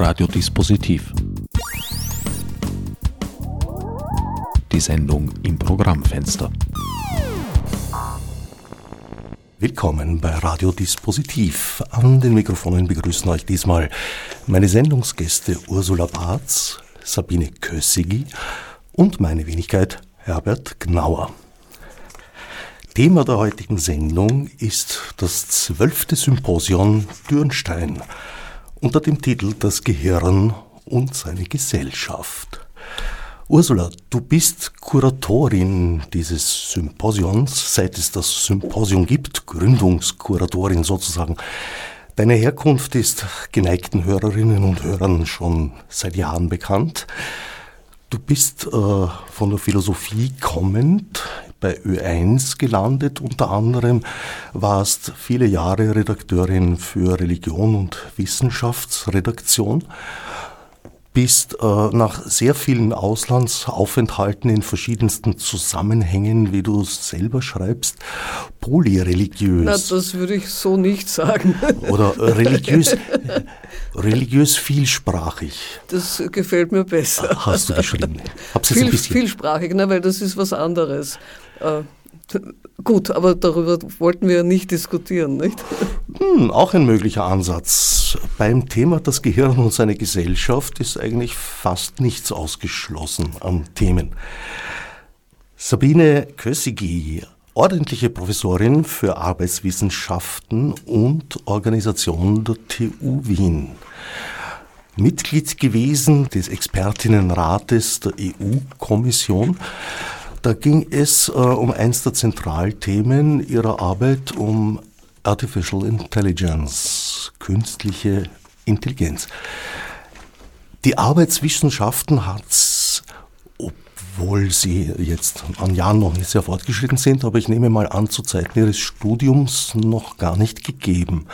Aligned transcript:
Radiodispositiv. 0.00 1.12
Die 4.70 4.78
Sendung 4.78 5.32
im 5.42 5.58
Programmfenster. 5.58 6.52
Willkommen 9.58 10.20
bei 10.20 10.30
Radiodispositiv. 10.30 11.82
An 11.90 12.20
den 12.20 12.34
Mikrofonen 12.34 12.86
begrüßen 12.86 13.28
euch 13.28 13.44
diesmal 13.44 13.90
meine 14.46 14.68
Sendungsgäste 14.68 15.58
Ursula 15.66 16.06
Barz, 16.06 16.78
Sabine 17.02 17.50
Kössigi 17.50 18.26
und 18.92 19.20
meine 19.20 19.48
Wenigkeit 19.48 20.00
Herbert 20.18 20.78
Gnauer. 20.78 21.32
Thema 22.94 23.24
der 23.24 23.38
heutigen 23.38 23.78
Sendung 23.78 24.48
ist 24.58 25.14
das 25.16 25.48
zwölfte 25.48 26.14
Symposion 26.14 27.08
Dürnstein 27.28 28.00
unter 28.80 29.00
dem 29.00 29.20
Titel 29.20 29.54
Das 29.58 29.82
Gehirn 29.82 30.54
und 30.84 31.14
seine 31.14 31.44
Gesellschaft. 31.44 32.60
Ursula, 33.48 33.90
du 34.10 34.20
bist 34.20 34.78
Kuratorin 34.80 36.02
dieses 36.12 36.72
Symposions, 36.72 37.74
seit 37.74 37.96
es 37.96 38.10
das 38.12 38.44
Symposium 38.44 39.06
gibt, 39.06 39.46
Gründungskuratorin 39.46 40.84
sozusagen. 40.84 41.36
Deine 42.16 42.34
Herkunft 42.34 42.94
ist 42.94 43.24
geneigten 43.52 44.04
Hörerinnen 44.04 44.64
und 44.64 44.82
Hörern 44.82 45.24
schon 45.24 45.72
seit 45.88 46.16
Jahren 46.16 46.48
bekannt. 46.48 47.06
Du 48.10 48.18
bist 48.18 48.66
äh, 48.66 48.70
von 48.70 49.50
der 49.50 49.58
Philosophie 49.58 50.32
kommend 50.40 51.28
bei 51.60 51.78
Ö1 51.80 52.56
gelandet, 52.56 53.20
unter 53.20 53.50
anderem 53.50 54.02
warst 54.54 55.12
viele 55.14 55.44
Jahre 55.44 55.94
Redakteurin 55.94 56.78
für 56.78 57.20
Religion 57.20 57.74
und 57.74 57.98
Wissenschaftsredaktion 58.16 59.84
bist 61.18 61.56
äh, 61.60 61.66
nach 61.66 62.24
sehr 62.26 62.54
vielen 62.54 62.92
Auslandsaufenthalten 62.92 64.48
in 64.50 64.62
verschiedensten 64.62 65.36
Zusammenhängen, 65.36 66.52
wie 66.52 66.62
du 66.62 66.84
selber 66.84 67.42
schreibst, 67.42 67.96
polyreligiös. 68.60 69.64
Na, 69.64 69.72
das 69.72 70.14
würde 70.14 70.36
ich 70.36 70.48
so 70.48 70.76
nicht 70.76 71.08
sagen. 71.08 71.56
Oder 71.88 72.14
religiös, 72.16 72.96
religiös 73.96 74.56
vielsprachig. 74.58 75.58
Das 75.88 76.22
gefällt 76.30 76.70
mir 76.70 76.84
besser. 76.84 77.44
Hast 77.44 77.70
du 77.70 77.74
geschrieben. 77.74 78.20
Hab's 78.54 78.72
Viel, 78.72 78.96
vielsprachig, 78.96 79.74
ne, 79.74 79.88
weil 79.88 80.00
das 80.00 80.20
ist 80.20 80.36
was 80.36 80.52
anderes. 80.52 81.18
Äh, 81.58 81.82
Gut, 82.84 83.10
aber 83.10 83.34
darüber 83.34 83.78
wollten 83.98 84.28
wir 84.28 84.36
ja 84.36 84.42
nicht 84.42 84.70
diskutieren, 84.70 85.38
nicht? 85.38 85.58
Hm, 86.16 86.50
auch 86.50 86.72
ein 86.72 86.86
möglicher 86.86 87.24
Ansatz. 87.24 88.16
Beim 88.38 88.68
Thema 88.68 88.98
das 88.98 89.20
Gehirn 89.20 89.58
und 89.58 89.74
seine 89.74 89.94
Gesellschaft 89.94 90.78
ist 90.78 90.98
eigentlich 90.98 91.34
fast 91.34 92.00
nichts 92.00 92.32
ausgeschlossen 92.32 93.32
an 93.40 93.64
Themen. 93.74 94.12
Sabine 95.56 96.26
Kössigi, 96.36 97.22
ordentliche 97.52 98.08
Professorin 98.08 98.84
für 98.84 99.18
Arbeitswissenschaften 99.18 100.72
und 100.86 101.40
Organisation 101.46 102.42
der 102.42 102.56
TU 102.68 103.20
Wien. 103.24 103.72
Mitglied 104.96 105.60
gewesen 105.60 106.28
des 106.30 106.48
Expertinnenrates 106.48 108.00
der 108.00 108.12
EU-Kommission 108.18 109.58
da 110.42 110.52
ging 110.52 110.86
es 110.90 111.28
äh, 111.28 111.32
um 111.32 111.72
eins 111.72 112.04
der 112.04 112.14
Zentralthemen 112.14 113.46
ihrer 113.46 113.80
Arbeit, 113.82 114.32
um 114.36 114.80
Artificial 115.28 115.84
Intelligence, 115.84 117.32
künstliche 117.38 118.30
Intelligenz. 118.64 119.28
Die 120.86 120.96
Arbeitswissenschaften 120.96 122.24
hat 122.24 122.44
es, 122.48 123.02
obwohl 123.58 124.50
sie 124.50 124.90
jetzt 124.96 125.44
an 125.58 125.74
Jahren 125.74 125.98
noch 125.98 126.16
nicht 126.16 126.30
sehr 126.30 126.40
fortgeschritten 126.40 126.96
sind, 126.96 127.26
aber 127.26 127.36
ich 127.36 127.48
nehme 127.48 127.68
mal 127.68 127.86
an, 127.86 128.08
zu 128.08 128.22
Zeiten 128.22 128.58
ihres 128.58 128.78
Studiums 128.78 129.74
noch 129.74 130.16
gar 130.16 130.38
nicht 130.38 130.64
gegeben. 130.64 131.26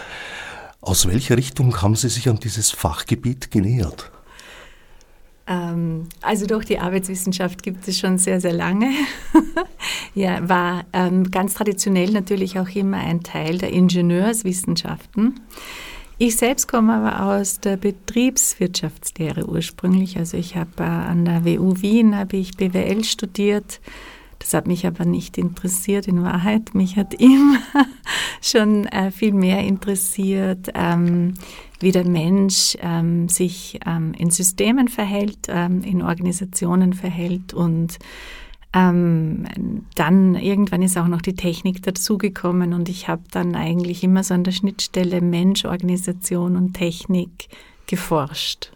Aus 0.80 1.06
welcher 1.06 1.36
Richtung 1.36 1.80
haben 1.80 1.94
Sie 1.94 2.08
sich 2.08 2.28
an 2.28 2.40
dieses 2.40 2.72
Fachgebiet 2.72 3.52
genähert? 3.52 4.10
Ähm, 5.46 6.08
also 6.22 6.46
doch, 6.46 6.64
die 6.64 6.78
Arbeitswissenschaft 6.78 7.62
gibt 7.62 7.86
es 7.86 7.98
schon 7.98 8.18
sehr, 8.18 8.40
sehr 8.40 8.52
lange. 8.52 8.90
ja, 10.14 10.48
war 10.48 10.84
ähm, 10.92 11.30
ganz 11.30 11.54
traditionell 11.54 12.10
natürlich 12.10 12.58
auch 12.58 12.68
immer 12.68 12.98
ein 12.98 13.22
Teil 13.22 13.58
der 13.58 13.70
Ingenieurswissenschaften. 13.70 15.40
Ich 16.16 16.36
selbst 16.36 16.68
komme 16.68 16.94
aber 16.94 17.38
aus 17.38 17.60
der 17.60 17.76
Betriebswirtschaftslehre 17.76 19.46
ursprünglich. 19.46 20.16
Also 20.16 20.36
ich 20.36 20.56
habe 20.56 20.70
äh, 20.78 20.82
an 20.82 21.24
der 21.24 21.44
WU 21.44 21.82
Wien 21.82 22.16
habe 22.16 22.36
ich 22.36 22.56
BWL 22.56 23.04
studiert. 23.04 23.80
Das 24.38 24.54
hat 24.54 24.66
mich 24.66 24.86
aber 24.86 25.04
nicht 25.04 25.38
interessiert 25.38 26.08
in 26.08 26.22
Wahrheit. 26.22 26.74
Mich 26.74 26.96
hat 26.96 27.14
immer 27.20 27.58
schon 28.40 28.86
äh, 28.86 29.10
viel 29.10 29.32
mehr 29.32 29.60
interessiert, 29.60 30.70
ähm, 30.74 31.34
wie 31.80 31.92
der 31.92 32.06
Mensch 32.06 32.76
ähm, 32.80 33.28
sich 33.28 33.80
ähm, 33.86 34.14
in 34.16 34.30
Systemen 34.30 34.88
verhält, 34.88 35.46
ähm, 35.48 35.82
in 35.82 36.02
Organisationen 36.02 36.92
verhält 36.92 37.54
und 37.54 37.98
ähm, 38.74 39.44
dann 39.94 40.34
irgendwann 40.34 40.82
ist 40.82 40.98
auch 40.98 41.06
noch 41.06 41.22
die 41.22 41.34
Technik 41.34 41.82
dazugekommen 41.82 42.72
und 42.74 42.88
ich 42.88 43.06
habe 43.06 43.22
dann 43.30 43.54
eigentlich 43.54 44.02
immer 44.02 44.24
so 44.24 44.34
an 44.34 44.42
der 44.42 44.50
Schnittstelle 44.50 45.20
Mensch, 45.20 45.64
Organisation 45.64 46.56
und 46.56 46.74
Technik 46.74 47.48
geforscht. 47.86 48.72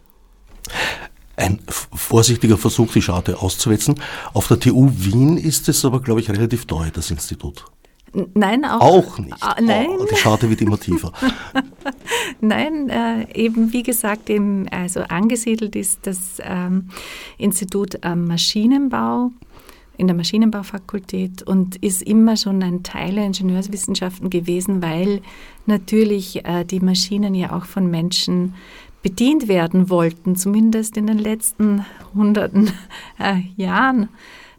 Ein 1.39 1.59
vorsichtiger 1.69 2.57
Versuch, 2.57 2.91
die 2.91 3.01
Scharte 3.01 3.39
auszuwetzen. 3.39 3.95
Auf 4.33 4.49
der 4.49 4.59
TU 4.59 4.91
Wien 4.93 5.37
ist 5.37 5.69
es 5.69 5.85
aber, 5.85 6.01
glaube 6.01 6.19
ich, 6.19 6.29
relativ 6.29 6.67
neu, 6.67 6.89
das 6.93 7.11
Institut. 7.11 7.63
Nein, 8.33 8.65
auch, 8.65 8.81
auch 8.81 9.17
nicht. 9.19 9.35
Ah, 9.39 9.55
nein. 9.61 9.87
Oh, 9.89 10.05
die 10.05 10.17
Scharte 10.17 10.49
wird 10.49 10.61
immer 10.61 10.77
tiefer. 10.77 11.13
nein, 12.41 12.89
äh, 12.89 13.31
eben 13.33 13.71
wie 13.71 13.83
gesagt, 13.83 14.29
eben, 14.29 14.67
also 14.69 15.01
angesiedelt 15.01 15.77
ist 15.77 15.99
das 16.03 16.39
ähm, 16.41 16.89
Institut 17.37 18.03
am 18.03 18.25
Maschinenbau 18.25 19.31
in 19.95 20.07
der 20.07 20.15
Maschinenbaufakultät 20.15 21.43
und 21.43 21.75
ist 21.77 22.01
immer 22.01 22.37
schon 22.37 22.63
ein 22.63 22.83
Teil 22.83 23.15
der 23.15 23.25
Ingenieurswissenschaften 23.25 24.29
gewesen, 24.29 24.81
weil 24.81 25.21
natürlich 25.65 26.45
äh, 26.45 26.63
die 26.63 26.79
Maschinen 26.79 27.35
ja 27.35 27.51
auch 27.55 27.65
von 27.65 27.91
Menschen 27.91 28.55
bedient 29.01 29.47
werden 29.47 29.89
wollten, 29.89 30.35
zumindest 30.35 30.97
in 30.97 31.07
den 31.07 31.17
letzten 31.17 31.85
hunderten 32.13 32.71
äh, 33.19 33.41
Jahren. 33.55 34.09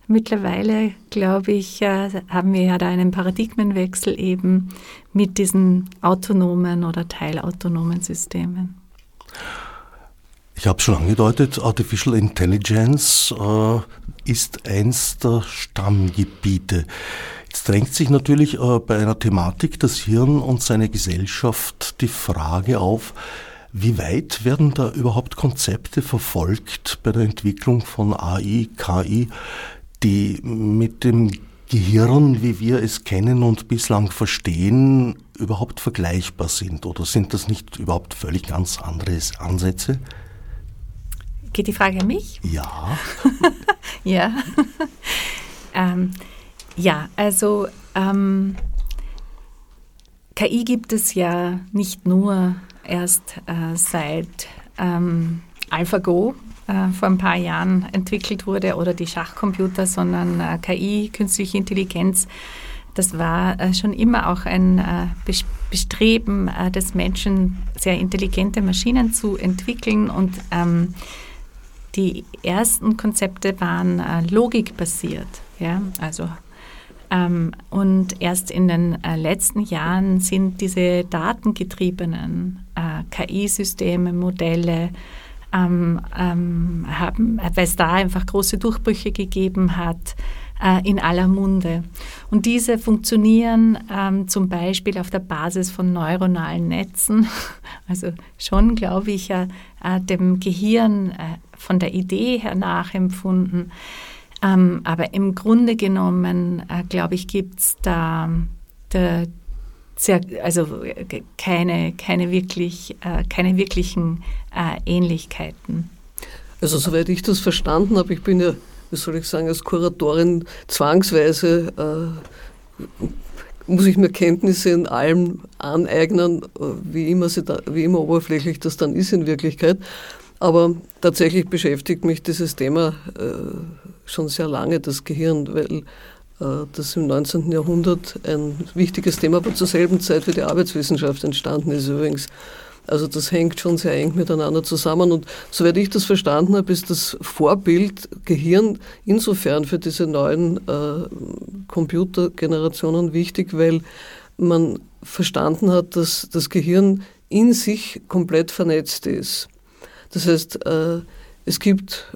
Mittlerweile, 0.07 0.93
glaube 1.11 1.53
ich, 1.53 1.83
äh, 1.83 2.11
haben 2.29 2.53
wir 2.53 2.63
ja 2.63 2.79
da 2.79 2.89
einen 2.89 3.13
Paradigmenwechsel 3.13 4.19
eben 4.19 4.71
mit 5.13 5.39
diesen 5.39 5.89
autonomen 6.01 6.85
oder 6.85 7.07
teilautonomen 7.07 8.01
Systemen. 8.01 8.75
Ich 10.57 10.67
habe 10.67 10.81
schon 10.81 10.97
angedeutet, 10.97 11.59
Artificial 11.59 12.17
Intelligence 12.17 13.33
äh, 13.39 13.79
ist 14.31 14.67
eins 14.69 15.17
der 15.19 15.43
Stammgebiete. 15.43 16.87
Jetzt 17.45 17.69
drängt 17.69 17.95
sich 17.95 18.11
natürlich 18.11 18.61
äh, 18.61 18.79
bei 18.81 18.99
einer 18.99 19.19
Thematik 19.19 19.81
das 19.81 19.97
Hirn 19.97 20.41
und 20.41 20.63
seine 20.63 20.89
Gesellschaft 20.89 22.01
die 22.01 22.09
Frage 22.09 22.79
auf, 22.79 23.15
wie 23.73 23.99
weit 23.99 24.45
werden 24.45 24.75
da 24.75 24.91
überhaupt 24.91 25.37
Konzepte 25.37 26.03
verfolgt 26.03 26.99
bei 27.03 27.13
der 27.13 27.23
Entwicklung 27.23 27.83
von 27.83 28.15
AI, 28.15 28.69
KI, 28.77 29.29
die 30.03 30.41
mit 30.43 31.05
dem 31.05 31.31
Gehirn, 31.69 32.43
wie 32.43 32.59
wir 32.59 32.83
es 32.83 33.05
kennen 33.05 33.45
und 33.45 33.69
bislang 33.69 34.11
verstehen, 34.11 35.17
überhaupt 35.39 35.79
vergleichbar 35.79 36.49
sind? 36.49 36.85
Oder 36.85 37.05
sind 37.05 37.33
das 37.33 37.47
nicht 37.47 37.79
überhaupt 37.79 38.15
völlig 38.15 38.43
ganz 38.43 38.81
andere 38.81 39.21
Ansätze? 39.39 40.01
Geht 41.53 41.69
die 41.69 41.73
Frage 41.73 42.01
an 42.01 42.09
mich? 42.09 42.41
Ja. 42.43 42.99
ja. 44.05 44.35
ähm, 45.75 46.11
ja, 46.77 47.09
also 47.15 47.69
ähm, 47.95 48.57
KI 50.35 50.65
gibt 50.65 50.93
es 50.93 51.15
ja 51.15 51.61
nicht 51.73 52.07
nur 52.07 52.57
erst 52.91 53.37
äh, 53.47 53.77
seit 53.77 54.49
ähm, 54.79 55.43
AlphaGo, 55.71 56.35
äh, 56.67 56.93
vor 56.93 57.09
ein 57.09 57.19
paar 57.19 57.37
Jahren 57.37 57.87
entwickelt 57.93 58.47
wurde 58.47 58.77
oder 58.77 58.95
die 58.95 59.07
Schachcomputer, 59.07 59.87
sondern 59.87 60.41
äh, 60.41 60.59
KI, 60.59 61.11
künstliche 61.13 61.59
Intelligenz. 61.59 62.29
Das 62.95 63.17
war 63.17 63.59
äh, 63.61 63.73
schon 63.73 63.93
immer 63.93 64.29
auch 64.31 64.45
ein 64.45 65.15
Bestreben 65.71 66.51
des 66.75 66.95
Menschen, 66.95 67.59
sehr 67.79 67.99
intelligente 67.99 68.61
Maschinen 68.63 69.13
zu 69.13 69.37
entwickeln. 69.37 70.11
Und 70.11 70.35
ähm, 70.51 70.95
die 71.95 72.25
ersten 72.43 72.97
Konzepte 72.97 73.61
waren 73.61 74.03
logikbasiert. 74.29 75.29
Ja? 75.61 75.83
Also 76.01 76.29
ähm, 77.11 77.53
und 77.71 78.21
erst 78.21 78.51
in 78.51 78.69
den 78.69 79.03
äh, 79.03 79.17
letzten 79.17 79.61
Jahren 79.61 80.21
sind 80.21 80.61
diese 80.61 81.05
datengetriebenen 81.05 82.65
äh, 82.75 83.03
KI-Systeme, 83.11 84.13
Modelle 84.13 84.91
ähm, 85.53 86.01
ähm, 86.17 86.87
haben, 86.89 87.41
weil 87.55 87.65
es 87.65 87.77
da 87.77 87.93
einfach 87.93 88.27
große 88.27 88.59
Durchbrüche 88.59 89.11
gegeben 89.11 89.77
hat 89.77 90.15
äh, 90.63 90.89
in 90.89 90.99
aller 90.99 91.27
Munde. 91.27 91.83
Und 92.31 92.47
diese 92.47 92.79
funktionieren 92.79 93.79
ähm, 93.91 94.29
zum 94.29 94.49
Beispiel 94.49 94.99
auf 94.99 95.11
der 95.11 95.19
Basis 95.19 95.71
von 95.71 95.93
neuronalen 95.93 96.69
Netzen, 96.69 97.27
also 97.89 98.13
schon, 98.39 98.77
glaube 98.77 99.11
ich, 99.11 99.31
äh, 99.31 99.49
äh, 99.83 100.01
dem 100.01 100.41
Gehirn 100.41 101.11
äh, 101.11 101.39
von 101.57 101.79
der 101.79 101.95
Idee 101.95 102.39
her 102.39 102.55
nachempfunden. 102.55 103.73
Ähm, 104.43 104.81
aber 104.85 105.13
im 105.15 105.35
Grunde 105.35 105.77
genommen, 105.77 106.63
äh, 106.69 106.83
glaube 106.89 107.15
ich, 107.15 107.27
gibt 107.27 107.61
es 107.61 107.77
da, 107.83 108.31
da 108.89 109.25
sehr, 109.97 110.21
also 110.43 110.83
keine, 111.37 111.93
keine, 111.93 112.31
wirklich, 112.31 112.97
äh, 113.03 113.25
keine 113.29 113.57
wirklichen 113.57 114.23
Ähnlichkeiten. 114.85 115.91
Also 116.61 116.79
soweit 116.79 117.09
ich 117.09 117.23
das 117.23 117.39
verstanden 117.39 117.97
habe, 117.99 118.15
ich 118.15 118.23
bin 118.23 118.41
ja 118.41 118.55
wie 118.91 118.97
soll 118.97 119.17
ich 119.17 119.27
sagen, 119.27 119.49
als 119.49 119.65
Kuratorin 119.65 120.45
zwangsweise 120.67 121.73
äh, 121.77 122.87
muss 123.67 123.87
ich 123.87 123.97
mir 123.97 124.11
Kenntnisse 124.11 124.71
in 124.71 124.87
allem 124.87 125.41
aneignen, 125.59 126.43
äh, 126.43 126.65
wie 126.83 127.11
immer, 127.11 127.29
sie 127.29 127.45
da, 127.45 127.61
wie 127.71 127.85
immer 127.85 128.01
oberflächlich 128.01 128.61
das 128.61 128.77
dann 128.77 128.95
ist 128.95 129.13
in 129.13 129.27
Wirklichkeit. 129.27 129.79
Aber 130.41 130.75
tatsächlich 131.01 131.49
beschäftigt 131.49 132.05
mich 132.05 132.23
dieses 132.23 132.57
Thema 132.57 132.95
äh, 133.19 134.00
schon 134.11 134.29
sehr 134.29 134.49
lange, 134.49 134.81
das 134.81 135.05
Gehirn, 135.05 135.49
weil 135.55 135.83
äh, 136.41 136.67
das 136.73 136.97
im 136.97 137.07
19. 137.07 137.51
Jahrhundert 137.53 138.19
ein 138.27 138.57
wichtiges 138.75 139.19
Thema, 139.19 139.39
aber 139.39 139.55
zur 139.55 139.67
selben 139.67 140.01
Zeit 140.01 140.27
wie 140.27 140.33
die 140.33 140.43
Arbeitswissenschaft 140.43 141.25
entstanden 141.25 141.71
ist 141.71 141.89
übrigens. 141.89 142.29
Also 142.87 143.07
das 143.07 143.31
hängt 143.31 143.61
schon 143.61 143.77
sehr 143.77 143.95
eng 143.95 144.15
miteinander 144.17 144.63
zusammen. 144.63 145.13
Und 145.13 145.27
soweit 145.51 145.77
ich 145.77 145.91
das 145.91 146.05
verstanden 146.05 146.57
habe, 146.57 146.73
ist 146.73 146.91
das 146.91 147.17
Vorbild 147.21 148.09
Gehirn 148.25 148.79
insofern 149.05 149.65
für 149.65 149.79
diese 149.79 150.07
neuen 150.07 150.57
äh, 150.67 151.09
Computergenerationen 151.69 153.13
wichtig, 153.13 153.57
weil 153.57 153.83
man 154.39 154.81
verstanden 155.03 155.71
hat, 155.71 155.95
dass 155.95 156.29
das 156.33 156.51
Gehirn 156.51 157.03
in 157.29 157.53
sich 157.53 158.01
komplett 158.09 158.51
vernetzt 158.51 159.07
ist. 159.07 159.49
Das 160.13 160.27
heißt, 160.27 160.67
äh, 160.67 161.01
es 161.45 161.61
gibt 161.61 162.07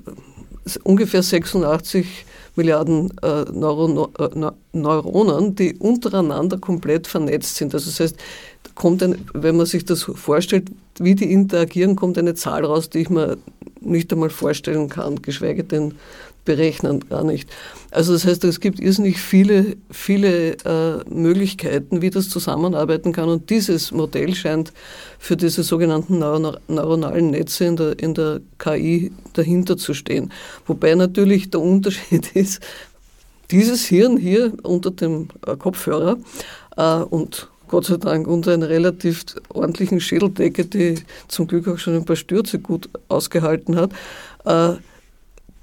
ungefähr 0.82 1.22
86 1.22 2.06
Milliarden 2.56 3.12
äh, 3.22 3.44
Neuron 3.52 4.08
äh, 4.18 4.52
Neuronen, 4.72 5.56
die 5.56 5.74
untereinander 5.74 6.58
komplett 6.58 7.06
vernetzt 7.06 7.56
sind. 7.56 7.74
Also 7.74 7.90
das 7.90 8.00
heißt, 8.00 8.16
kommt 8.74 9.02
ein, 9.02 9.26
wenn 9.34 9.56
man 9.56 9.66
sich 9.66 9.84
das 9.84 10.02
vorstellt, 10.02 10.70
wie 10.98 11.14
die 11.14 11.32
interagieren, 11.32 11.96
kommt 11.96 12.16
eine 12.16 12.34
Zahl 12.34 12.64
raus, 12.64 12.90
die 12.90 13.00
ich 13.00 13.10
mir 13.10 13.38
nicht 13.80 14.12
einmal 14.12 14.30
vorstellen 14.30 14.88
kann, 14.88 15.20
geschweige 15.20 15.64
denn 15.64 15.94
berechnen 16.44 17.08
gar 17.08 17.24
nicht. 17.24 17.48
Also 17.94 18.12
das 18.12 18.26
heißt, 18.26 18.42
es 18.42 18.58
gibt 18.58 18.80
irrsinnig 18.80 19.20
viele, 19.20 19.76
viele 19.88 20.54
äh, 20.64 21.04
Möglichkeiten, 21.08 22.02
wie 22.02 22.10
das 22.10 22.28
zusammenarbeiten 22.28 23.12
kann 23.12 23.28
und 23.28 23.50
dieses 23.50 23.92
Modell 23.92 24.34
scheint 24.34 24.72
für 25.20 25.36
diese 25.36 25.62
sogenannten 25.62 26.18
neuronalen 26.18 27.30
Netze 27.30 27.66
in 27.66 27.76
der, 27.76 27.96
in 28.00 28.14
der 28.14 28.40
KI 28.58 29.12
dahinter 29.34 29.76
zu 29.76 29.94
stehen. 29.94 30.32
Wobei 30.66 30.96
natürlich 30.96 31.50
der 31.50 31.60
Unterschied 31.60 32.32
ist, 32.34 32.60
dieses 33.52 33.84
Hirn 33.84 34.16
hier 34.16 34.54
unter 34.64 34.90
dem 34.90 35.28
äh, 35.46 35.56
Kopfhörer 35.56 36.16
äh, 36.76 36.96
und 36.96 37.48
Gott 37.68 37.84
sei 37.84 37.96
Dank 37.96 38.26
unter 38.26 38.54
einer 38.54 38.70
relativ 38.70 39.24
ordentlichen 39.50 40.00
Schädeldecke, 40.00 40.64
die 40.64 40.96
zum 41.28 41.46
Glück 41.46 41.68
auch 41.68 41.78
schon 41.78 41.94
ein 41.94 42.04
paar 42.04 42.16
Stürze 42.16 42.58
gut 42.58 42.90
ausgehalten 43.06 43.76
hat. 43.76 43.92
Äh, 44.44 44.80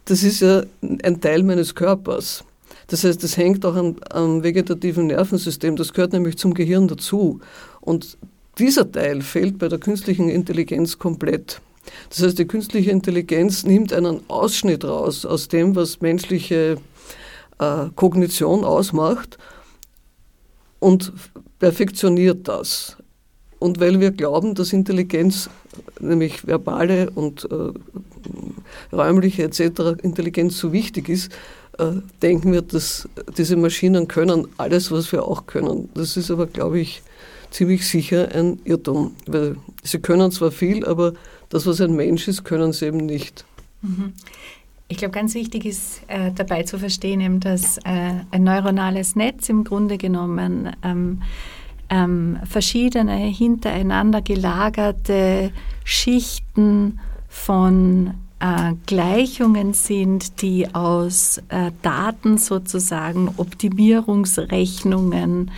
das 0.05 0.23
ist 0.23 0.41
ja 0.41 0.63
ein 0.81 1.21
Teil 1.21 1.43
meines 1.43 1.75
Körpers. 1.75 2.43
Das 2.87 3.03
heißt, 3.03 3.23
das 3.23 3.37
hängt 3.37 3.65
auch 3.65 3.75
am, 3.75 3.95
am 4.09 4.43
vegetativen 4.43 5.07
Nervensystem, 5.07 5.75
das 5.75 5.93
gehört 5.93 6.13
nämlich 6.13 6.37
zum 6.37 6.53
Gehirn 6.53 6.87
dazu. 6.87 7.39
Und 7.79 8.17
dieser 8.57 8.91
Teil 8.91 9.21
fehlt 9.21 9.57
bei 9.59 9.67
der 9.67 9.79
künstlichen 9.79 10.29
Intelligenz 10.29 10.99
komplett. 10.99 11.61
Das 12.09 12.21
heißt, 12.21 12.37
die 12.37 12.45
künstliche 12.45 12.91
Intelligenz 12.91 13.63
nimmt 13.63 13.93
einen 13.93 14.21
Ausschnitt 14.27 14.83
raus 14.83 15.25
aus 15.25 15.47
dem, 15.47 15.75
was 15.75 16.01
menschliche 16.01 16.77
äh, 17.59 17.85
Kognition 17.95 18.63
ausmacht 18.63 19.37
und 20.79 21.13
perfektioniert 21.59 22.47
das. 22.47 22.97
Und 23.61 23.79
weil 23.79 23.99
wir 23.99 24.09
glauben, 24.09 24.55
dass 24.55 24.73
Intelligenz, 24.73 25.47
nämlich 25.99 26.47
verbale 26.47 27.11
und 27.11 27.47
äh, 27.51 28.95
räumliche 28.95 29.43
etc. 29.43 30.01
Intelligenz 30.01 30.57
so 30.57 30.73
wichtig 30.73 31.09
ist, 31.09 31.31
äh, 31.77 31.91
denken 32.23 32.53
wir, 32.53 32.63
dass 32.63 33.07
diese 33.37 33.55
Maschinen 33.57 34.07
können 34.07 34.47
alles, 34.57 34.91
was 34.91 35.11
wir 35.11 35.25
auch 35.25 35.45
können. 35.45 35.89
Das 35.93 36.17
ist 36.17 36.31
aber, 36.31 36.47
glaube 36.47 36.79
ich, 36.79 37.03
ziemlich 37.51 37.87
sicher 37.87 38.29
ein 38.33 38.59
Irrtum, 38.63 39.13
weil 39.27 39.57
sie 39.83 39.99
können 39.99 40.31
zwar 40.31 40.49
viel, 40.49 40.83
aber 40.83 41.13
das, 41.49 41.67
was 41.67 41.81
ein 41.81 41.95
Mensch 41.95 42.27
ist, 42.27 42.43
können 42.43 42.73
sie 42.73 42.87
eben 42.87 43.05
nicht. 43.05 43.45
Mhm. 43.83 44.13
Ich 44.87 44.97
glaube, 44.97 45.13
ganz 45.13 45.35
wichtig 45.35 45.65
ist 45.65 46.01
äh, 46.07 46.31
dabei 46.33 46.63
zu 46.63 46.79
verstehen, 46.79 47.21
eben, 47.21 47.39
dass 47.39 47.77
äh, 47.77 48.23
ein 48.31 48.43
neuronales 48.43 49.15
Netz 49.15 49.49
im 49.49 49.63
Grunde 49.65 49.99
genommen 49.99 50.75
ähm, 50.83 51.21
ähm, 51.91 52.39
verschiedene 52.45 53.17
hintereinander 53.17 54.21
gelagerte 54.21 55.51
Schichten 55.83 57.01
von 57.27 58.13
äh, 58.39 58.73
Gleichungen 58.87 59.73
sind, 59.73 60.41
die 60.41 60.73
aus 60.73 61.39
äh, 61.49 61.71
Daten 61.81 62.37
sozusagen 62.37 63.33
Optimierungsrechnungen 63.35 65.51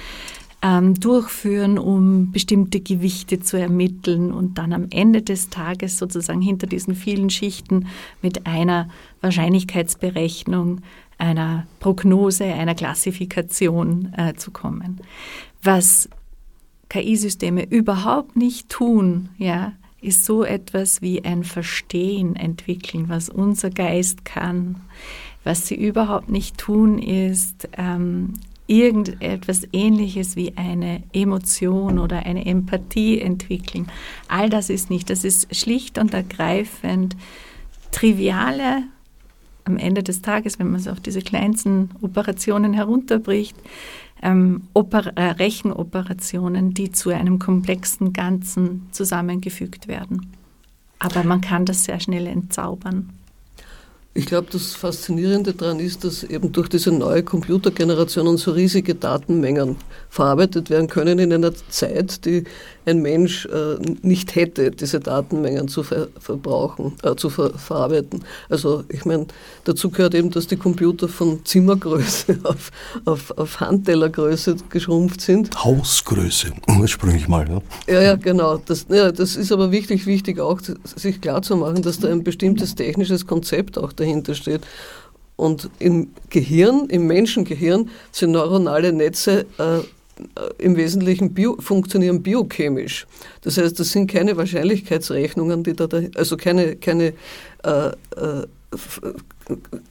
ähm, 0.63 0.95
durchführen, 0.95 1.77
um 1.77 2.31
bestimmte 2.31 2.79
Gewichte 2.79 3.39
zu 3.39 3.57
ermitteln 3.57 4.31
und 4.31 4.57
dann 4.57 4.73
am 4.73 4.87
Ende 4.89 5.21
des 5.21 5.49
Tages 5.49 5.99
sozusagen 5.99 6.41
hinter 6.41 6.67
diesen 6.67 6.95
vielen 6.95 7.29
Schichten 7.29 7.87
mit 8.23 8.47
einer 8.47 8.89
Wahrscheinlichkeitsberechnung, 9.21 10.81
einer 11.19 11.67
Prognose, 11.79 12.45
einer 12.45 12.75
Klassifikation 12.75 14.13
äh, 14.17 14.33
zu 14.33 14.51
kommen. 14.51 14.99
Was 15.61 16.09
KI-Systeme 16.93 17.65
überhaupt 17.65 18.35
nicht 18.35 18.69
tun, 18.69 19.29
ja, 19.39 19.73
ist 19.99 20.25
so 20.25 20.43
etwas 20.43 21.01
wie 21.01 21.25
ein 21.25 21.43
Verstehen 21.43 22.35
entwickeln, 22.35 23.09
was 23.09 23.29
unser 23.29 23.71
Geist 23.71 24.25
kann. 24.25 24.75
Was 25.43 25.67
sie 25.67 25.75
überhaupt 25.75 26.29
nicht 26.29 26.57
tun, 26.59 26.99
ist 26.99 27.67
ähm, 27.77 28.33
irgendetwas 28.67 29.67
Ähnliches 29.73 30.35
wie 30.35 30.55
eine 30.55 31.01
Emotion 31.13 31.97
oder 31.97 32.27
eine 32.27 32.45
Empathie 32.45 33.19
entwickeln. 33.19 33.87
All 34.27 34.51
das 34.51 34.69
ist 34.69 34.91
nicht. 34.91 35.09
Das 35.09 35.23
ist 35.23 35.53
schlicht 35.55 35.97
und 35.97 36.13
ergreifend 36.13 37.15
triviale, 37.91 38.83
am 39.65 39.77
Ende 39.77 40.03
des 40.03 40.21
Tages, 40.21 40.59
wenn 40.59 40.67
man 40.67 40.79
es 40.79 40.87
auf 40.87 40.99
diese 40.99 41.21
kleinsten 41.21 41.89
Operationen 42.01 42.73
herunterbricht, 42.73 43.55
ähm, 44.23 44.63
Oper 44.73 45.11
äh, 45.15 45.31
Rechenoperationen, 45.31 46.73
die 46.73 46.91
zu 46.91 47.09
einem 47.11 47.37
komplexen 47.37 48.13
Ganzen 48.13 48.87
zusammengefügt 48.91 49.87
werden. 49.87 50.33
Aber 50.99 51.23
man 51.23 51.41
kann 51.41 51.65
das 51.65 51.83
sehr 51.83 51.99
schnell 51.99 52.27
entzaubern. 52.27 53.09
Ich 54.15 54.27
glaube, 54.27 54.47
das 54.51 54.75
Faszinierende 54.75 55.53
daran 55.53 55.79
ist, 55.79 56.03
dass 56.03 56.23
eben 56.23 56.51
durch 56.51 56.69
diese 56.69 56.91
neue 56.91 57.23
Computergeneration 57.23 58.37
so 58.37 58.51
riesige 58.51 58.93
Datenmengen 58.93 59.75
verarbeitet 60.09 60.69
werden 60.69 60.87
können 60.87 61.17
in 61.17 61.33
einer 61.33 61.51
Zeit, 61.69 62.23
die 62.25 62.43
ein 62.85 63.01
Mensch 63.01 63.45
äh, 63.45 63.77
nicht 64.01 64.35
hätte, 64.35 64.71
diese 64.71 64.99
Datenmengen 64.99 65.67
zu 65.67 65.83
ver 65.83 66.07
verbrauchen, 66.19 66.93
äh, 67.03 67.15
zu 67.15 67.29
ver 67.29 67.57
verarbeiten. 67.57 68.23
Also 68.49 68.83
ich 68.89 69.05
meine, 69.05 69.27
dazu 69.63 69.89
gehört 69.89 70.15
eben, 70.15 70.31
dass 70.31 70.47
die 70.47 70.57
Computer 70.57 71.07
von 71.07 71.45
Zimmergröße 71.45 72.39
auf, 72.43 72.71
auf, 73.05 73.31
auf 73.37 73.59
Handtellergröße 73.59 74.55
geschrumpft 74.69 75.21
sind. 75.21 75.63
Hausgröße, 75.63 76.51
ursprünglich 76.79 77.27
mal. 77.27 77.47
Ja, 77.47 77.93
ja, 77.93 78.01
ja 78.01 78.15
genau. 78.15 78.57
Das, 78.57 78.85
ja, 78.89 79.11
das 79.11 79.35
ist 79.35 79.51
aber 79.51 79.71
wichtig, 79.71 80.05
wichtig 80.05 80.39
auch, 80.39 80.59
sich 80.95 81.21
klarzumachen, 81.21 81.81
dass 81.81 81.99
da 81.99 82.09
ein 82.09 82.23
bestimmtes 82.23 82.75
technisches 82.75 83.27
Konzept 83.27 83.77
auch 83.77 83.93
dahinter 83.93 84.35
steht. 84.35 84.61
Und 85.35 85.69
im 85.79 86.09
Gehirn, 86.29 86.87
im 86.89 87.07
Menschengehirn, 87.07 87.89
sind 88.11 88.31
neuronale 88.31 88.93
Netze 88.93 89.45
äh, 89.57 89.79
im 90.57 90.75
Wesentlichen 90.75 91.33
bio, 91.33 91.57
funktionieren 91.59 92.21
biochemisch. 92.21 93.07
Das 93.41 93.57
heißt, 93.57 93.79
das 93.79 93.91
sind 93.91 94.11
keine 94.11 94.37
Wahrscheinlichkeitsrechnungen, 94.37 95.63
die 95.63 95.73
da, 95.73 95.87
also 96.15 96.37
keine, 96.37 96.75
keine 96.75 97.13
äh, 97.63 97.87
äh, 97.87 98.47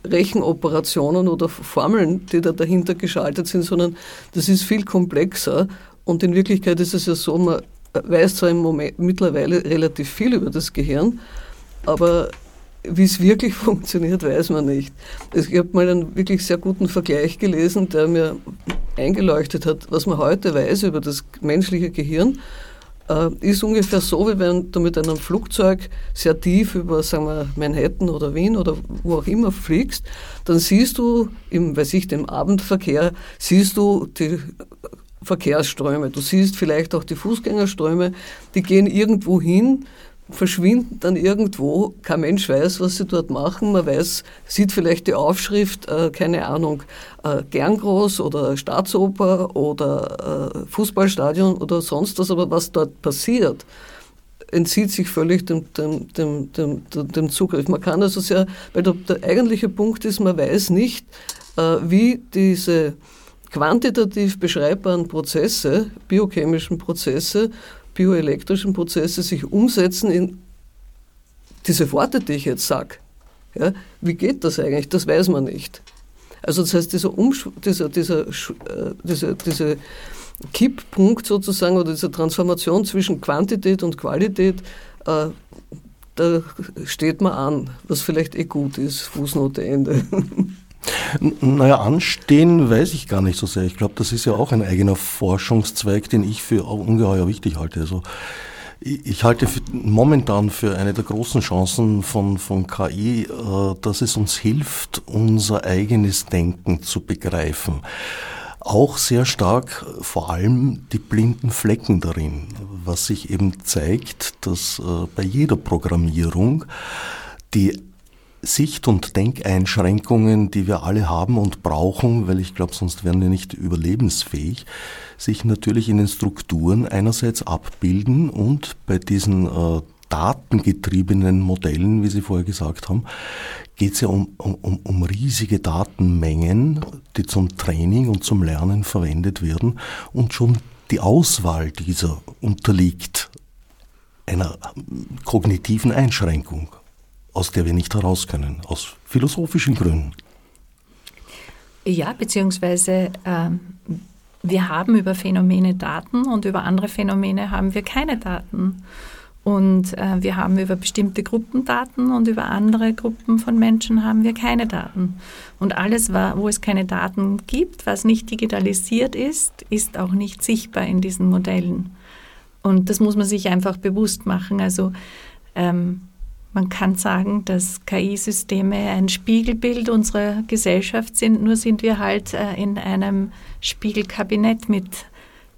Rechenoperationen 0.04 1.28
oder 1.28 1.48
Formeln, 1.48 2.26
die 2.26 2.40
da 2.40 2.52
dahinter 2.52 2.94
geschaltet 2.94 3.46
sind, 3.48 3.62
sondern 3.62 3.96
das 4.34 4.48
ist 4.48 4.62
viel 4.62 4.84
komplexer. 4.84 5.68
Und 6.04 6.22
in 6.22 6.34
Wirklichkeit 6.34 6.80
ist 6.80 6.94
es 6.94 7.06
ja 7.06 7.14
so, 7.14 7.36
man 7.38 7.62
weiß 7.92 8.36
zwar 8.36 8.50
im 8.50 8.58
Moment 8.58 8.98
mittlerweile 8.98 9.64
relativ 9.64 10.08
viel 10.08 10.34
über 10.34 10.50
das 10.50 10.72
Gehirn, 10.72 11.20
aber 11.84 12.30
wie 12.84 13.04
es 13.04 13.20
wirklich 13.20 13.54
funktioniert, 13.68 14.22
weiß 14.22 14.50
man 14.50 14.66
nicht. 14.66 14.92
Ich 15.34 15.56
habe 15.56 15.68
mal 15.72 15.88
einen 15.88 16.16
wirklich 16.16 16.44
sehr 16.44 16.58
guten 16.58 16.88
Vergleich 16.88 17.38
gelesen, 17.38 17.88
der 17.88 18.08
mir 18.08 18.36
eingeleuchtet 18.96 19.66
hat, 19.66 19.86
was 19.90 20.06
man 20.06 20.18
heute 20.18 20.54
weiß 20.54 20.82
über 20.84 21.00
das 21.00 21.24
menschliche 21.40 21.90
Gehirn 21.90 22.38
äh, 23.08 23.30
ist 23.40 23.62
ungefähr 23.62 24.00
so, 24.00 24.28
wie 24.28 24.38
wenn 24.38 24.70
du 24.70 24.80
mit 24.80 24.96
einem 24.96 25.16
Flugzeug 25.16 25.88
sehr 26.14 26.40
tief 26.40 26.74
über 26.74 27.02
sagen 27.02 27.26
wir, 27.26 27.48
Manhattan 27.56 28.08
oder 28.08 28.34
Wien 28.34 28.56
oder 28.56 28.76
wo 29.02 29.16
auch 29.16 29.26
immer 29.26 29.52
fliegst, 29.52 30.04
dann 30.44 30.58
siehst 30.58 30.98
du 30.98 31.28
im, 31.50 31.76
weiß 31.76 31.94
ich, 31.94 32.08
dem 32.08 32.28
Abendverkehr, 32.28 33.12
siehst 33.38 33.76
du 33.76 34.06
die 34.06 34.38
Verkehrsströme. 35.22 36.10
Du 36.10 36.20
siehst 36.20 36.56
vielleicht 36.56 36.94
auch 36.94 37.04
die 37.04 37.14
Fußgängerströme, 37.14 38.12
die 38.54 38.62
gehen 38.62 38.86
irgendwo 38.86 39.40
hin, 39.40 39.86
verschwinden 40.32 40.98
dann 41.00 41.16
irgendwo. 41.16 41.94
Kein 42.02 42.20
Mensch 42.20 42.48
weiß, 42.48 42.80
was 42.80 42.96
sie 42.96 43.04
dort 43.04 43.30
machen. 43.30 43.72
Man 43.72 43.86
weiß, 43.86 44.24
sieht 44.46 44.72
vielleicht 44.72 45.06
die 45.06 45.14
Aufschrift, 45.14 45.88
äh, 45.88 46.10
keine 46.10 46.46
Ahnung, 46.46 46.82
äh, 47.22 47.42
Gerngroß 47.50 48.20
oder 48.20 48.56
Staatsoper 48.56 49.54
oder 49.54 50.52
äh, 50.54 50.66
Fußballstadion 50.70 51.56
oder 51.56 51.80
sonst 51.82 52.18
was, 52.18 52.30
aber 52.30 52.50
was 52.50 52.72
dort 52.72 53.00
passiert, 53.02 53.64
entzieht 54.50 54.90
sich 54.90 55.08
völlig 55.08 55.46
dem, 55.46 55.72
dem, 55.74 56.12
dem, 56.12 56.52
dem, 56.52 56.82
dem 56.90 57.30
Zugriff. 57.30 57.68
Man 57.68 57.80
kann 57.80 58.02
also 58.02 58.20
sehr, 58.20 58.46
weil 58.72 58.82
der, 58.82 58.94
der 58.94 59.22
eigentliche 59.24 59.68
Punkt 59.68 60.04
ist, 60.04 60.20
man 60.20 60.36
weiß 60.36 60.70
nicht, 60.70 61.06
äh, 61.56 61.76
wie 61.82 62.22
diese 62.32 62.94
quantitativ 63.50 64.40
beschreibbaren 64.40 65.08
Prozesse, 65.08 65.90
biochemischen 66.08 66.78
Prozesse, 66.78 67.50
bioelektrischen 67.94 68.72
Prozesse 68.72 69.22
sich 69.22 69.44
umsetzen 69.44 70.10
in 70.10 70.38
diese 71.66 71.90
Worte, 71.92 72.20
die 72.20 72.32
ich 72.34 72.44
jetzt 72.44 72.66
sage. 72.66 72.96
Ja, 73.54 73.72
wie 74.00 74.14
geht 74.14 74.44
das 74.44 74.58
eigentlich? 74.58 74.88
Das 74.88 75.06
weiß 75.06 75.28
man 75.28 75.44
nicht. 75.44 75.82
Also 76.42 76.62
das 76.62 76.74
heißt, 76.74 76.92
dieser, 76.92 77.16
Umsch 77.16 77.48
dieser, 77.64 77.88
dieser, 77.88 78.26
äh, 78.26 78.94
dieser, 79.04 79.34
dieser 79.34 79.76
Kipppunkt 80.52 81.26
sozusagen 81.26 81.76
oder 81.76 81.92
diese 81.92 82.10
Transformation 82.10 82.84
zwischen 82.84 83.20
Quantität 83.20 83.82
und 83.82 83.96
Qualität, 83.96 84.60
äh, 85.06 85.26
da 86.14 86.42
steht 86.84 87.20
man 87.20 87.32
an, 87.32 87.70
was 87.84 88.02
vielleicht 88.02 88.34
eh 88.34 88.44
gut 88.44 88.76
ist, 88.78 89.00
Fußnote 89.02 89.64
Ende. 89.64 90.04
Naja, 91.40 91.76
anstehen 91.80 92.70
weiß 92.70 92.94
ich 92.94 93.08
gar 93.08 93.22
nicht 93.22 93.38
so 93.38 93.46
sehr. 93.46 93.64
Ich 93.64 93.76
glaube, 93.76 93.94
das 93.96 94.12
ist 94.12 94.24
ja 94.24 94.32
auch 94.32 94.52
ein 94.52 94.62
eigener 94.62 94.96
Forschungszweig, 94.96 96.08
den 96.08 96.24
ich 96.24 96.42
für 96.42 96.64
ungeheuer 96.64 97.26
wichtig 97.26 97.56
halte. 97.56 97.80
Also 97.80 98.02
ich 98.84 99.22
halte 99.22 99.46
momentan 99.70 100.50
für 100.50 100.76
eine 100.76 100.92
der 100.92 101.04
großen 101.04 101.40
Chancen 101.40 102.02
von, 102.02 102.38
von 102.38 102.66
KI, 102.66 103.22
äh, 103.22 103.74
dass 103.80 104.00
es 104.00 104.16
uns 104.16 104.36
hilft, 104.36 105.02
unser 105.06 105.64
eigenes 105.64 106.26
Denken 106.26 106.82
zu 106.82 107.00
begreifen. 107.00 107.82
Auch 108.58 108.96
sehr 108.98 109.24
stark 109.24 109.84
vor 110.00 110.30
allem 110.30 110.86
die 110.92 110.98
blinden 110.98 111.50
Flecken 111.50 112.00
darin, 112.00 112.48
was 112.84 113.06
sich 113.06 113.30
eben 113.30 113.64
zeigt, 113.64 114.46
dass 114.46 114.80
äh, 114.80 115.06
bei 115.14 115.22
jeder 115.22 115.56
Programmierung 115.56 116.64
die 117.54 117.82
Sicht- 118.42 118.88
und 118.88 119.16
Denkeinschränkungen, 119.16 120.50
die 120.50 120.66
wir 120.66 120.82
alle 120.82 121.08
haben 121.08 121.38
und 121.38 121.62
brauchen, 121.62 122.26
weil 122.26 122.40
ich 122.40 122.56
glaube, 122.56 122.74
sonst 122.74 123.04
wären 123.04 123.20
wir 123.20 123.28
nicht 123.28 123.54
überlebensfähig, 123.54 124.66
sich 125.16 125.44
natürlich 125.44 125.88
in 125.88 125.98
den 125.98 126.08
Strukturen 126.08 126.86
einerseits 126.86 127.42
abbilden 127.44 128.30
und 128.30 128.76
bei 128.86 128.98
diesen 128.98 129.46
äh, 129.46 129.80
datengetriebenen 130.08 131.40
Modellen, 131.40 132.02
wie 132.02 132.08
Sie 132.08 132.20
vorher 132.20 132.44
gesagt 132.44 132.88
haben, 132.88 133.04
geht 133.76 133.94
es 133.94 134.00
ja 134.00 134.08
um, 134.08 134.34
um, 134.36 134.80
um 134.82 135.02
riesige 135.04 135.60
Datenmengen, 135.60 136.84
die 137.16 137.22
zum 137.22 137.56
Training 137.56 138.08
und 138.08 138.24
zum 138.24 138.42
Lernen 138.42 138.82
verwendet 138.82 139.40
werden 139.40 139.78
und 140.12 140.34
schon 140.34 140.58
die 140.90 141.00
Auswahl 141.00 141.70
dieser 141.70 142.20
unterliegt 142.40 143.30
einer 144.26 144.58
kognitiven 145.24 145.92
Einschränkung 145.92 146.68
aus 147.32 147.50
der 147.50 147.64
wir 147.64 147.72
nicht 147.72 147.94
heraus 147.94 148.26
können, 148.26 148.60
aus 148.66 148.94
philosophischen 149.04 149.74
Gründen. 149.74 150.12
Ja, 151.84 152.12
beziehungsweise 152.12 153.10
ähm, 153.24 153.60
wir 154.42 154.68
haben 154.68 154.96
über 154.96 155.14
Phänomene 155.14 155.74
Daten 155.74 156.26
und 156.26 156.44
über 156.44 156.62
andere 156.62 156.88
Phänomene 156.88 157.50
haben 157.50 157.74
wir 157.74 157.82
keine 157.82 158.18
Daten. 158.18 158.82
Und 159.44 159.98
äh, 159.98 160.22
wir 160.22 160.36
haben 160.36 160.56
über 160.58 160.76
bestimmte 160.76 161.24
Gruppen 161.24 161.64
Daten 161.64 162.12
und 162.12 162.28
über 162.28 162.44
andere 162.44 162.92
Gruppen 162.92 163.40
von 163.40 163.58
Menschen 163.58 164.04
haben 164.04 164.22
wir 164.22 164.34
keine 164.34 164.68
Daten. 164.68 165.14
Und 165.58 165.76
alles, 165.76 166.12
wo 166.12 166.48
es 166.48 166.60
keine 166.60 166.84
Daten 166.84 167.38
gibt, 167.48 167.86
was 167.86 168.04
nicht 168.04 168.30
digitalisiert 168.30 169.16
ist, 169.16 169.64
ist 169.68 169.98
auch 169.98 170.12
nicht 170.12 170.44
sichtbar 170.44 170.86
in 170.86 171.00
diesen 171.00 171.28
Modellen. 171.28 171.90
Und 172.62 172.88
das 172.88 173.00
muss 173.00 173.16
man 173.16 173.26
sich 173.26 173.48
einfach 173.48 173.76
bewusst 173.76 174.26
machen. 174.26 174.60
Also 174.60 174.92
ähm, 175.56 176.02
man 176.54 176.68
kann 176.68 176.96
sagen, 176.96 177.44
dass 177.44 177.84
KI-Systeme 177.86 178.76
ein 178.76 179.08
Spiegelbild 179.08 179.88
unserer 179.88 180.42
Gesellschaft 180.46 181.16
sind, 181.16 181.42
nur 181.42 181.56
sind 181.56 181.82
wir 181.82 181.98
halt 181.98 182.34
äh, 182.34 182.54
in 182.54 182.78
einem 182.78 183.32
Spiegelkabinett 183.60 184.68
mit 184.68 185.06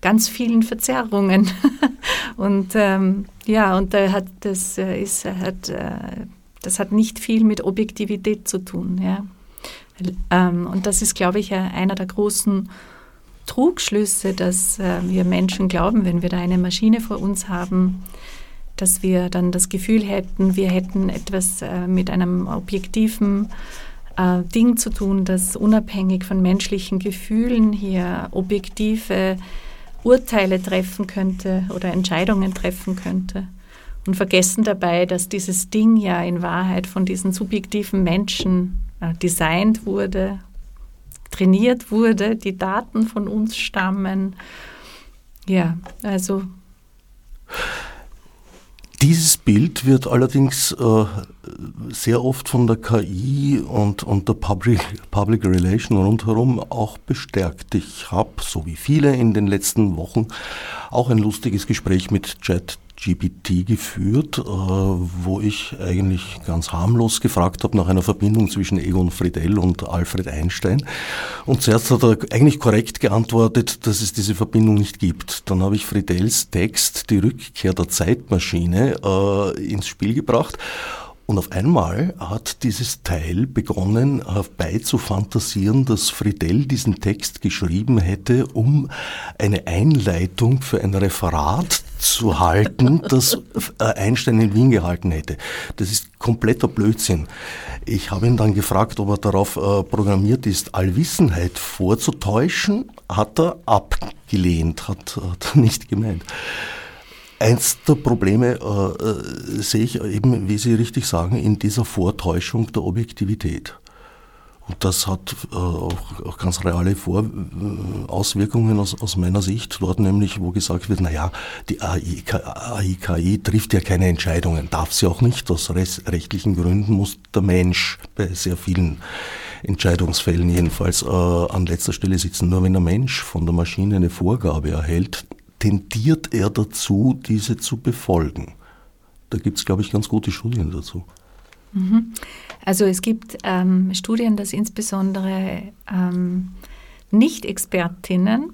ganz 0.00 0.28
vielen 0.28 0.62
Verzerrungen. 0.62 1.50
und 2.36 2.72
ähm, 2.74 3.24
ja, 3.44 3.76
und 3.76 3.92
da 3.92 4.12
hat 4.12 4.26
das 4.40 4.78
äh, 4.78 5.02
ist 5.02 5.24
hat 5.24 5.68
äh, 5.68 6.26
das 6.62 6.78
hat 6.78 6.92
nicht 6.92 7.18
viel 7.18 7.44
mit 7.44 7.62
Objektivität 7.62 8.46
zu 8.46 8.58
tun, 8.58 9.00
ja. 9.02 9.24
Ähm, 10.30 10.66
und 10.66 10.86
das 10.86 11.02
ist, 11.02 11.14
glaube 11.14 11.38
ich, 11.38 11.52
einer 11.52 11.94
der 11.94 12.06
großen 12.06 12.68
Trugschlüsse, 13.46 14.32
dass 14.32 14.78
wir 14.78 15.24
Menschen 15.24 15.68
glauben, 15.68 16.06
wenn 16.06 16.22
wir 16.22 16.30
da 16.30 16.38
eine 16.38 16.56
Maschine 16.56 17.00
vor 17.00 17.20
uns 17.20 17.48
haben, 17.48 18.02
dass 18.76 19.02
wir 19.02 19.28
dann 19.28 19.52
das 19.52 19.68
Gefühl 19.68 20.02
hätten, 20.04 20.56
wir 20.56 20.68
hätten 20.70 21.08
etwas 21.08 21.62
äh, 21.62 21.86
mit 21.86 22.10
einem 22.10 22.48
objektiven 22.48 23.48
äh, 24.16 24.42
Ding 24.42 24.76
zu 24.76 24.90
tun, 24.90 25.24
das 25.24 25.56
unabhängig 25.56 26.24
von 26.24 26.42
menschlichen 26.42 26.98
Gefühlen 26.98 27.72
hier 27.72 28.28
objektive 28.32 29.36
Urteile 30.02 30.62
treffen 30.62 31.06
könnte 31.06 31.64
oder 31.74 31.92
Entscheidungen 31.92 32.52
treffen 32.54 32.96
könnte. 32.96 33.48
Und 34.06 34.16
vergessen 34.16 34.64
dabei, 34.64 35.06
dass 35.06 35.30
dieses 35.30 35.70
Ding 35.70 35.96
ja 35.96 36.22
in 36.22 36.42
Wahrheit 36.42 36.86
von 36.86 37.06
diesen 37.06 37.32
subjektiven 37.32 38.02
Menschen 38.02 38.80
äh, 39.00 39.14
designt 39.14 39.86
wurde, 39.86 40.40
trainiert 41.30 41.90
wurde, 41.90 42.36
die 42.36 42.58
Daten 42.58 43.06
von 43.06 43.28
uns 43.28 43.56
stammen. 43.56 44.36
Ja, 45.46 45.78
also 46.02 46.42
dieses 49.04 49.36
Bild 49.36 49.84
wird 49.84 50.06
allerdings 50.06 50.72
äh, 50.72 51.04
sehr 51.90 52.24
oft 52.24 52.48
von 52.48 52.66
der 52.66 52.76
KI 52.76 53.60
und, 53.60 54.02
und 54.02 54.28
der 54.28 54.32
Public, 54.32 54.80
Public 55.10 55.44
Relation 55.44 55.98
rundherum 55.98 56.58
auch 56.58 56.96
bestärkt. 56.96 57.74
Ich 57.74 58.10
habe, 58.10 58.30
so 58.40 58.64
wie 58.64 58.76
viele 58.76 59.14
in 59.14 59.34
den 59.34 59.46
letzten 59.46 59.98
Wochen, 59.98 60.28
auch 60.90 61.10
ein 61.10 61.18
lustiges 61.18 61.66
Gespräch 61.66 62.10
mit 62.10 62.40
Chat 62.40 62.78
GPT 62.96 63.66
geführt, 63.66 64.38
äh, 64.38 64.42
wo 64.44 65.40
ich 65.40 65.76
eigentlich 65.80 66.40
ganz 66.46 66.72
harmlos 66.72 67.20
gefragt 67.20 67.64
habe 67.64 67.76
nach 67.76 67.88
einer 67.88 68.02
Verbindung 68.02 68.50
zwischen 68.50 68.78
Egon 68.78 69.10
Friedel 69.10 69.58
und 69.58 69.88
Alfred 69.88 70.28
Einstein. 70.28 70.84
Und 71.46 71.62
zuerst 71.62 71.90
hat 71.90 72.02
er 72.02 72.16
eigentlich 72.30 72.58
korrekt 72.58 73.00
geantwortet, 73.00 73.86
dass 73.86 74.00
es 74.00 74.12
diese 74.12 74.34
Verbindung 74.34 74.74
nicht 74.74 74.98
gibt. 74.98 75.50
Dann 75.50 75.62
habe 75.62 75.76
ich 75.76 75.86
Friedels 75.86 76.50
Text 76.50 77.10
Die 77.10 77.18
Rückkehr 77.18 77.74
der 77.74 77.88
Zeitmaschine 77.88 78.96
äh, 79.04 79.64
ins 79.64 79.86
Spiel 79.86 80.14
gebracht 80.14 80.58
und 81.26 81.38
auf 81.38 81.52
einmal 81.52 82.14
hat 82.18 82.62
dieses 82.64 83.02
Teil 83.02 83.46
begonnen 83.46 84.22
herbeizufantasieren, 84.30 85.86
dass 85.86 86.10
Friedel 86.10 86.66
diesen 86.66 86.96
Text 86.96 87.40
geschrieben 87.40 87.98
hätte, 87.98 88.46
um 88.48 88.90
eine 89.38 89.66
Einleitung 89.66 90.60
für 90.60 90.82
ein 90.82 90.94
Referat 90.94 91.82
zu 91.98 92.40
halten, 92.40 93.00
das 93.08 93.38
äh, 93.78 93.84
Einstein 93.84 94.38
in 94.40 94.54
Wien 94.54 94.70
gehalten 94.70 95.10
hätte. 95.12 95.38
Das 95.76 95.90
ist 95.90 96.18
kompletter 96.18 96.68
Blödsinn. 96.68 97.26
Ich 97.86 98.10
habe 98.10 98.26
ihn 98.26 98.36
dann 98.36 98.52
gefragt, 98.52 99.00
ob 99.00 99.08
er 99.08 99.18
darauf 99.18 99.56
äh, 99.56 99.82
programmiert 99.82 100.46
ist, 100.46 100.74
Allwissenheit 100.74 101.58
vorzutäuschen, 101.58 102.92
hat 103.08 103.38
er 103.38 103.56
abgelehnt, 103.64 104.88
hat, 104.88 105.16
hat 105.16 105.52
er 105.54 105.60
nicht 105.60 105.88
gemeint. 105.88 106.22
Eins 107.44 107.76
der 107.86 107.96
Probleme 107.96 108.54
äh, 108.54 109.04
äh, 109.04 109.62
sehe 109.62 109.84
ich 109.84 110.02
eben, 110.02 110.48
wie 110.48 110.56
Sie 110.56 110.72
richtig 110.72 111.04
sagen, 111.04 111.36
in 111.36 111.58
dieser 111.58 111.84
Vortäuschung 111.84 112.72
der 112.72 112.82
Objektivität. 112.82 113.78
Und 114.66 114.82
das 114.82 115.06
hat 115.06 115.36
äh, 115.52 115.56
auch, 115.56 116.24
auch, 116.24 116.38
ganz 116.38 116.64
reale 116.64 116.96
Vor 116.96 117.22
äh, 117.22 118.08
Auswirkungen 118.08 118.78
aus, 118.80 118.98
aus, 118.98 119.18
meiner 119.18 119.42
Sicht. 119.42 119.76
Dort 119.82 120.00
nämlich, 120.00 120.40
wo 120.40 120.52
gesagt 120.52 120.88
wird, 120.88 121.02
naja, 121.02 121.32
die 121.68 121.82
AIKI 121.82 123.42
trifft 123.42 123.74
ja 123.74 123.80
keine 123.80 124.08
Entscheidungen, 124.08 124.70
darf 124.70 124.94
sie 124.94 125.06
auch 125.06 125.20
nicht. 125.20 125.50
Aus 125.50 125.68
rechtlichen 125.74 126.56
Gründen 126.56 126.94
muss 126.94 127.18
der 127.34 127.42
Mensch 127.42 127.98
bei 128.14 128.28
sehr 128.28 128.56
vielen 128.56 129.02
Entscheidungsfällen 129.62 130.48
jedenfalls 130.48 131.02
äh, 131.02 131.08
an 131.08 131.66
letzter 131.66 131.92
Stelle 131.92 132.18
sitzen. 132.18 132.48
Nur 132.48 132.62
wenn 132.62 132.72
der 132.72 132.80
Mensch 132.80 133.22
von 133.22 133.44
der 133.44 133.54
Maschine 133.54 133.96
eine 133.96 134.08
Vorgabe 134.08 134.70
erhält, 134.70 135.26
tendiert 135.64 136.34
er 136.34 136.50
dazu, 136.50 137.18
diese 137.26 137.56
zu 137.56 137.78
befolgen. 137.78 138.52
Da 139.30 139.38
gibt 139.38 139.56
es, 139.56 139.64
glaube 139.64 139.80
ich, 139.80 139.90
ganz 139.90 140.10
gute 140.10 140.30
Studien 140.30 140.70
dazu. 140.70 141.04
Mhm. 141.72 142.12
Also 142.66 142.84
es 142.84 143.00
gibt 143.00 143.38
ähm, 143.44 143.94
Studien, 143.94 144.36
dass 144.36 144.52
insbesondere 144.52 145.62
ähm, 145.90 146.50
Nicht-Expertinnen 147.10 148.52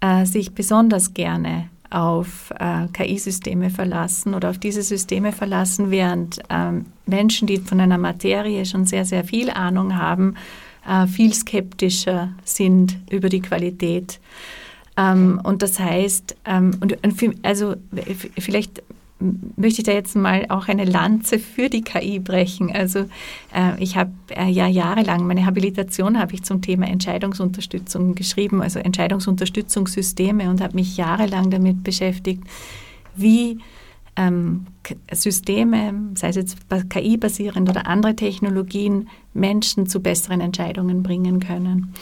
äh, 0.00 0.24
sich 0.24 0.54
besonders 0.54 1.12
gerne 1.12 1.68
auf 1.90 2.50
äh, 2.58 2.88
KI-Systeme 2.94 3.68
verlassen 3.68 4.32
oder 4.32 4.48
auf 4.48 4.56
diese 4.56 4.82
Systeme 4.82 5.30
verlassen, 5.30 5.90
während 5.90 6.40
ähm, 6.48 6.86
Menschen, 7.04 7.46
die 7.46 7.58
von 7.58 7.80
einer 7.80 7.98
Materie 7.98 8.64
schon 8.64 8.86
sehr, 8.86 9.04
sehr 9.04 9.24
viel 9.24 9.50
Ahnung 9.50 9.94
haben, 9.94 10.36
äh, 10.88 11.06
viel 11.06 11.34
skeptischer 11.34 12.32
sind 12.44 12.96
über 13.10 13.28
die 13.28 13.42
Qualität. 13.42 14.20
Ähm, 14.96 15.40
und 15.42 15.62
das 15.62 15.78
heißt, 15.78 16.36
ähm, 16.44 16.72
und, 16.80 16.96
also 17.42 17.74
vielleicht 18.38 18.82
möchte 19.56 19.80
ich 19.80 19.86
da 19.86 19.92
jetzt 19.92 20.16
mal 20.16 20.46
auch 20.48 20.68
eine 20.68 20.84
Lanze 20.84 21.38
für 21.38 21.68
die 21.68 21.82
KI 21.82 22.18
brechen. 22.18 22.72
Also 22.72 23.00
äh, 23.54 23.78
ich 23.78 23.96
habe 23.96 24.12
äh, 24.28 24.48
ja 24.48 24.66
jahrelang, 24.66 25.26
meine 25.26 25.46
Habilitation 25.46 26.18
habe 26.18 26.34
ich 26.34 26.42
zum 26.42 26.60
Thema 26.62 26.86
Entscheidungsunterstützung 26.86 28.14
geschrieben, 28.14 28.62
also 28.62 28.80
Entscheidungsunterstützungssysteme 28.80 30.50
und 30.50 30.60
habe 30.60 30.74
mich 30.74 30.96
jahrelang 30.96 31.50
damit 31.50 31.84
beschäftigt, 31.84 32.42
wie 33.16 33.58
ähm, 34.16 34.66
Systeme, 35.12 35.94
sei 36.14 36.28
es 36.28 36.36
jetzt 36.36 36.58
KI-basierend 36.90 37.68
oder 37.68 37.86
andere 37.86 38.14
Technologien, 38.14 39.08
Menschen 39.32 39.86
zu 39.86 40.00
besseren 40.00 40.40
Entscheidungen 40.40 41.02
bringen 41.02 41.40
können. 41.40 41.94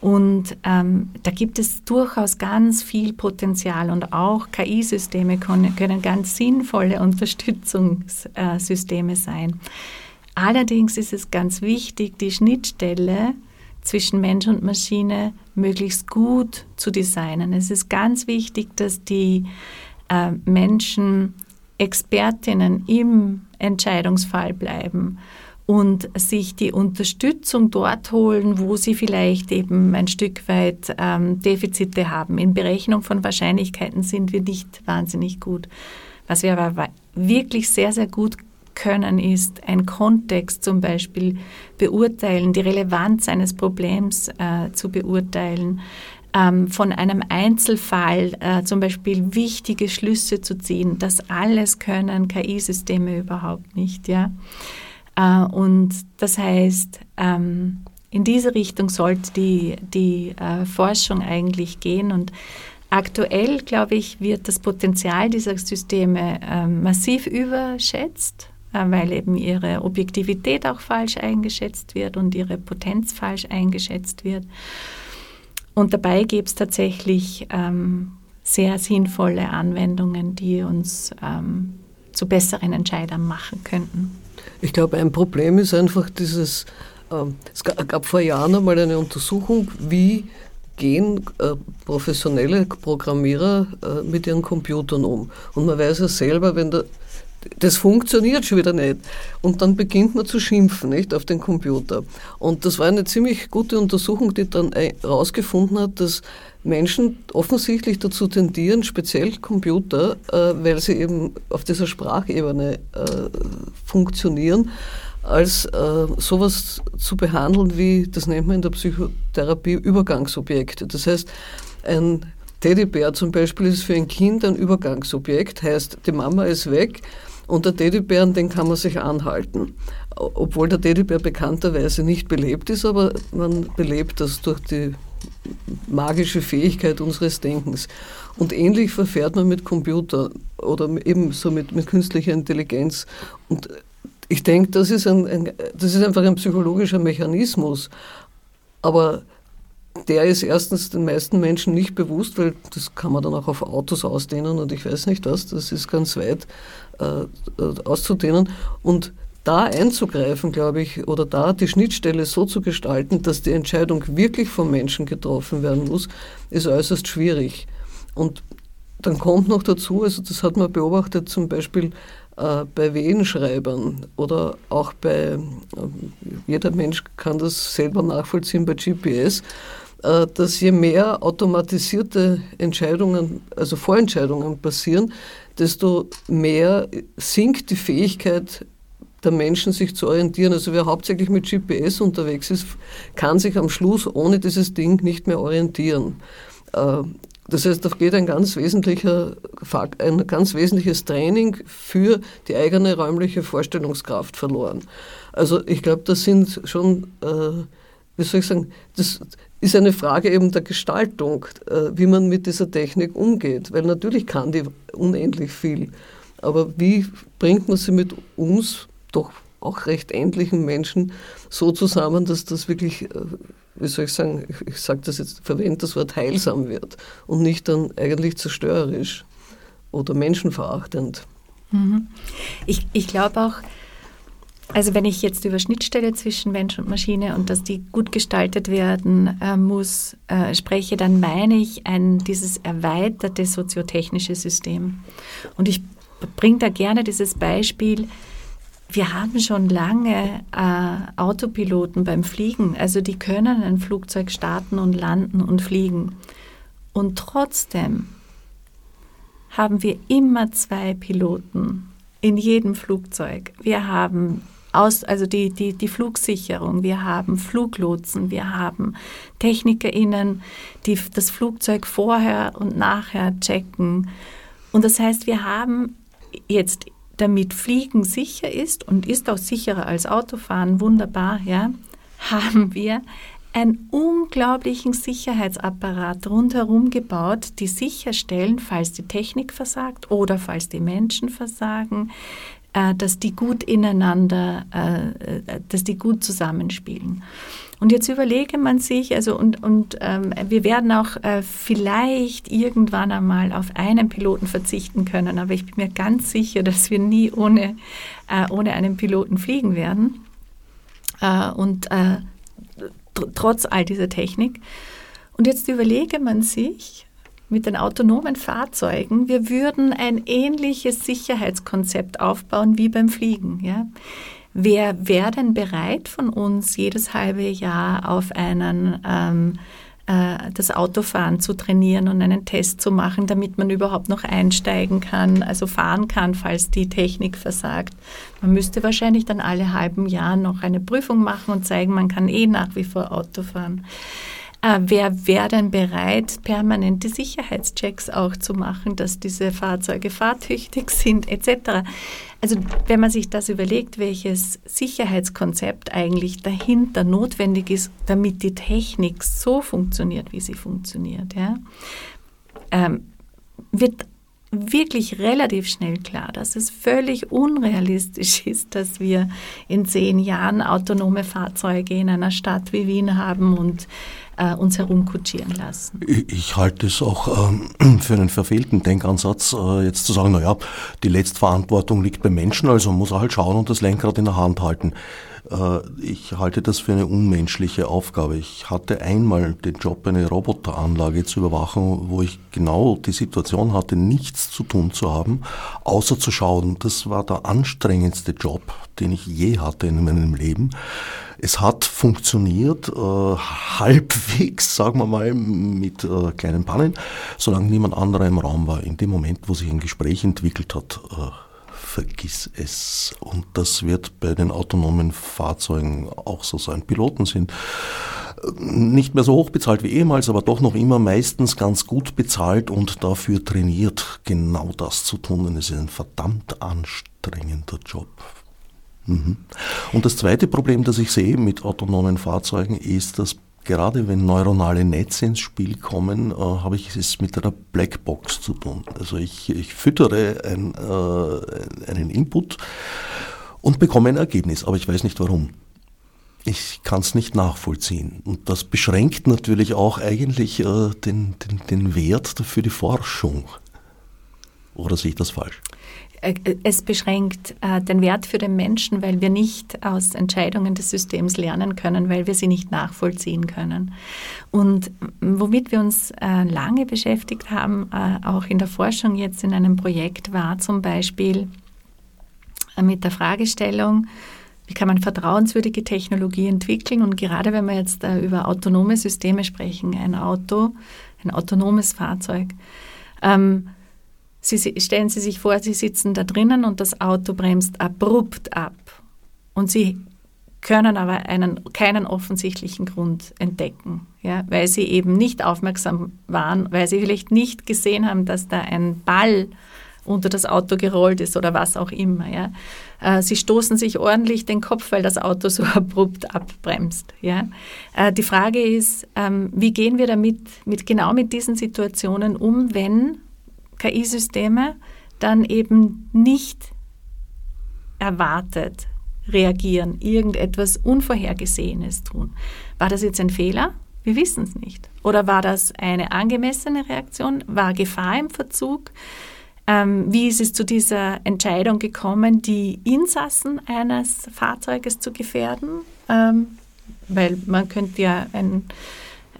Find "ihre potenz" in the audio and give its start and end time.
72.34-73.12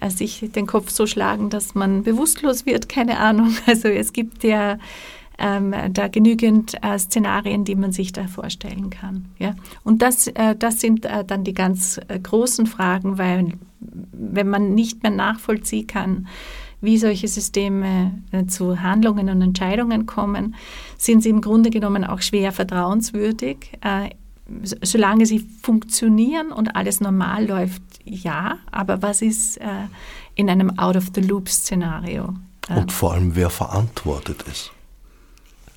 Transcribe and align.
sich 0.07 0.49
den 0.55 0.67
Kopf 0.67 0.89
so 0.89 1.05
schlagen, 1.07 1.49
dass 1.49 1.75
man 1.75 2.03
bewusstlos 2.03 2.65
wird, 2.65 2.89
keine 2.89 3.19
Ahnung. 3.19 3.55
Also 3.67 3.87
es 3.87 4.13
gibt 4.13 4.43
ja 4.43 4.77
ähm, 5.37 5.73
da 5.91 6.07
genügend 6.07 6.75
äh, 6.83 6.97
Szenarien, 6.99 7.65
die 7.65 7.75
man 7.75 7.91
sich 7.91 8.11
da 8.11 8.27
vorstellen 8.27 8.89
kann. 8.89 9.25
Ja? 9.37 9.55
Und 9.83 10.01
das, 10.01 10.27
äh, 10.27 10.55
das 10.55 10.81
sind 10.81 11.05
äh, 11.05 11.23
dann 11.23 11.43
die 11.43 11.53
ganz 11.53 11.99
äh, 12.07 12.19
großen 12.19 12.67
Fragen, 12.67 13.17
weil 13.17 13.53
wenn 13.79 14.49
man 14.49 14.75
nicht 14.75 15.03
mehr 15.03 15.11
nachvollziehen 15.11 15.87
kann, 15.87 16.27
wie 16.81 16.97
solche 16.97 17.27
Systeme 17.27 18.19
äh, 18.31 18.45
zu 18.45 18.81
Handlungen 18.81 19.29
und 19.29 19.41
Entscheidungen 19.41 20.05
kommen, 20.05 20.55
sind 20.97 21.23
sie 21.23 21.29
im 21.29 21.41
Grunde 21.41 21.69
genommen 21.69 22.03
auch 22.03 22.21
schwer 22.21 22.51
vertrauenswürdig. 22.51 23.71
Äh, 23.81 24.09
solange 24.81 25.25
sie 25.25 25.39
funktionieren 25.39 26.51
und 26.51 26.75
alles 26.75 27.01
normal 27.01 27.45
läuft, 27.45 27.81
ja, 28.09 28.57
aber 28.71 29.01
was 29.01 29.21
ist 29.21 29.59
in 30.35 30.49
einem 30.49 30.77
Out-of-the-Loop-Szenario? 30.77 32.33
Und 32.69 32.91
vor 32.91 33.13
allem, 33.13 33.35
wer 33.35 33.49
verantwortet 33.49 34.45
es? 34.49 34.71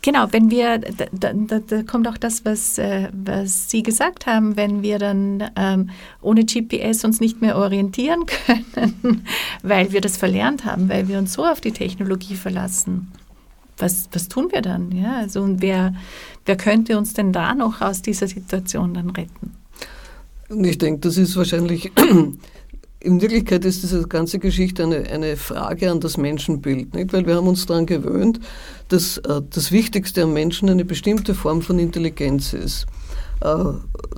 Genau, 0.02 0.26
wenn 0.32 0.50
wir, 0.50 0.78
da, 0.78 1.06
da, 1.12 1.60
da, 1.60 1.82
kommt 1.84 2.08
auch 2.08 2.18
das, 2.18 2.44
was, 2.44 2.76
äh, 2.76 3.08
was 3.12 3.70
Sie 3.70 3.84
gesagt 3.84 4.26
haben, 4.26 4.56
wenn 4.56 4.82
wir 4.82 4.98
dann 4.98 5.48
ähm, 5.54 5.90
ohne 6.20 6.44
GPS 6.44 7.04
uns 7.04 7.20
nicht 7.20 7.40
mehr 7.40 7.56
orientieren 7.56 8.26
können, 8.74 9.24
weil 9.62 9.92
wir 9.92 10.00
das 10.00 10.16
verlernt 10.16 10.64
haben, 10.64 10.88
weil 10.88 11.06
wir 11.06 11.18
uns 11.18 11.32
so 11.32 11.46
auf 11.46 11.60
die 11.60 11.70
Technologie 11.70 12.34
verlassen. 12.34 13.12
Was, 13.78 14.08
was 14.12 14.26
tun 14.28 14.48
wir 14.50 14.60
dann? 14.60 14.90
Ja, 14.90 15.18
also 15.18 15.40
und 15.40 15.62
wer, 15.62 15.94
wer 16.46 16.56
könnte 16.56 16.98
uns 16.98 17.14
denn 17.14 17.32
da 17.32 17.54
noch 17.54 17.80
aus 17.80 18.02
dieser 18.02 18.26
Situation 18.26 18.94
dann 18.94 19.10
retten? 19.10 19.52
Und 20.52 20.64
ich 20.64 20.76
denke, 20.76 21.00
das 21.00 21.16
ist 21.16 21.34
wahrscheinlich 21.36 21.90
in 23.00 23.20
Wirklichkeit 23.22 23.64
ist 23.64 23.82
diese 23.82 24.06
ganze 24.06 24.38
Geschichte 24.38 24.82
eine, 24.82 25.08
eine 25.08 25.36
Frage 25.38 25.90
an 25.90 26.00
das 26.00 26.18
Menschenbild, 26.18 26.94
nicht? 26.94 27.12
weil 27.14 27.26
wir 27.26 27.36
haben 27.36 27.48
uns 27.48 27.64
daran 27.64 27.86
gewöhnt, 27.86 28.38
dass 28.88 29.16
äh, 29.18 29.40
das 29.48 29.72
Wichtigste 29.72 30.24
am 30.24 30.34
Menschen 30.34 30.68
eine 30.68 30.84
bestimmte 30.84 31.34
Form 31.34 31.62
von 31.62 31.78
Intelligenz 31.78 32.52
ist. 32.52 32.86
Äh, 33.40 33.54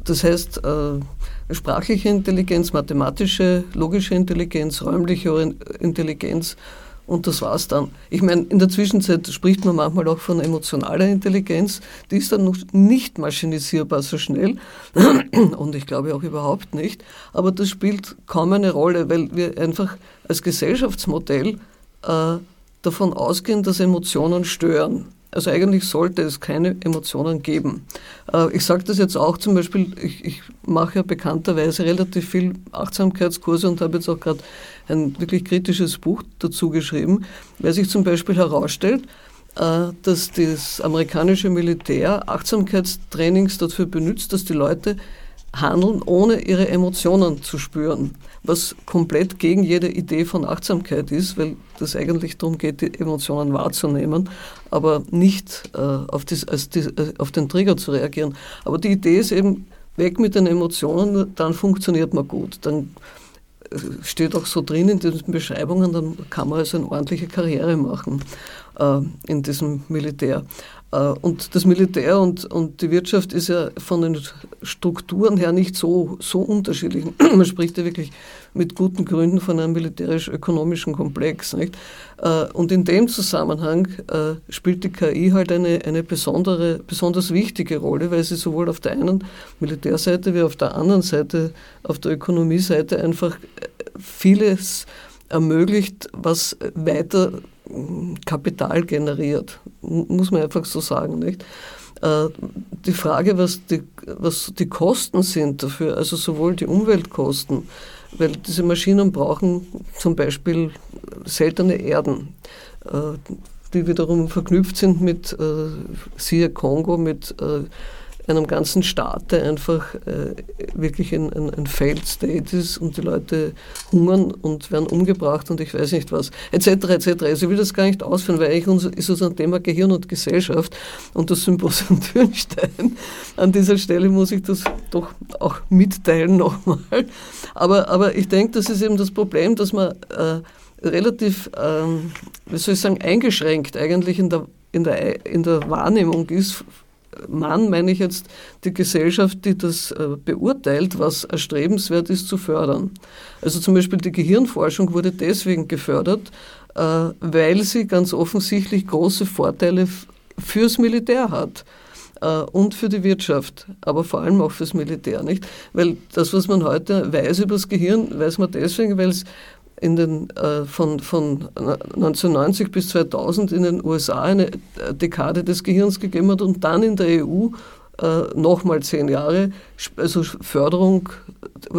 das 0.02 0.24
heißt, 0.24 0.60
äh, 0.64 1.54
sprachliche 1.54 2.08
Intelligenz, 2.08 2.72
mathematische, 2.72 3.62
logische 3.72 4.16
Intelligenz, 4.16 4.82
räumliche 4.82 5.54
Intelligenz 5.78 6.56
und 7.06 7.26
das 7.26 7.42
war's 7.42 7.68
dann. 7.68 7.90
Ich 8.08 8.22
meine, 8.22 8.42
in 8.42 8.58
der 8.58 8.68
Zwischenzeit 8.70 9.26
spricht 9.28 9.64
man 9.64 9.76
manchmal 9.76 10.08
auch 10.08 10.18
von 10.18 10.40
emotionaler 10.40 11.06
Intelligenz. 11.06 11.80
Die 12.10 12.16
ist 12.16 12.32
dann 12.32 12.44
noch 12.44 12.56
nicht 12.72 13.18
maschinisierbar 13.18 14.02
so 14.02 14.16
schnell. 14.16 14.56
Und 15.56 15.74
ich 15.74 15.86
glaube 15.86 16.14
auch 16.14 16.22
überhaupt 16.22 16.74
nicht. 16.74 17.04
Aber 17.34 17.52
das 17.52 17.68
spielt 17.68 18.16
kaum 18.26 18.54
eine 18.54 18.70
Rolle, 18.70 19.10
weil 19.10 19.28
wir 19.36 19.58
einfach 19.58 19.98
als 20.28 20.42
Gesellschaftsmodell 20.42 21.58
äh, 22.02 22.36
davon 22.80 23.12
ausgehen, 23.12 23.62
dass 23.62 23.80
Emotionen 23.80 24.46
stören. 24.46 25.06
Also 25.30 25.50
eigentlich 25.50 25.84
sollte 25.84 26.22
es 26.22 26.38
keine 26.38 26.76
Emotionen 26.84 27.42
geben. 27.42 27.84
Äh, 28.32 28.54
ich 28.56 28.64
sage 28.64 28.84
das 28.84 28.98
jetzt 28.98 29.16
auch 29.16 29.36
zum 29.36 29.54
Beispiel, 29.54 29.92
ich, 30.00 30.24
ich 30.24 30.42
mache 30.64 30.96
ja 30.96 31.02
bekannterweise 31.02 31.84
relativ 31.84 32.30
viel 32.30 32.54
Achtsamkeitskurse 32.70 33.68
und 33.68 33.80
habe 33.80 33.96
jetzt 33.96 34.08
auch 34.08 34.20
gerade 34.20 34.38
ein 34.88 35.18
wirklich 35.18 35.44
kritisches 35.44 35.98
Buch 35.98 36.22
dazu 36.38 36.70
geschrieben, 36.70 37.24
weil 37.58 37.72
sich 37.72 37.88
zum 37.88 38.04
Beispiel 38.04 38.36
herausstellt, 38.36 39.04
äh, 39.56 39.88
dass 40.02 40.30
das 40.32 40.80
amerikanische 40.80 41.50
Militär 41.50 42.28
Achtsamkeitstrainings 42.28 43.58
dafür 43.58 43.86
benutzt, 43.86 44.32
dass 44.32 44.44
die 44.44 44.52
Leute 44.52 44.96
handeln, 45.54 46.02
ohne 46.04 46.40
ihre 46.40 46.66
Emotionen 46.68 47.42
zu 47.42 47.58
spüren, 47.58 48.16
was 48.42 48.74
komplett 48.86 49.38
gegen 49.38 49.62
jede 49.62 49.88
Idee 49.88 50.24
von 50.24 50.44
Achtsamkeit 50.44 51.12
ist, 51.12 51.38
weil 51.38 51.56
das 51.78 51.94
eigentlich 51.94 52.38
darum 52.38 52.58
geht, 52.58 52.80
die 52.80 52.92
Emotionen 52.98 53.52
wahrzunehmen, 53.52 54.28
aber 54.72 55.02
nicht 55.10 55.70
äh, 55.74 55.78
auf, 55.78 56.24
das, 56.24 56.68
die, 56.70 56.80
äh, 56.80 57.14
auf 57.18 57.30
den 57.30 57.48
Trigger 57.48 57.76
zu 57.76 57.92
reagieren. 57.92 58.34
Aber 58.64 58.78
die 58.78 58.90
Idee 58.90 59.18
ist 59.18 59.30
eben, 59.30 59.66
weg 59.96 60.18
mit 60.18 60.34
den 60.34 60.46
Emotionen, 60.46 61.34
dann 61.34 61.54
funktioniert 61.54 62.14
man 62.14 62.26
gut. 62.26 62.58
Dann 62.62 62.90
steht 64.02 64.34
auch 64.34 64.46
so 64.46 64.62
drin 64.62 64.88
in 64.88 64.98
den 64.98 65.20
Beschreibungen, 65.26 65.92
dann 65.92 66.16
kann 66.30 66.48
man 66.48 66.60
also 66.60 66.78
eine 66.78 66.90
ordentliche 66.90 67.26
Karriere 67.26 67.76
machen 67.76 68.22
äh, 68.78 69.00
in 69.26 69.42
diesem 69.42 69.82
Militär. 69.88 70.44
Äh, 70.94 71.14
und 71.20 71.54
das 71.54 71.64
Militär 71.64 72.20
und, 72.20 72.44
und 72.44 72.80
die 72.80 72.90
Wirtschaft 72.90 73.32
ist 73.32 73.48
ja 73.48 73.70
von 73.78 74.02
den 74.02 74.18
Strukturen 74.62 75.36
her 75.36 75.52
nicht 75.52 75.76
so, 75.76 76.16
so 76.20 76.40
unterschiedlich. 76.40 77.04
Man 77.18 77.44
spricht 77.44 77.76
ja 77.78 77.84
wirklich 77.84 78.12
mit 78.54 78.76
guten 78.76 79.04
Gründen 79.04 79.40
von 79.40 79.58
einem 79.58 79.72
militärisch-ökonomischen 79.72 80.94
Komplex. 80.94 81.54
Nicht? 81.54 81.76
Äh, 82.22 82.44
und 82.52 82.70
in 82.70 82.84
dem 82.84 83.08
Zusammenhang 83.08 83.88
äh, 84.08 84.34
spielt 84.48 84.84
die 84.84 84.92
KI 84.92 85.30
halt 85.30 85.50
eine, 85.50 85.80
eine 85.84 86.02
besondere, 86.02 86.80
besonders 86.86 87.32
wichtige 87.32 87.78
Rolle, 87.78 88.10
weil 88.10 88.22
sie 88.22 88.36
sowohl 88.36 88.68
auf 88.68 88.80
der 88.80 88.92
einen 88.92 89.24
Militärseite 89.58 90.34
wie 90.34 90.42
auf 90.42 90.56
der 90.56 90.76
anderen 90.76 91.02
Seite, 91.02 91.52
auf 91.82 91.98
der 91.98 92.12
Ökonomieseite 92.12 93.02
einfach 93.02 93.36
vieles 93.98 94.86
ermöglicht, 95.28 96.08
was 96.12 96.56
weiter 96.74 97.32
Kapital 98.26 98.82
generiert, 98.84 99.60
muss 99.80 100.30
man 100.30 100.42
einfach 100.42 100.64
so 100.64 100.80
sagen, 100.80 101.18
nicht? 101.18 101.44
Äh, 102.02 102.28
die 102.86 102.92
Frage, 102.92 103.38
was 103.38 103.64
die, 103.66 103.82
was 104.06 104.52
die 104.58 104.68
Kosten 104.68 105.22
sind 105.22 105.62
dafür, 105.62 105.96
also 105.96 106.16
sowohl 106.16 106.56
die 106.56 106.66
Umweltkosten, 106.66 107.68
weil 108.18 108.32
diese 108.32 108.62
Maschinen 108.62 109.12
brauchen 109.12 109.66
zum 109.98 110.14
Beispiel 110.14 110.70
seltene 111.24 111.76
Erden, 111.76 112.34
äh, 112.84 113.18
die 113.72 113.86
wiederum 113.86 114.28
verknüpft 114.28 114.76
sind 114.76 115.00
mit, 115.00 115.32
äh, 115.32 115.68
siehe 116.16 116.50
Kongo, 116.50 116.96
mit 116.96 117.34
einem 118.26 118.46
ganzen 118.46 118.82
Staat, 118.82 119.32
der 119.32 119.44
einfach 119.44 119.94
äh, 120.06 120.34
wirklich 120.74 121.14
ein, 121.14 121.32
ein, 121.32 121.50
ein 121.50 121.66
Failed 121.66 122.06
State 122.06 122.56
ist 122.56 122.78
und 122.78 122.96
die 122.96 123.02
Leute 123.02 123.52
hungern 123.92 124.30
und 124.30 124.70
werden 124.70 124.86
umgebracht 124.86 125.50
und 125.50 125.60
ich 125.60 125.74
weiß 125.74 125.92
nicht 125.92 126.10
was, 126.12 126.30
etc. 126.50 126.66
etc. 126.66 127.22
Also 127.22 127.46
ich 127.46 127.50
will 127.50 127.56
das 127.56 127.74
gar 127.74 127.84
nicht 127.84 128.02
ausführen, 128.02 128.38
weil 128.38 128.50
eigentlich 128.50 128.96
ist 128.96 129.10
unser 129.10 129.34
Thema 129.34 129.60
Gehirn 129.60 129.92
und 129.92 130.08
Gesellschaft 130.08 130.76
und 131.12 131.30
das 131.30 131.44
Symposium 131.44 132.00
Dürnstein. 132.14 132.96
An 133.36 133.52
dieser 133.52 133.76
Stelle 133.76 134.08
muss 134.08 134.32
ich 134.32 134.42
das 134.42 134.64
doch 134.90 135.10
auch 135.40 135.60
mitteilen 135.68 136.36
nochmal. 136.36 136.78
Aber, 137.54 137.88
aber 137.88 138.14
ich 138.14 138.28
denke, 138.28 138.52
das 138.52 138.70
ist 138.70 138.82
eben 138.82 138.96
das 138.96 139.10
Problem, 139.10 139.54
dass 139.56 139.72
man 139.72 139.92
äh, 140.16 140.40
relativ, 140.82 141.50
ähm, 141.60 142.12
wie 142.46 142.58
soll 142.58 142.74
ich 142.74 142.80
sagen, 142.80 143.00
eingeschränkt 143.00 143.76
eigentlich 143.76 144.18
in 144.18 144.30
der, 144.30 144.46
in 144.72 144.84
der, 144.84 145.26
in 145.26 145.42
der 145.42 145.68
Wahrnehmung 145.68 146.28
ist 146.30 146.64
Mann 147.28 147.70
meine 147.70 147.90
ich 147.90 147.98
jetzt 147.98 148.26
die 148.64 148.74
Gesellschaft, 148.74 149.44
die 149.44 149.56
das 149.56 149.90
äh, 149.92 150.16
beurteilt, 150.22 150.98
was 150.98 151.24
erstrebenswert 151.24 152.10
ist 152.10 152.28
zu 152.28 152.36
fördern. 152.36 152.90
Also 153.42 153.60
zum 153.60 153.74
Beispiel 153.74 153.98
die 153.98 154.12
Gehirnforschung 154.12 154.92
wurde 154.92 155.12
deswegen 155.12 155.68
gefördert, 155.68 156.30
äh, 156.74 156.80
weil 157.20 157.62
sie 157.62 157.86
ganz 157.86 158.12
offensichtlich 158.12 158.86
große 158.86 159.26
Vorteile 159.26 159.88
fürs 160.38 160.78
Militär 160.78 161.30
hat 161.30 161.64
äh, 162.20 162.40
und 162.52 162.74
für 162.74 162.88
die 162.88 163.02
Wirtschaft, 163.02 163.66
aber 163.82 164.04
vor 164.04 164.22
allem 164.22 164.40
auch 164.40 164.50
fürs 164.50 164.74
Militär, 164.74 165.22
nicht? 165.22 165.46
Weil 165.72 165.96
das, 166.12 166.32
was 166.32 166.48
man 166.48 166.64
heute 166.64 167.12
weiß 167.12 167.40
über 167.40 167.54
das 167.54 167.68
Gehirn, 167.68 168.18
weiß 168.18 168.38
man 168.38 168.50
deswegen, 168.50 168.96
weil 168.98 169.10
es 169.10 169.24
in 169.80 169.96
den, 169.96 170.30
äh, 170.30 170.64
von, 170.64 171.00
von 171.00 171.48
1990 171.56 172.70
bis 172.70 172.88
2000 172.88 173.52
in 173.52 173.62
den 173.62 173.84
USA 173.84 174.22
eine 174.22 174.46
äh, 174.46 174.92
Dekade 174.92 175.44
des 175.44 175.64
Gehirns 175.64 176.00
gegeben 176.00 176.30
hat 176.30 176.42
und 176.42 176.62
dann 176.64 176.82
in 176.82 176.96
der 176.96 177.24
EU 177.26 177.48
äh, 178.02 178.22
nochmal 178.34 178.82
zehn 178.82 179.08
Jahre, 179.08 179.52
also 179.96 180.22
Förderung, 180.22 181.10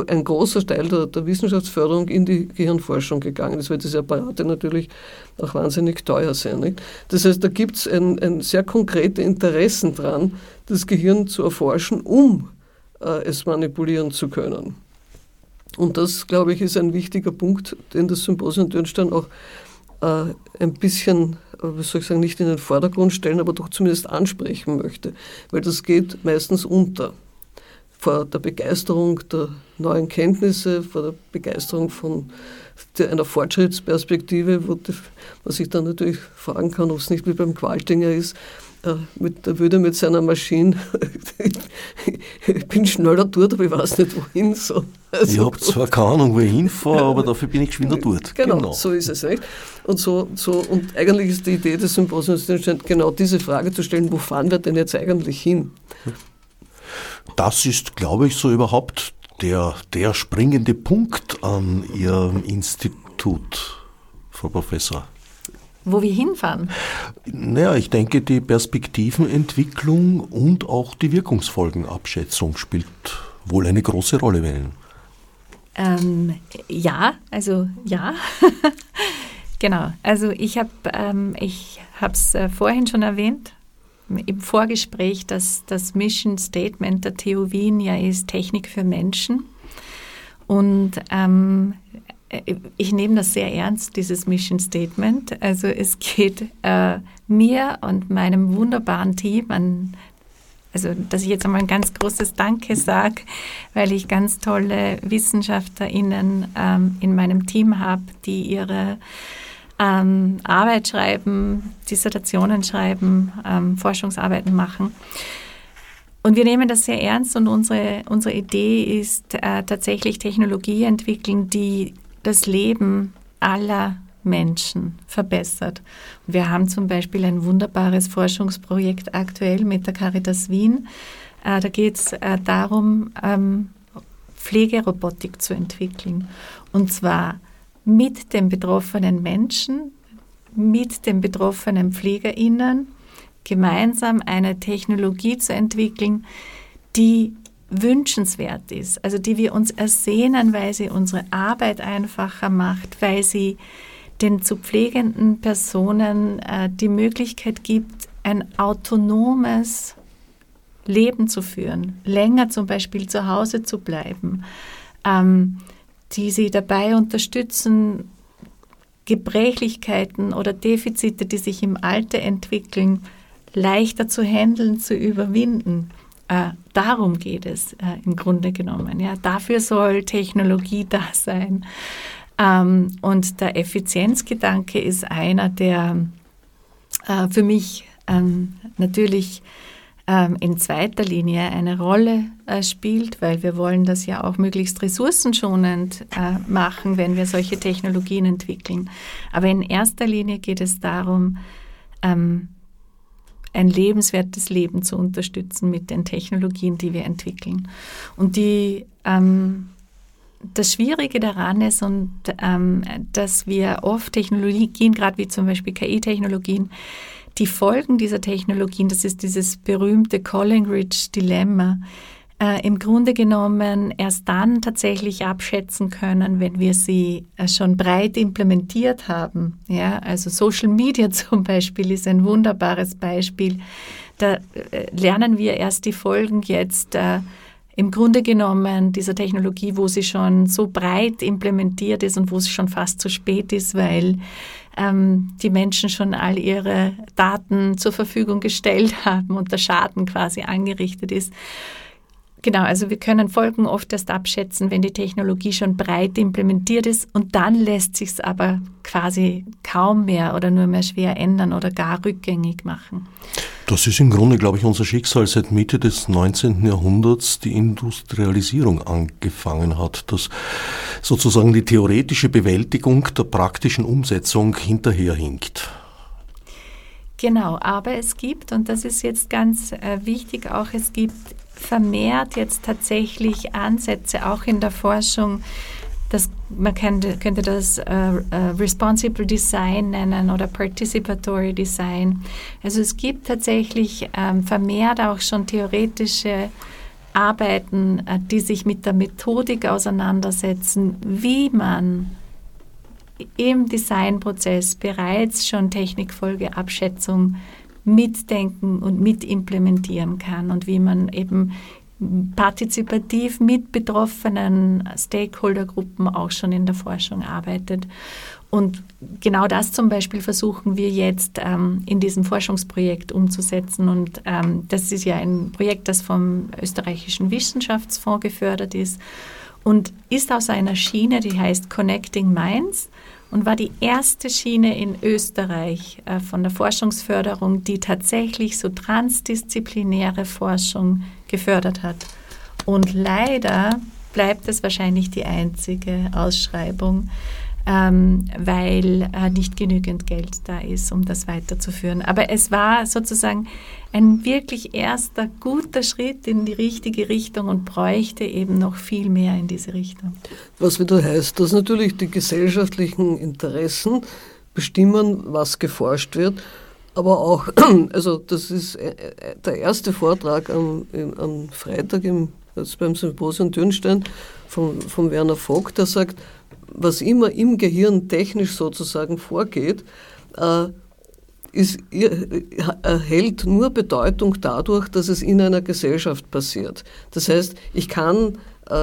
ein 0.08 0.24
großer 0.24 0.66
Teil 0.66 0.88
der, 0.88 1.08
der, 1.08 1.26
Wissenschaftsförderung 1.26 2.08
in 2.08 2.26
die 2.26 2.48
Gehirnforschung 2.48 3.20
gegangen 3.20 3.60
ist, 3.60 3.70
weil 3.70 3.80
diese 3.80 4.00
Apparate 4.00 4.46
natürlich 4.46 4.88
auch 5.42 5.54
wahnsinnig 5.54 6.06
teuer 6.06 6.34
sind. 6.34 6.62
Nicht? 6.62 6.82
Das 7.10 7.26
heißt, 7.26 7.44
da 7.44 7.50
gibt 7.50 7.76
es 7.76 7.88
ein, 7.88 8.18
ein, 8.20 8.42
sehr 8.42 8.64
konkrete 8.64 9.22
Interessen 9.22 9.94
dran, 9.94 10.34
das 10.68 10.88
Gehirn 10.88 11.28
zu 11.28 11.44
erforschen, 11.44 12.00
um 12.02 12.50
äh, 13.02 13.24
es 13.26 13.46
manipulieren 13.46 14.12
zu 14.12 14.30
können. 14.30 14.76
Und 15.78 15.98
das, 15.98 16.28
glaube 16.28 16.54
ich, 16.54 16.62
ist 16.62 16.78
ein 16.78 16.94
wichtiger 16.94 17.32
Punkt, 17.32 17.76
den 17.94 18.08
das 18.08 18.24
Symposium 18.24 18.70
Dürnstein 18.70 19.12
auch 19.12 19.28
äh, 20.02 20.34
ein 20.60 20.74
bisschen, 20.74 21.38
äh, 21.62 21.68
wie 21.78 21.84
soll 21.84 22.02
ich 22.02 22.08
sagen, 22.08 22.20
nicht 22.20 22.40
in 22.40 22.48
den 22.48 22.58
Vordergrund 22.58 23.14
stellen, 23.14 23.40
aber 23.40 23.54
doch 23.54 23.70
zumindest 23.70 24.10
ansprechen 24.10 24.78
möchte. 24.78 25.14
Weil 25.52 25.62
das 25.62 25.84
geht 25.84 26.24
meistens 26.24 26.66
unter. 26.66 27.14
vor 27.98 28.26
der 28.26 28.40
Begeisterung 28.40 29.20
der 29.32 29.50
neuen 29.78 30.08
Kenntnisse, 30.08 30.84
vor 30.84 31.02
der 31.02 31.14
Begeisterung 31.32 31.90
von 31.90 32.30
einer 33.00 33.26
Fortschrittsperspektive, 33.26 34.68
wo 34.68 34.78
man 35.44 35.54
sich 35.54 35.70
dann 35.70 35.86
natürlich 35.86 36.18
fragen 36.18 36.72
kann, 36.72 36.92
ob 36.92 37.00
es 37.00 37.10
nicht 37.10 37.26
wie 37.26 37.34
beim 37.34 37.56
Qualtinger 37.56 38.12
ist, 38.12 38.36
mit, 39.16 39.46
der 39.46 39.58
würde 39.60 39.80
mit 39.80 39.96
seiner 39.96 40.22
Maschine, 40.22 40.76
ich 42.48 42.68
bin 42.68 42.86
schneller 42.86 43.26
dort, 43.26 43.54
aber 43.54 43.64
ich 43.64 43.72
weiß 43.72 43.98
nicht 43.98 44.16
wohin. 44.16 44.56
So. 44.56 44.86
Also, 45.12 45.34
ich 45.34 45.40
habe 45.40 45.58
zwar 45.60 45.88
keine 45.88 46.08
Ahnung, 46.08 46.34
wo 46.34 46.40
ich 46.40 46.52
hinfahre, 46.52 47.04
aber 47.04 47.24
dafür 47.24 47.48
bin 47.48 47.62
ich 47.62 47.70
geschwinder 47.70 47.98
dort. 47.98 48.36
Genau, 48.36 48.58
genau, 48.58 48.74
so 48.74 48.92
ist 48.92 49.10
es. 49.10 49.24
Nicht? 49.24 49.44
Und, 49.84 50.00
so, 50.00 50.28
so, 50.36 50.64
und 50.70 50.96
eigentlich 50.96 51.30
ist 51.30 51.46
die 51.46 51.54
Idee 51.54 51.78
des 51.78 51.94
Symposiums 51.94 52.48
genau 52.86 53.12
diese 53.12 53.40
Frage 53.40 53.72
zu 53.72 53.84
stellen, 53.84 54.12
wo 54.12 54.18
fahren 54.18 54.52
wir 54.52 54.60
denn 54.60 54.76
jetzt 54.76 54.96
eigentlich 54.96 55.42
hin? 55.42 55.72
Das 57.36 57.66
ist, 57.66 57.96
glaube 57.96 58.28
ich, 58.28 58.36
so 58.36 58.52
überhaupt 58.52 59.14
der, 59.42 59.76
der 59.94 60.14
springende 60.14 60.74
Punkt 60.74 61.44
an 61.44 61.84
Ihrem 61.94 62.44
Institut, 62.44 63.82
Frau 64.32 64.50
Professor 64.50 65.08
wo 65.86 66.02
wir 66.02 66.12
hinfahren? 66.12 66.70
Naja, 67.26 67.76
ich 67.76 67.90
denke, 67.90 68.22
die 68.22 68.42
Perspektivenentwicklung 68.42 70.20
und 70.20 70.68
auch 70.68 70.96
die 70.96 71.12
Wirkungsfolgenabschätzung 71.12 72.58
spielt 72.58 72.86
wohl 73.46 73.68
eine 73.68 73.82
große 73.82 74.20
Rolle, 74.20 74.44
wenn. 74.44 74.72
Ähm, 75.76 76.36
ja, 76.68 77.14
also 77.32 77.68
ja. 77.86 78.14
genau. 79.60 79.94
Also 80.04 80.32
ich 80.32 80.58
habe 80.58 80.70
ähm, 80.94 81.36
es 81.38 82.36
äh, 82.36 82.50
vorhin 82.50 82.88
schon 82.88 83.04
erwähnt 83.04 83.54
im 84.08 84.40
Vorgespräch, 84.40 85.26
dass 85.26 85.64
das 85.66 85.96
Mission 85.96 86.38
Statement 86.38 87.06
der 87.06 87.16
TU 87.16 87.52
Wien 87.52 87.80
ja 87.80 87.96
ist 87.96 88.28
Technik 88.28 88.68
für 88.68 88.84
Menschen. 88.84 89.46
Und 90.48 90.92
ähm, 91.10 91.74
äh, 91.74 91.85
ich 92.78 92.92
nehme 92.92 93.16
das 93.16 93.34
sehr 93.34 93.54
ernst, 93.54 93.96
dieses 93.96 94.26
Mission 94.28 94.60
Statement. 94.60 95.42
Also 95.42 95.68
es 95.68 96.00
geht 96.00 96.46
äh, 96.64 97.00
mir 97.28 97.78
und 97.82 98.10
meinem 98.10 98.56
wunderbaren 98.56 99.16
Team 99.16 99.52
an, 99.52 99.94
also 100.74 100.94
dass 100.94 101.22
ich 101.22 101.30
jetzt 101.30 101.46
einmal 101.46 101.62
ein 101.62 101.68
ganz 101.68 101.94
großes 101.94 102.34
Danke 102.34 102.76
sage, 102.76 103.22
weil 103.74 103.92
ich 103.92 104.08
ganz 104.08 104.40
tolle 104.40 104.98
WissenschaftlerInnen 105.02 106.48
ähm, 106.58 106.98
in 107.00 107.16
meinem 107.16 107.46
Team 107.46 107.80
habe, 107.80 108.04
die 108.26 108.42
ihre 108.44 108.98
ähm, 109.80 110.38
Arbeit 110.44 110.88
schreiben, 110.88 111.74
Dissertationen 111.90 112.64
schreiben, 112.64 113.32
ähm, 113.46 113.78
Forschungsarbeiten 113.78 114.54
machen. 114.56 114.94
Und 116.24 116.36
wir 116.36 116.44
nehmen 116.44 116.68
das 116.68 116.86
sehr 116.86 117.02
ernst 117.02 117.36
und 117.36 117.48
unsere, 117.48 118.02
unsere 118.10 118.34
Idee 118.36 118.84
ist 119.00 119.36
äh, 119.36 119.62
tatsächlich 119.64 120.18
Technologie 120.18 120.84
entwickeln, 120.84 121.52
die 121.52 121.94
das 122.26 122.46
Leben 122.46 123.14
aller 123.40 123.98
Menschen 124.24 124.98
verbessert. 125.08 125.82
Wir 126.26 126.50
haben 126.50 126.68
zum 126.68 126.88
Beispiel 126.88 127.24
ein 127.26 127.44
wunderbares 127.44 128.08
Forschungsprojekt 128.08 129.14
aktuell 129.14 129.64
mit 129.64 129.86
der 129.86 129.94
Caritas 129.94 130.50
Wien. 130.50 130.88
Äh, 131.44 131.60
da 131.60 131.70
geht 131.70 131.98
es 131.98 132.14
äh, 132.14 132.38
darum, 132.44 133.12
ähm, 133.22 133.70
Pflegerobotik 134.36 135.42
zu 135.42 135.54
entwickeln. 135.54 136.28
Und 136.72 136.92
zwar 136.92 137.40
mit 137.84 138.34
den 138.34 138.50
betroffenen 138.50 139.22
Menschen, 139.22 139.92
mit 140.56 141.06
den 141.06 141.22
betroffenen 141.22 141.92
PflegerInnen 141.92 142.88
gemeinsam 143.44 144.24
eine 144.26 144.60
Technologie 144.60 145.38
zu 145.38 145.54
entwickeln, 145.54 146.26
die 146.96 147.34
wünschenswert 147.82 148.72
ist, 148.72 149.04
also 149.04 149.18
die 149.18 149.38
wir 149.38 149.54
uns 149.54 149.72
ersehnen, 149.72 150.54
weil 150.54 150.74
sie 150.74 150.90
unsere 150.90 151.26
Arbeit 151.32 151.82
einfacher 151.82 152.50
macht, 152.50 153.02
weil 153.02 153.24
sie 153.24 153.58
den 154.22 154.42
zu 154.42 154.58
pflegenden 154.58 155.42
Personen 155.42 156.40
äh, 156.40 156.70
die 156.70 156.90
Möglichkeit 156.90 157.64
gibt, 157.64 158.08
ein 158.24 158.58
autonomes 158.58 159.96
Leben 160.86 161.28
zu 161.28 161.42
führen, 161.42 162.00
länger 162.06 162.50
zum 162.50 162.66
Beispiel 162.66 163.08
zu 163.08 163.28
Hause 163.28 163.64
zu 163.64 163.80
bleiben, 163.80 164.44
ähm, 165.04 165.58
die 166.14 166.32
sie 166.32 166.50
dabei 166.52 166.96
unterstützen, 166.96 168.10
Gebrechlichkeiten 169.06 170.34
oder 170.34 170.54
Defizite, 170.54 171.26
die 171.26 171.38
sich 171.38 171.62
im 171.62 171.78
Alter 171.78 172.20
entwickeln, 172.20 173.02
leichter 173.54 174.08
zu 174.08 174.24
handeln, 174.24 174.80
zu 174.80 174.96
überwinden. 174.96 175.92
Äh, 176.28 176.52
darum 176.74 177.20
geht 177.20 177.46
es 177.46 177.74
äh, 177.74 178.00
im 178.04 178.16
Grunde 178.16 178.52
genommen. 178.52 179.00
Ja. 179.00 179.16
Dafür 179.22 179.60
soll 179.60 180.04
Technologie 180.04 180.86
da 180.88 181.04
sein. 181.14 181.66
Ähm, 182.38 182.96
und 183.02 183.40
der 183.42 183.58
Effizienzgedanke 183.58 184.80
ist 184.80 185.10
einer, 185.10 185.50
der 185.50 186.08
äh, 187.08 187.28
für 187.30 187.44
mich 187.44 187.88
ähm, 188.08 188.56
natürlich 188.78 189.42
ähm, 190.08 190.38
in 190.40 190.58
zweiter 190.58 191.04
Linie 191.04 191.42
eine 191.52 191.80
Rolle 191.80 192.26
äh, 192.46 192.62
spielt, 192.62 193.22
weil 193.22 193.42
wir 193.44 193.58
wollen 193.58 193.86
das 193.86 194.06
ja 194.06 194.24
auch 194.24 194.38
möglichst 194.38 194.82
ressourcenschonend 194.82 196.06
äh, 196.16 196.40
machen, 196.48 196.98
wenn 196.98 197.16
wir 197.16 197.26
solche 197.26 197.60
Technologien 197.60 198.26
entwickeln. 198.26 198.90
Aber 199.32 199.48
in 199.48 199.62
erster 199.62 200.06
Linie 200.06 200.40
geht 200.40 200.62
es 200.62 200.80
darum, 200.80 201.38
ähm, 202.02 202.50
ein 203.56 203.70
lebenswertes 203.70 204.50
Leben 204.50 204.84
zu 204.84 204.98
unterstützen 204.98 205.70
mit 205.70 205.90
den 205.90 206.06
Technologien, 206.06 206.78
die 206.78 206.94
wir 206.94 207.06
entwickeln. 207.06 207.68
Und 208.18 208.36
die, 208.36 208.86
ähm, 209.04 209.70
das 210.54 210.74
Schwierige 210.74 211.20
daran 211.20 211.62
ist, 211.62 211.82
und, 211.82 212.12
ähm, 212.42 212.84
dass 213.14 213.48
wir 213.48 213.80
oft 213.82 214.14
Technologien, 214.14 214.94
gerade 214.94 215.18
wie 215.18 215.28
zum 215.28 215.46
Beispiel 215.46 215.74
KI-Technologien, 215.74 216.70
die 217.38 217.48
Folgen 217.48 217.98
dieser 217.98 218.22
Technologien, 218.22 218.88
das 218.88 219.04
ist 219.04 219.24
dieses 219.24 219.58
berühmte 219.58 220.22
Collingridge-Dilemma, 220.22 221.80
äh, 222.42 222.66
im 222.66 222.80
Grunde 222.80 223.14
genommen 223.14 223.94
erst 223.98 224.28
dann 224.28 224.62
tatsächlich 224.62 225.26
abschätzen 225.26 225.90
können, 225.90 226.40
wenn 226.40 226.60
wir 226.60 226.74
sie 226.74 227.26
äh, 227.38 227.48
schon 227.48 227.78
breit 227.78 228.18
implementiert 228.18 229.08
haben. 229.08 229.60
Ja, 229.68 230.00
also 230.00 230.30
Social 230.30 230.70
Media 230.70 231.10
zum 231.12 231.44
Beispiel 231.44 231.92
ist 231.92 232.08
ein 232.08 232.26
wunderbares 232.26 232.96
Beispiel. 232.96 233.60
Da 234.18 234.36
äh, 234.72 234.86
lernen 234.92 235.38
wir 235.38 235.56
erst 235.56 235.86
die 235.86 235.94
Folgen 235.94 236.42
jetzt 236.42 236.98
im 237.78 237.92
Grunde 237.92 238.22
genommen 238.22 238.94
dieser 238.94 239.16
Technologie, 239.16 239.76
wo 239.76 239.88
sie 239.88 240.04
schon 240.04 240.48
so 240.48 240.68
breit 240.68 241.22
implementiert 241.22 242.04
ist 242.04 242.18
und 242.18 242.32
wo 242.32 242.38
es 242.38 242.50
schon 242.50 242.70
fast 242.70 243.02
zu 243.02 243.10
spät 243.10 243.52
ist, 243.52 243.76
weil 243.76 244.18
ähm, 244.78 245.36
die 245.42 245.50
Menschen 245.50 245.90
schon 245.90 246.14
all 246.14 246.38
ihre 246.38 246.94
Daten 247.16 247.78
zur 247.78 247.92
Verfügung 247.92 248.40
gestellt 248.40 248.94
haben 249.06 249.36
und 249.38 249.52
der 249.52 249.58
Schaden 249.58 250.06
quasi 250.06 250.42
angerichtet 250.42 251.12
ist. 251.12 251.34
Genau, 252.46 252.62
also 252.62 252.92
wir 252.92 252.98
können 252.98 253.28
Folgen 253.28 253.66
oft 253.66 253.92
erst 253.92 254.12
abschätzen, 254.12 254.70
wenn 254.70 254.84
die 254.84 254.94
Technologie 254.94 255.52
schon 255.52 255.78
breit 255.78 256.16
implementiert 256.20 256.86
ist 256.86 257.08
und 257.12 257.34
dann 257.34 257.56
lässt 257.56 257.98
sich 257.98 258.10
es 258.10 258.20
aber 258.20 258.62
quasi 258.84 259.46
kaum 259.64 260.06
mehr 260.06 260.36
oder 260.36 260.52
nur 260.52 260.68
mehr 260.68 260.84
schwer 260.84 261.18
ändern 261.18 261.54
oder 261.54 261.72
gar 261.72 262.06
rückgängig 262.06 262.64
machen. 262.64 263.08
Das 263.66 263.88
ist 263.88 264.00
im 264.00 264.12
Grunde, 264.12 264.38
glaube 264.38 264.60
ich, 264.60 264.64
unser 264.64 264.86
Schicksal 264.86 265.26
seit 265.26 265.52
Mitte 265.52 265.80
des 265.80 266.08
19. 266.08 266.64
Jahrhunderts 266.64 267.40
die 267.40 267.54
Industrialisierung 267.54 268.80
angefangen 268.84 269.80
hat, 269.80 270.12
dass 270.12 270.30
sozusagen 271.02 271.52
die 271.52 271.66
theoretische 271.66 272.30
Bewältigung 272.30 273.08
der 273.18 273.24
praktischen 273.24 273.86
Umsetzung 273.86 274.56
hinterherhinkt. 274.56 275.68
Genau, 277.18 277.58
aber 277.62 277.94
es 277.94 278.18
gibt, 278.18 278.52
und 278.52 278.68
das 278.68 278.84
ist 278.84 279.02
jetzt 279.02 279.30
ganz 279.30 279.72
äh, 279.72 280.00
wichtig 280.04 280.52
auch, 280.52 280.68
es 280.74 280.92
gibt 280.92 281.14
vermehrt 281.54 282.36
jetzt 282.36 282.64
tatsächlich 282.64 283.56
Ansätze, 283.56 284.26
auch 284.26 284.44
in 284.44 284.60
der 284.60 284.72
Forschung, 284.72 285.42
das, 286.10 286.30
man 286.50 286.76
könnte, 286.76 287.18
könnte 287.18 287.42
das 287.42 287.78
äh, 287.78 287.86
äh, 287.86 288.36
Responsible 288.58 289.26
Design 289.26 289.92
nennen 289.92 290.30
oder 290.30 290.48
Participatory 290.48 291.54
Design. 291.54 292.22
Also 292.64 292.82
es 292.82 292.96
gibt 292.96 293.28
tatsächlich 293.28 294.10
ähm, 294.16 294.44
vermehrt 294.44 295.02
auch 295.02 295.20
schon 295.20 295.48
theoretische 295.48 296.50
Arbeiten, 297.14 298.06
äh, 298.06 298.20
die 298.20 298.40
sich 298.40 298.66
mit 298.66 298.86
der 298.86 298.94
Methodik 298.94 299.66
auseinandersetzen, 299.66 300.98
wie 301.06 301.50
man 301.50 302.12
im 303.38 303.68
Designprozess 303.68 304.76
bereits 304.76 305.48
schon 305.48 305.72
Technikfolgeabschätzung 305.72 307.36
mitdenken 307.84 308.80
und 308.80 309.00
mitimplementieren 309.00 310.18
kann 310.18 310.52
und 310.52 310.68
wie 310.68 310.80
man 310.80 311.10
eben 311.10 311.54
partizipativ 312.36 313.40
mit 313.40 313.72
betroffenen 313.72 314.90
Stakeholdergruppen 314.98 316.10
auch 316.10 316.32
schon 316.32 316.52
in 316.52 316.66
der 316.66 316.76
Forschung 316.76 317.24
arbeitet. 317.24 317.88
Und 318.50 318.84
genau 319.22 319.48
das 319.48 319.72
zum 319.72 319.90
Beispiel 319.90 320.22
versuchen 320.22 320.78
wir 320.78 320.90
jetzt 320.90 321.40
ähm, 321.44 321.84
in 321.86 322.00
diesem 322.00 322.24
Forschungsprojekt 322.24 323.12
umzusetzen. 323.12 323.88
Und 323.90 324.22
ähm, 324.26 324.64
das 324.68 324.92
ist 324.92 325.06
ja 325.06 325.16
ein 325.16 325.52
Projekt, 325.52 325.88
das 325.88 326.02
vom 326.02 326.50
österreichischen 326.62 327.32
Wissenschaftsfonds 327.32 328.22
gefördert 328.22 328.76
ist 328.76 329.00
und 329.64 329.94
ist 330.10 330.32
aus 330.32 330.50
einer 330.50 330.76
Schiene, 330.76 331.20
die 331.22 331.40
heißt 331.40 331.70
Connecting 331.70 332.32
Minds 332.32 332.90
und 333.36 333.46
war 333.46 333.58
die 333.58 333.72
erste 333.82 334.30
Schiene 334.30 334.78
in 334.78 334.96
Österreich 335.04 336.02
äh, 336.06 336.22
von 336.22 336.42
der 336.42 336.54
Forschungsförderung, 336.54 337.66
die 337.66 337.82
tatsächlich 337.82 338.58
so 338.58 338.70
transdisziplinäre 338.70 340.24
Forschung 340.24 341.04
gefördert 341.28 341.84
hat. 341.84 341.98
Und 342.64 342.94
leider 342.94 343.82
bleibt 344.14 344.48
es 344.48 344.64
wahrscheinlich 344.64 345.10
die 345.10 345.26
einzige 345.26 346.12
Ausschreibung, 346.16 347.10
ähm, 347.68 348.26
weil 348.38 349.10
äh, 349.14 349.30
nicht 349.30 349.58
genügend 349.58 350.06
Geld 350.06 350.48
da 350.48 350.60
ist, 350.60 350.92
um 350.92 351.04
das 351.06 351.28
weiterzuführen. 351.28 352.02
Aber 352.02 352.30
es 352.30 352.52
war 352.52 352.86
sozusagen 352.86 353.48
ein 353.92 354.24
wirklich 354.24 354.74
erster 354.74 355.28
guter 355.40 355.82
Schritt 355.82 356.28
in 356.28 356.46
die 356.46 356.54
richtige 356.54 357.10
Richtung 357.10 357.48
und 357.48 357.66
bräuchte 357.66 358.24
eben 358.24 358.58
noch 358.58 358.76
viel 358.76 359.10
mehr 359.10 359.36
in 359.36 359.48
diese 359.48 359.74
Richtung. 359.74 360.14
Was 360.60 360.80
wieder 360.80 361.02
heißt, 361.02 361.40
dass 361.40 361.54
natürlich 361.54 361.98
die 361.98 362.12
gesellschaftlichen 362.12 363.18
Interessen 363.18 364.02
bestimmen, 364.54 365.24
was 365.28 365.58
geforscht 365.60 366.16
wird. 366.16 366.42
Aber 366.94 367.20
auch, 367.20 367.48
also 367.94 368.18
das 368.18 368.52
ist 368.52 368.76
äh, 368.76 368.90
äh, 368.90 369.36
der 369.44 369.58
erste 369.58 369.92
Vortrag 369.92 370.50
am, 370.50 370.88
am 371.18 371.50
Freitag 371.50 372.04
im, 372.04 372.30
beim 372.80 372.96
Symposium 372.96 373.52
Dürnstein 373.52 374.04
von, 374.48 374.82
von 374.82 375.12
Werner 375.12 375.36
Vogt, 375.36 375.78
der 375.78 375.86
sagt, 375.86 376.18
was 376.68 377.02
immer 377.02 377.32
im 377.32 377.58
Gehirn 377.58 378.08
technisch 378.08 378.56
sozusagen 378.56 379.18
vorgeht, 379.18 379.84
äh, 380.38 380.68
ist, 381.52 381.80
erhält 382.82 383.46
nur 383.46 383.70
Bedeutung 383.70 384.36
dadurch, 384.42 384.90
dass 384.90 385.08
es 385.08 385.22
in 385.22 385.40
einer 385.40 385.62
Gesellschaft 385.62 386.30
passiert. 386.30 386.84
Das 387.12 387.30
heißt, 387.30 387.56
ich 387.74 387.88
kann 387.88 388.38
äh, 388.70 388.74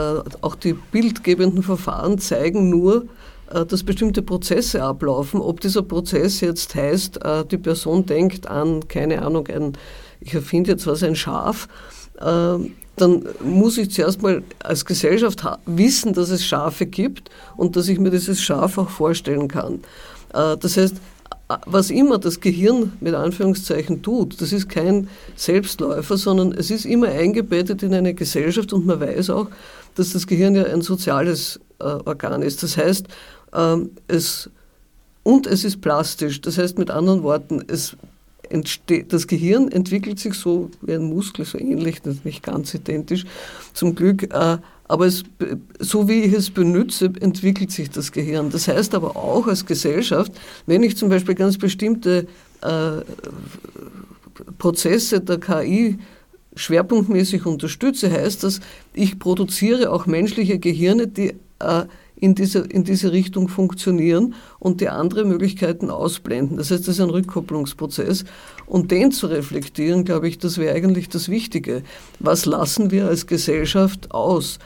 auch 0.40 0.54
die 0.54 0.72
bildgebenden 0.72 1.62
Verfahren 1.62 2.18
zeigen 2.18 2.70
nur, 2.70 3.06
äh, 3.50 3.66
dass 3.66 3.82
bestimmte 3.82 4.22
Prozesse 4.22 4.82
ablaufen. 4.82 5.40
Ob 5.40 5.60
dieser 5.60 5.82
Prozess 5.82 6.40
jetzt 6.40 6.74
heißt, 6.74 7.24
äh, 7.24 7.44
die 7.44 7.58
Person 7.58 8.06
denkt 8.06 8.46
an, 8.46 8.88
keine 8.88 9.22
Ahnung, 9.22 9.48
ein, 9.48 9.72
ich 10.20 10.32
erfinde 10.34 10.72
jetzt 10.72 10.86
was, 10.86 11.02
ein 11.02 11.16
Schaf, 11.16 11.68
äh, 12.20 12.56
dann 12.96 13.24
muss 13.42 13.78
ich 13.78 13.90
zuerst 13.90 14.22
mal 14.22 14.42
als 14.62 14.84
Gesellschaft 14.84 15.44
wissen, 15.66 16.12
dass 16.12 16.30
es 16.30 16.44
Schafe 16.44 16.86
gibt 16.86 17.30
und 17.56 17.76
dass 17.76 17.88
ich 17.88 17.98
mir 17.98 18.10
dieses 18.10 18.42
Schaf 18.42 18.78
auch 18.78 18.90
vorstellen 18.90 19.48
kann. 19.48 19.80
Äh, 20.34 20.56
das 20.58 20.76
heißt, 20.76 20.96
was 21.66 21.90
immer 21.90 22.18
das 22.18 22.40
Gehirn 22.40 22.92
mit 23.00 23.14
Anführungszeichen 23.14 24.02
tut, 24.02 24.40
das 24.40 24.52
ist 24.52 24.68
kein 24.68 25.08
Selbstläufer, 25.36 26.16
sondern 26.16 26.52
es 26.52 26.70
ist 26.70 26.86
immer 26.86 27.08
eingebettet 27.08 27.82
in 27.82 27.94
eine 27.94 28.14
Gesellschaft 28.14 28.72
und 28.72 28.86
man 28.86 29.00
weiß 29.00 29.30
auch, 29.30 29.48
dass 29.94 30.12
das 30.12 30.26
Gehirn 30.26 30.54
ja 30.54 30.64
ein 30.64 30.80
soziales 30.80 31.60
äh, 31.78 31.84
Organ 31.84 32.42
ist. 32.42 32.62
Das 32.62 32.76
heißt, 32.76 33.06
ähm, 33.54 33.90
es 34.08 34.50
und 35.22 35.46
es 35.46 35.64
ist 35.64 35.80
plastisch. 35.80 36.40
Das 36.40 36.58
heißt 36.58 36.78
mit 36.78 36.90
anderen 36.90 37.22
Worten, 37.22 37.62
es 37.68 37.96
das 39.08 39.26
Gehirn 39.26 39.70
entwickelt 39.70 40.18
sich 40.18 40.34
so 40.34 40.70
wie 40.82 40.94
ein 40.94 41.04
Muskel, 41.04 41.44
so 41.44 41.58
ähnlich, 41.58 42.02
nicht 42.24 42.42
ganz 42.42 42.74
identisch, 42.74 43.24
zum 43.72 43.94
Glück. 43.94 44.24
Äh, 44.34 44.58
aber 44.88 45.06
es, 45.06 45.22
so 45.78 46.06
wie 46.06 46.20
ich 46.24 46.34
es 46.34 46.50
benütze, 46.50 47.12
entwickelt 47.20 47.70
sich 47.70 47.88
das 47.88 48.12
Gehirn. 48.12 48.50
Das 48.50 48.68
heißt 48.68 48.94
aber 48.94 49.16
auch 49.16 49.46
als 49.46 49.64
Gesellschaft, 49.64 50.32
wenn 50.66 50.82
ich 50.82 50.96
zum 50.96 51.08
Beispiel 51.08 51.34
ganz 51.34 51.56
bestimmte 51.56 52.26
äh, 52.60 53.00
Prozesse 54.58 55.20
der 55.20 55.38
KI 55.38 55.98
schwerpunktmäßig 56.54 57.46
unterstütze, 57.46 58.10
heißt 58.10 58.44
das, 58.44 58.60
ich 58.92 59.18
produziere 59.18 59.90
auch 59.90 60.06
menschliche 60.06 60.58
Gehirne, 60.58 61.08
die 61.08 61.34
äh, 61.60 61.84
in 62.22 62.36
diese, 62.36 62.60
in 62.60 62.84
diese 62.84 63.10
Richtung 63.10 63.48
funktionieren 63.48 64.34
und 64.60 64.80
die 64.80 64.88
andere 64.88 65.24
Möglichkeiten 65.24 65.90
ausblenden. 65.90 66.56
Das 66.56 66.70
heißt, 66.70 66.86
das 66.86 66.94
ist 66.94 67.00
ein 67.00 67.10
Rückkopplungsprozess. 67.10 68.24
Und 68.64 68.92
den 68.92 69.10
zu 69.10 69.26
reflektieren, 69.26 70.04
glaube 70.04 70.28
ich, 70.28 70.38
das 70.38 70.56
wäre 70.56 70.72
eigentlich 70.72 71.08
das 71.08 71.28
Wichtige. 71.28 71.82
Was 72.20 72.46
lassen 72.46 72.92
wir 72.92 73.08
als 73.08 73.26
Gesellschaft 73.26 74.12
aus? 74.12 74.60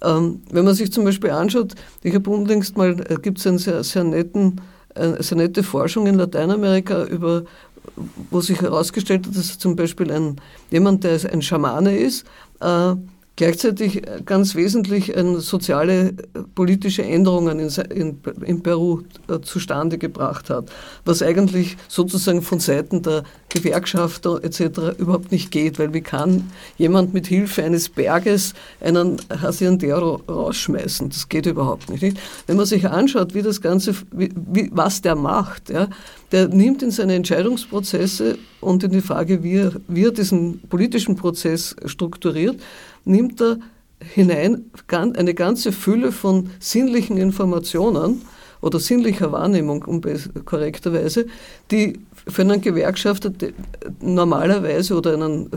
Ähm, 0.00 0.40
wenn 0.50 0.64
man 0.64 0.74
sich 0.74 0.90
zum 0.90 1.04
Beispiel 1.04 1.30
anschaut, 1.30 1.74
ich 2.02 2.14
habe 2.14 2.30
unlängst 2.30 2.78
mal, 2.78 2.98
äh, 3.06 3.16
gibt 3.20 3.40
es 3.40 3.46
eine 3.46 3.58
sehr, 3.58 3.84
sehr, 3.84 4.04
netten, 4.04 4.62
äh, 4.94 5.22
sehr 5.22 5.36
nette 5.36 5.62
Forschung 5.62 6.06
in 6.06 6.14
Lateinamerika 6.14 7.04
über 7.04 7.44
wo 8.30 8.40
sich 8.40 8.62
herausgestellt 8.62 9.26
hat, 9.26 9.36
dass 9.36 9.58
zum 9.58 9.74
Beispiel 9.74 10.12
ein, 10.12 10.36
jemand, 10.70 11.02
der 11.02 11.18
ein 11.30 11.42
Schamane 11.42 11.98
ist, 11.98 12.24
äh, 12.60 12.94
gleichzeitig 13.36 14.02
ganz 14.26 14.54
wesentlich 14.54 15.12
soziale 15.38 16.08
äh, 16.08 16.14
politische 16.54 17.02
Änderungen 17.02 17.58
in, 17.58 18.62
Peru 18.62 19.02
äh, 19.28 19.40
zustande 19.40 19.96
gebracht 19.98 20.50
hat, 20.50 20.70
was 21.04 21.22
eigentlich 21.22 21.76
sozusagen 21.88 22.42
von 22.42 22.60
Seiten 22.60 23.02
der 23.02 23.24
Gewerkschafter 23.48 24.44
etc. 24.44 24.98
überhaupt 24.98 25.32
nicht 25.32 25.50
geht, 25.50 25.78
weil 25.78 25.94
wie 25.94 26.02
kann 26.02 26.50
jemand 26.76 27.14
mit 27.14 27.26
Hilfe 27.26 27.62
eines 27.62 27.88
Berges 27.88 28.54
einen 28.80 29.16
Haciendero 29.30 30.22
rausschmeißen? 30.28 31.08
Das 31.08 31.28
geht 31.28 31.46
überhaupt 31.46 31.88
nicht, 31.88 32.02
nicht. 32.02 32.18
Wenn 32.46 32.56
man 32.56 32.66
sich 32.66 32.86
anschaut, 32.86 33.34
wie 33.34 33.42
das 33.42 33.60
Ganze, 33.60 33.94
wie, 34.10 34.30
wie, 34.34 34.70
was 34.72 35.00
der 35.00 35.16
macht, 35.16 35.70
ja, 35.70 35.88
der 36.32 36.48
nimmt 36.48 36.82
in 36.82 36.90
seine 36.90 37.14
Entscheidungsprozesse 37.14 38.38
und 38.60 38.82
in 38.84 38.90
die 38.90 39.00
Frage, 39.00 39.42
wie 39.42 39.56
er, 39.56 39.72
wie 39.88 40.04
er 40.04 40.12
diesen 40.12 40.60
politischen 40.68 41.16
Prozess 41.16 41.76
strukturiert, 41.86 42.60
nimmt 43.04 43.40
er 43.40 43.58
hinein 44.14 44.70
eine 44.88 45.34
ganze 45.34 45.72
Fülle 45.72 46.12
von 46.12 46.50
sinnlichen 46.58 47.16
Informationen 47.16 48.22
oder 48.60 48.78
sinnlicher 48.78 49.32
Wahrnehmung, 49.32 49.84
um 49.84 50.00
korrekterweise, 50.44 51.26
die 51.70 51.98
für 52.28 52.42
einen 52.42 52.60
Gewerkschafter 52.60 53.32
normalerweise 54.00 54.96
oder 54.96 55.14
einen 55.14 55.50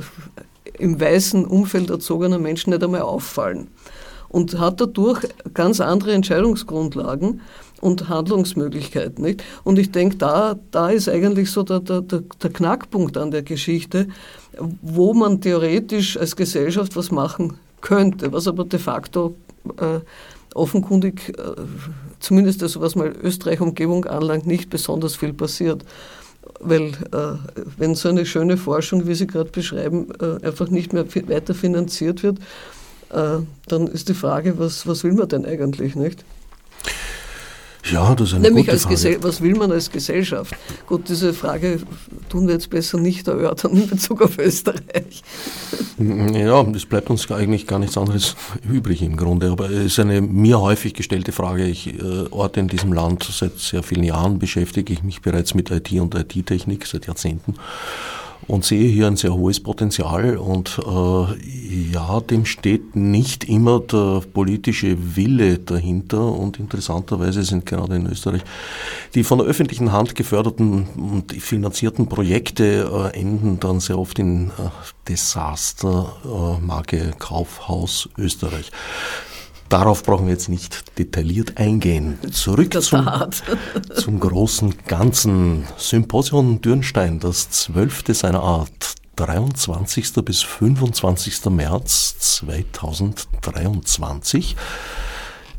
im 0.80 1.00
weißen 1.00 1.46
Umfeld 1.46 1.90
erzogener 1.90 2.40
Menschen 2.40 2.72
nicht 2.72 2.84
einmal 2.84 3.02
auffallen. 3.02 3.68
Und 4.28 4.60
hat 4.60 4.82
dadurch 4.82 5.22
ganz 5.54 5.80
andere 5.80 6.12
Entscheidungsgrundlagen 6.14 7.42
und 7.82 8.10
Handlungsmöglichkeiten. 8.10 9.24
Nicht? 9.24 9.44
Und 9.64 9.80
ich 9.80 9.92
denke, 9.92 10.18
da, 10.18 10.56
da 10.72 10.90
ist 10.90 11.10
eigentlich 11.10 11.52
so 11.52 11.64
der, 11.64 11.80
der, 11.80 12.02
der 12.02 12.50
Knackpunkt 12.52 13.18
an 13.18 13.32
der 13.32 13.44
Geschichte, 13.44 14.08
wo 14.82 15.14
man 15.14 15.42
theoretisch 15.42 16.18
als 16.18 16.36
Gesellschaft 16.36 16.96
was 16.96 17.12
machen 17.12 17.58
könnte, 17.82 18.32
was 18.32 18.48
aber 18.48 18.66
de 18.66 18.80
facto 18.80 19.36
äh, 19.78 20.00
offenkundig, 20.56 21.38
äh, 21.38 21.62
zumindest 22.20 22.64
also 22.64 22.82
was 22.82 22.96
mal 22.96 23.14
Österreich-Umgebung 23.22 24.06
anlangt, 24.06 24.48
nicht 24.48 24.70
besonders 24.70 25.16
viel 25.16 25.34
passiert. 25.34 25.84
Weil 26.60 26.94
äh, 27.12 27.38
wenn 27.78 27.96
so 27.96 28.10
eine 28.10 28.26
schöne 28.26 28.58
Forschung, 28.58 29.08
wie 29.08 29.16
Sie 29.16 29.28
gerade 29.28 29.52
beschreiben, 29.52 30.08
äh, 30.22 30.46
einfach 30.46 30.70
nicht 30.70 30.94
mehr 30.94 31.06
weiter 31.28 31.54
finanziert 31.54 32.24
wird, 32.24 32.40
äh, 33.10 33.40
dann 33.68 33.88
ist 33.88 34.10
die 34.10 34.14
Frage, 34.14 34.58
was, 34.58 34.88
was 34.88 35.04
will 35.04 35.14
man 35.14 35.28
denn 35.28 35.46
eigentlich, 35.46 35.96
nicht? 35.96 36.24
Ja, 37.92 38.16
das 38.16 38.30
ist 38.30 38.34
eine 38.36 38.44
Nämlich 38.44 38.66
gute 38.66 38.74
als 38.74 38.84
Frage. 38.84 39.18
was 39.22 39.42
will 39.42 39.56
man 39.56 39.72
als 39.72 39.92
Gesellschaft? 39.92 40.56
Gut, 40.88 41.08
diese 41.08 41.34
Frage 41.34 41.80
tun 42.30 42.48
wir 42.48 42.56
jetzt 42.56 42.70
besser 42.70 42.98
nicht 42.98 43.28
erörtern 43.28 43.74
in 43.74 43.88
Bezug 43.88 44.22
auf 44.22 44.38
Österreich. 44.38 45.24
Ja, 45.98 46.62
es 46.76 46.86
bleibt 46.86 47.10
uns 47.10 47.32
eigentlich 47.32 47.68
gar 47.68 47.80
nichts 47.80 47.98
anderes 47.98 48.36
übrig 48.70 49.02
im 49.02 49.16
Grunde. 49.16 49.50
Aber 49.50 49.70
es 49.70 49.86
ist 49.94 50.00
eine 50.00 50.20
mir 50.20 50.60
häufig 50.60 50.94
gestellte 50.94 51.32
Frage. 51.32 51.66
Ich 51.66 51.88
äh, 51.88 52.26
orte 52.32 52.60
in 52.60 52.68
diesem 52.68 52.92
Land 52.92 53.24
seit 53.24 53.58
sehr 53.60 53.82
vielen 53.82 54.04
Jahren, 54.04 54.38
beschäftige 54.38 54.92
ich 54.92 55.04
mich 55.04 55.22
bereits 55.22 55.54
mit 55.54 55.72
IT 55.72 55.94
und 55.94 56.14
IT-Technik 56.14 56.86
seit 56.86 57.08
Jahrzehnten 57.08 57.56
und 58.48 58.64
sehe 58.64 58.88
hier 58.88 59.08
ein 59.08 59.16
sehr 59.16 59.34
hohes 59.34 59.60
Potenzial 59.60 60.38
und 60.38 60.80
äh, 60.80 61.92
ja, 61.92 62.20
dem 62.22 62.46
steht 62.46 62.96
nicht 62.96 63.44
immer 63.44 63.80
der 63.80 64.22
politische 64.34 65.16
Wille 65.16 65.60
dahinter 65.60 66.32
und 66.32 66.60
interessanterweise 66.60 67.44
sind 67.44 67.66
gerade 67.66 67.96
in 67.96 68.08
Österreich 68.08 68.44
die 69.16 69.24
von 69.24 69.40
der 69.40 69.48
öffentlichen 69.48 69.92
Hand 69.92 70.16
geförderten 70.16 70.88
und 70.96 71.32
finanzierten 71.32 72.08
Projekte 72.08 73.12
äh, 73.14 73.20
enden 73.20 73.60
dann 73.60 73.80
sehr 73.80 73.98
oft 73.98 74.20
in 74.20 74.50
äh, 74.50 74.70
Desaster, 75.08 76.16
äh, 76.24 76.66
Marke 76.66 77.14
Kaufhaus 77.18 78.10
Österreich. 78.18 78.72
Darauf 79.70 80.04
brauchen 80.04 80.26
wir 80.28 80.34
jetzt 80.34 80.50
nicht 80.50 81.00
detailliert 81.00 81.58
eingehen. 81.58 82.20
Zurück 82.32 82.80
zum, 82.82 83.10
zum 83.96 84.20
großen 84.20 84.76
Ganzen. 84.88 85.66
Symposion 85.78 86.62
Dürnstein, 86.62 87.20
das 87.20 87.50
zwölfte 87.50 88.14
seiner 88.14 88.44
Art. 88.44 88.94
23. 89.16 90.14
bis 90.26 90.42
25. 90.42 91.46
März 91.46 92.18
2023. 92.20 94.58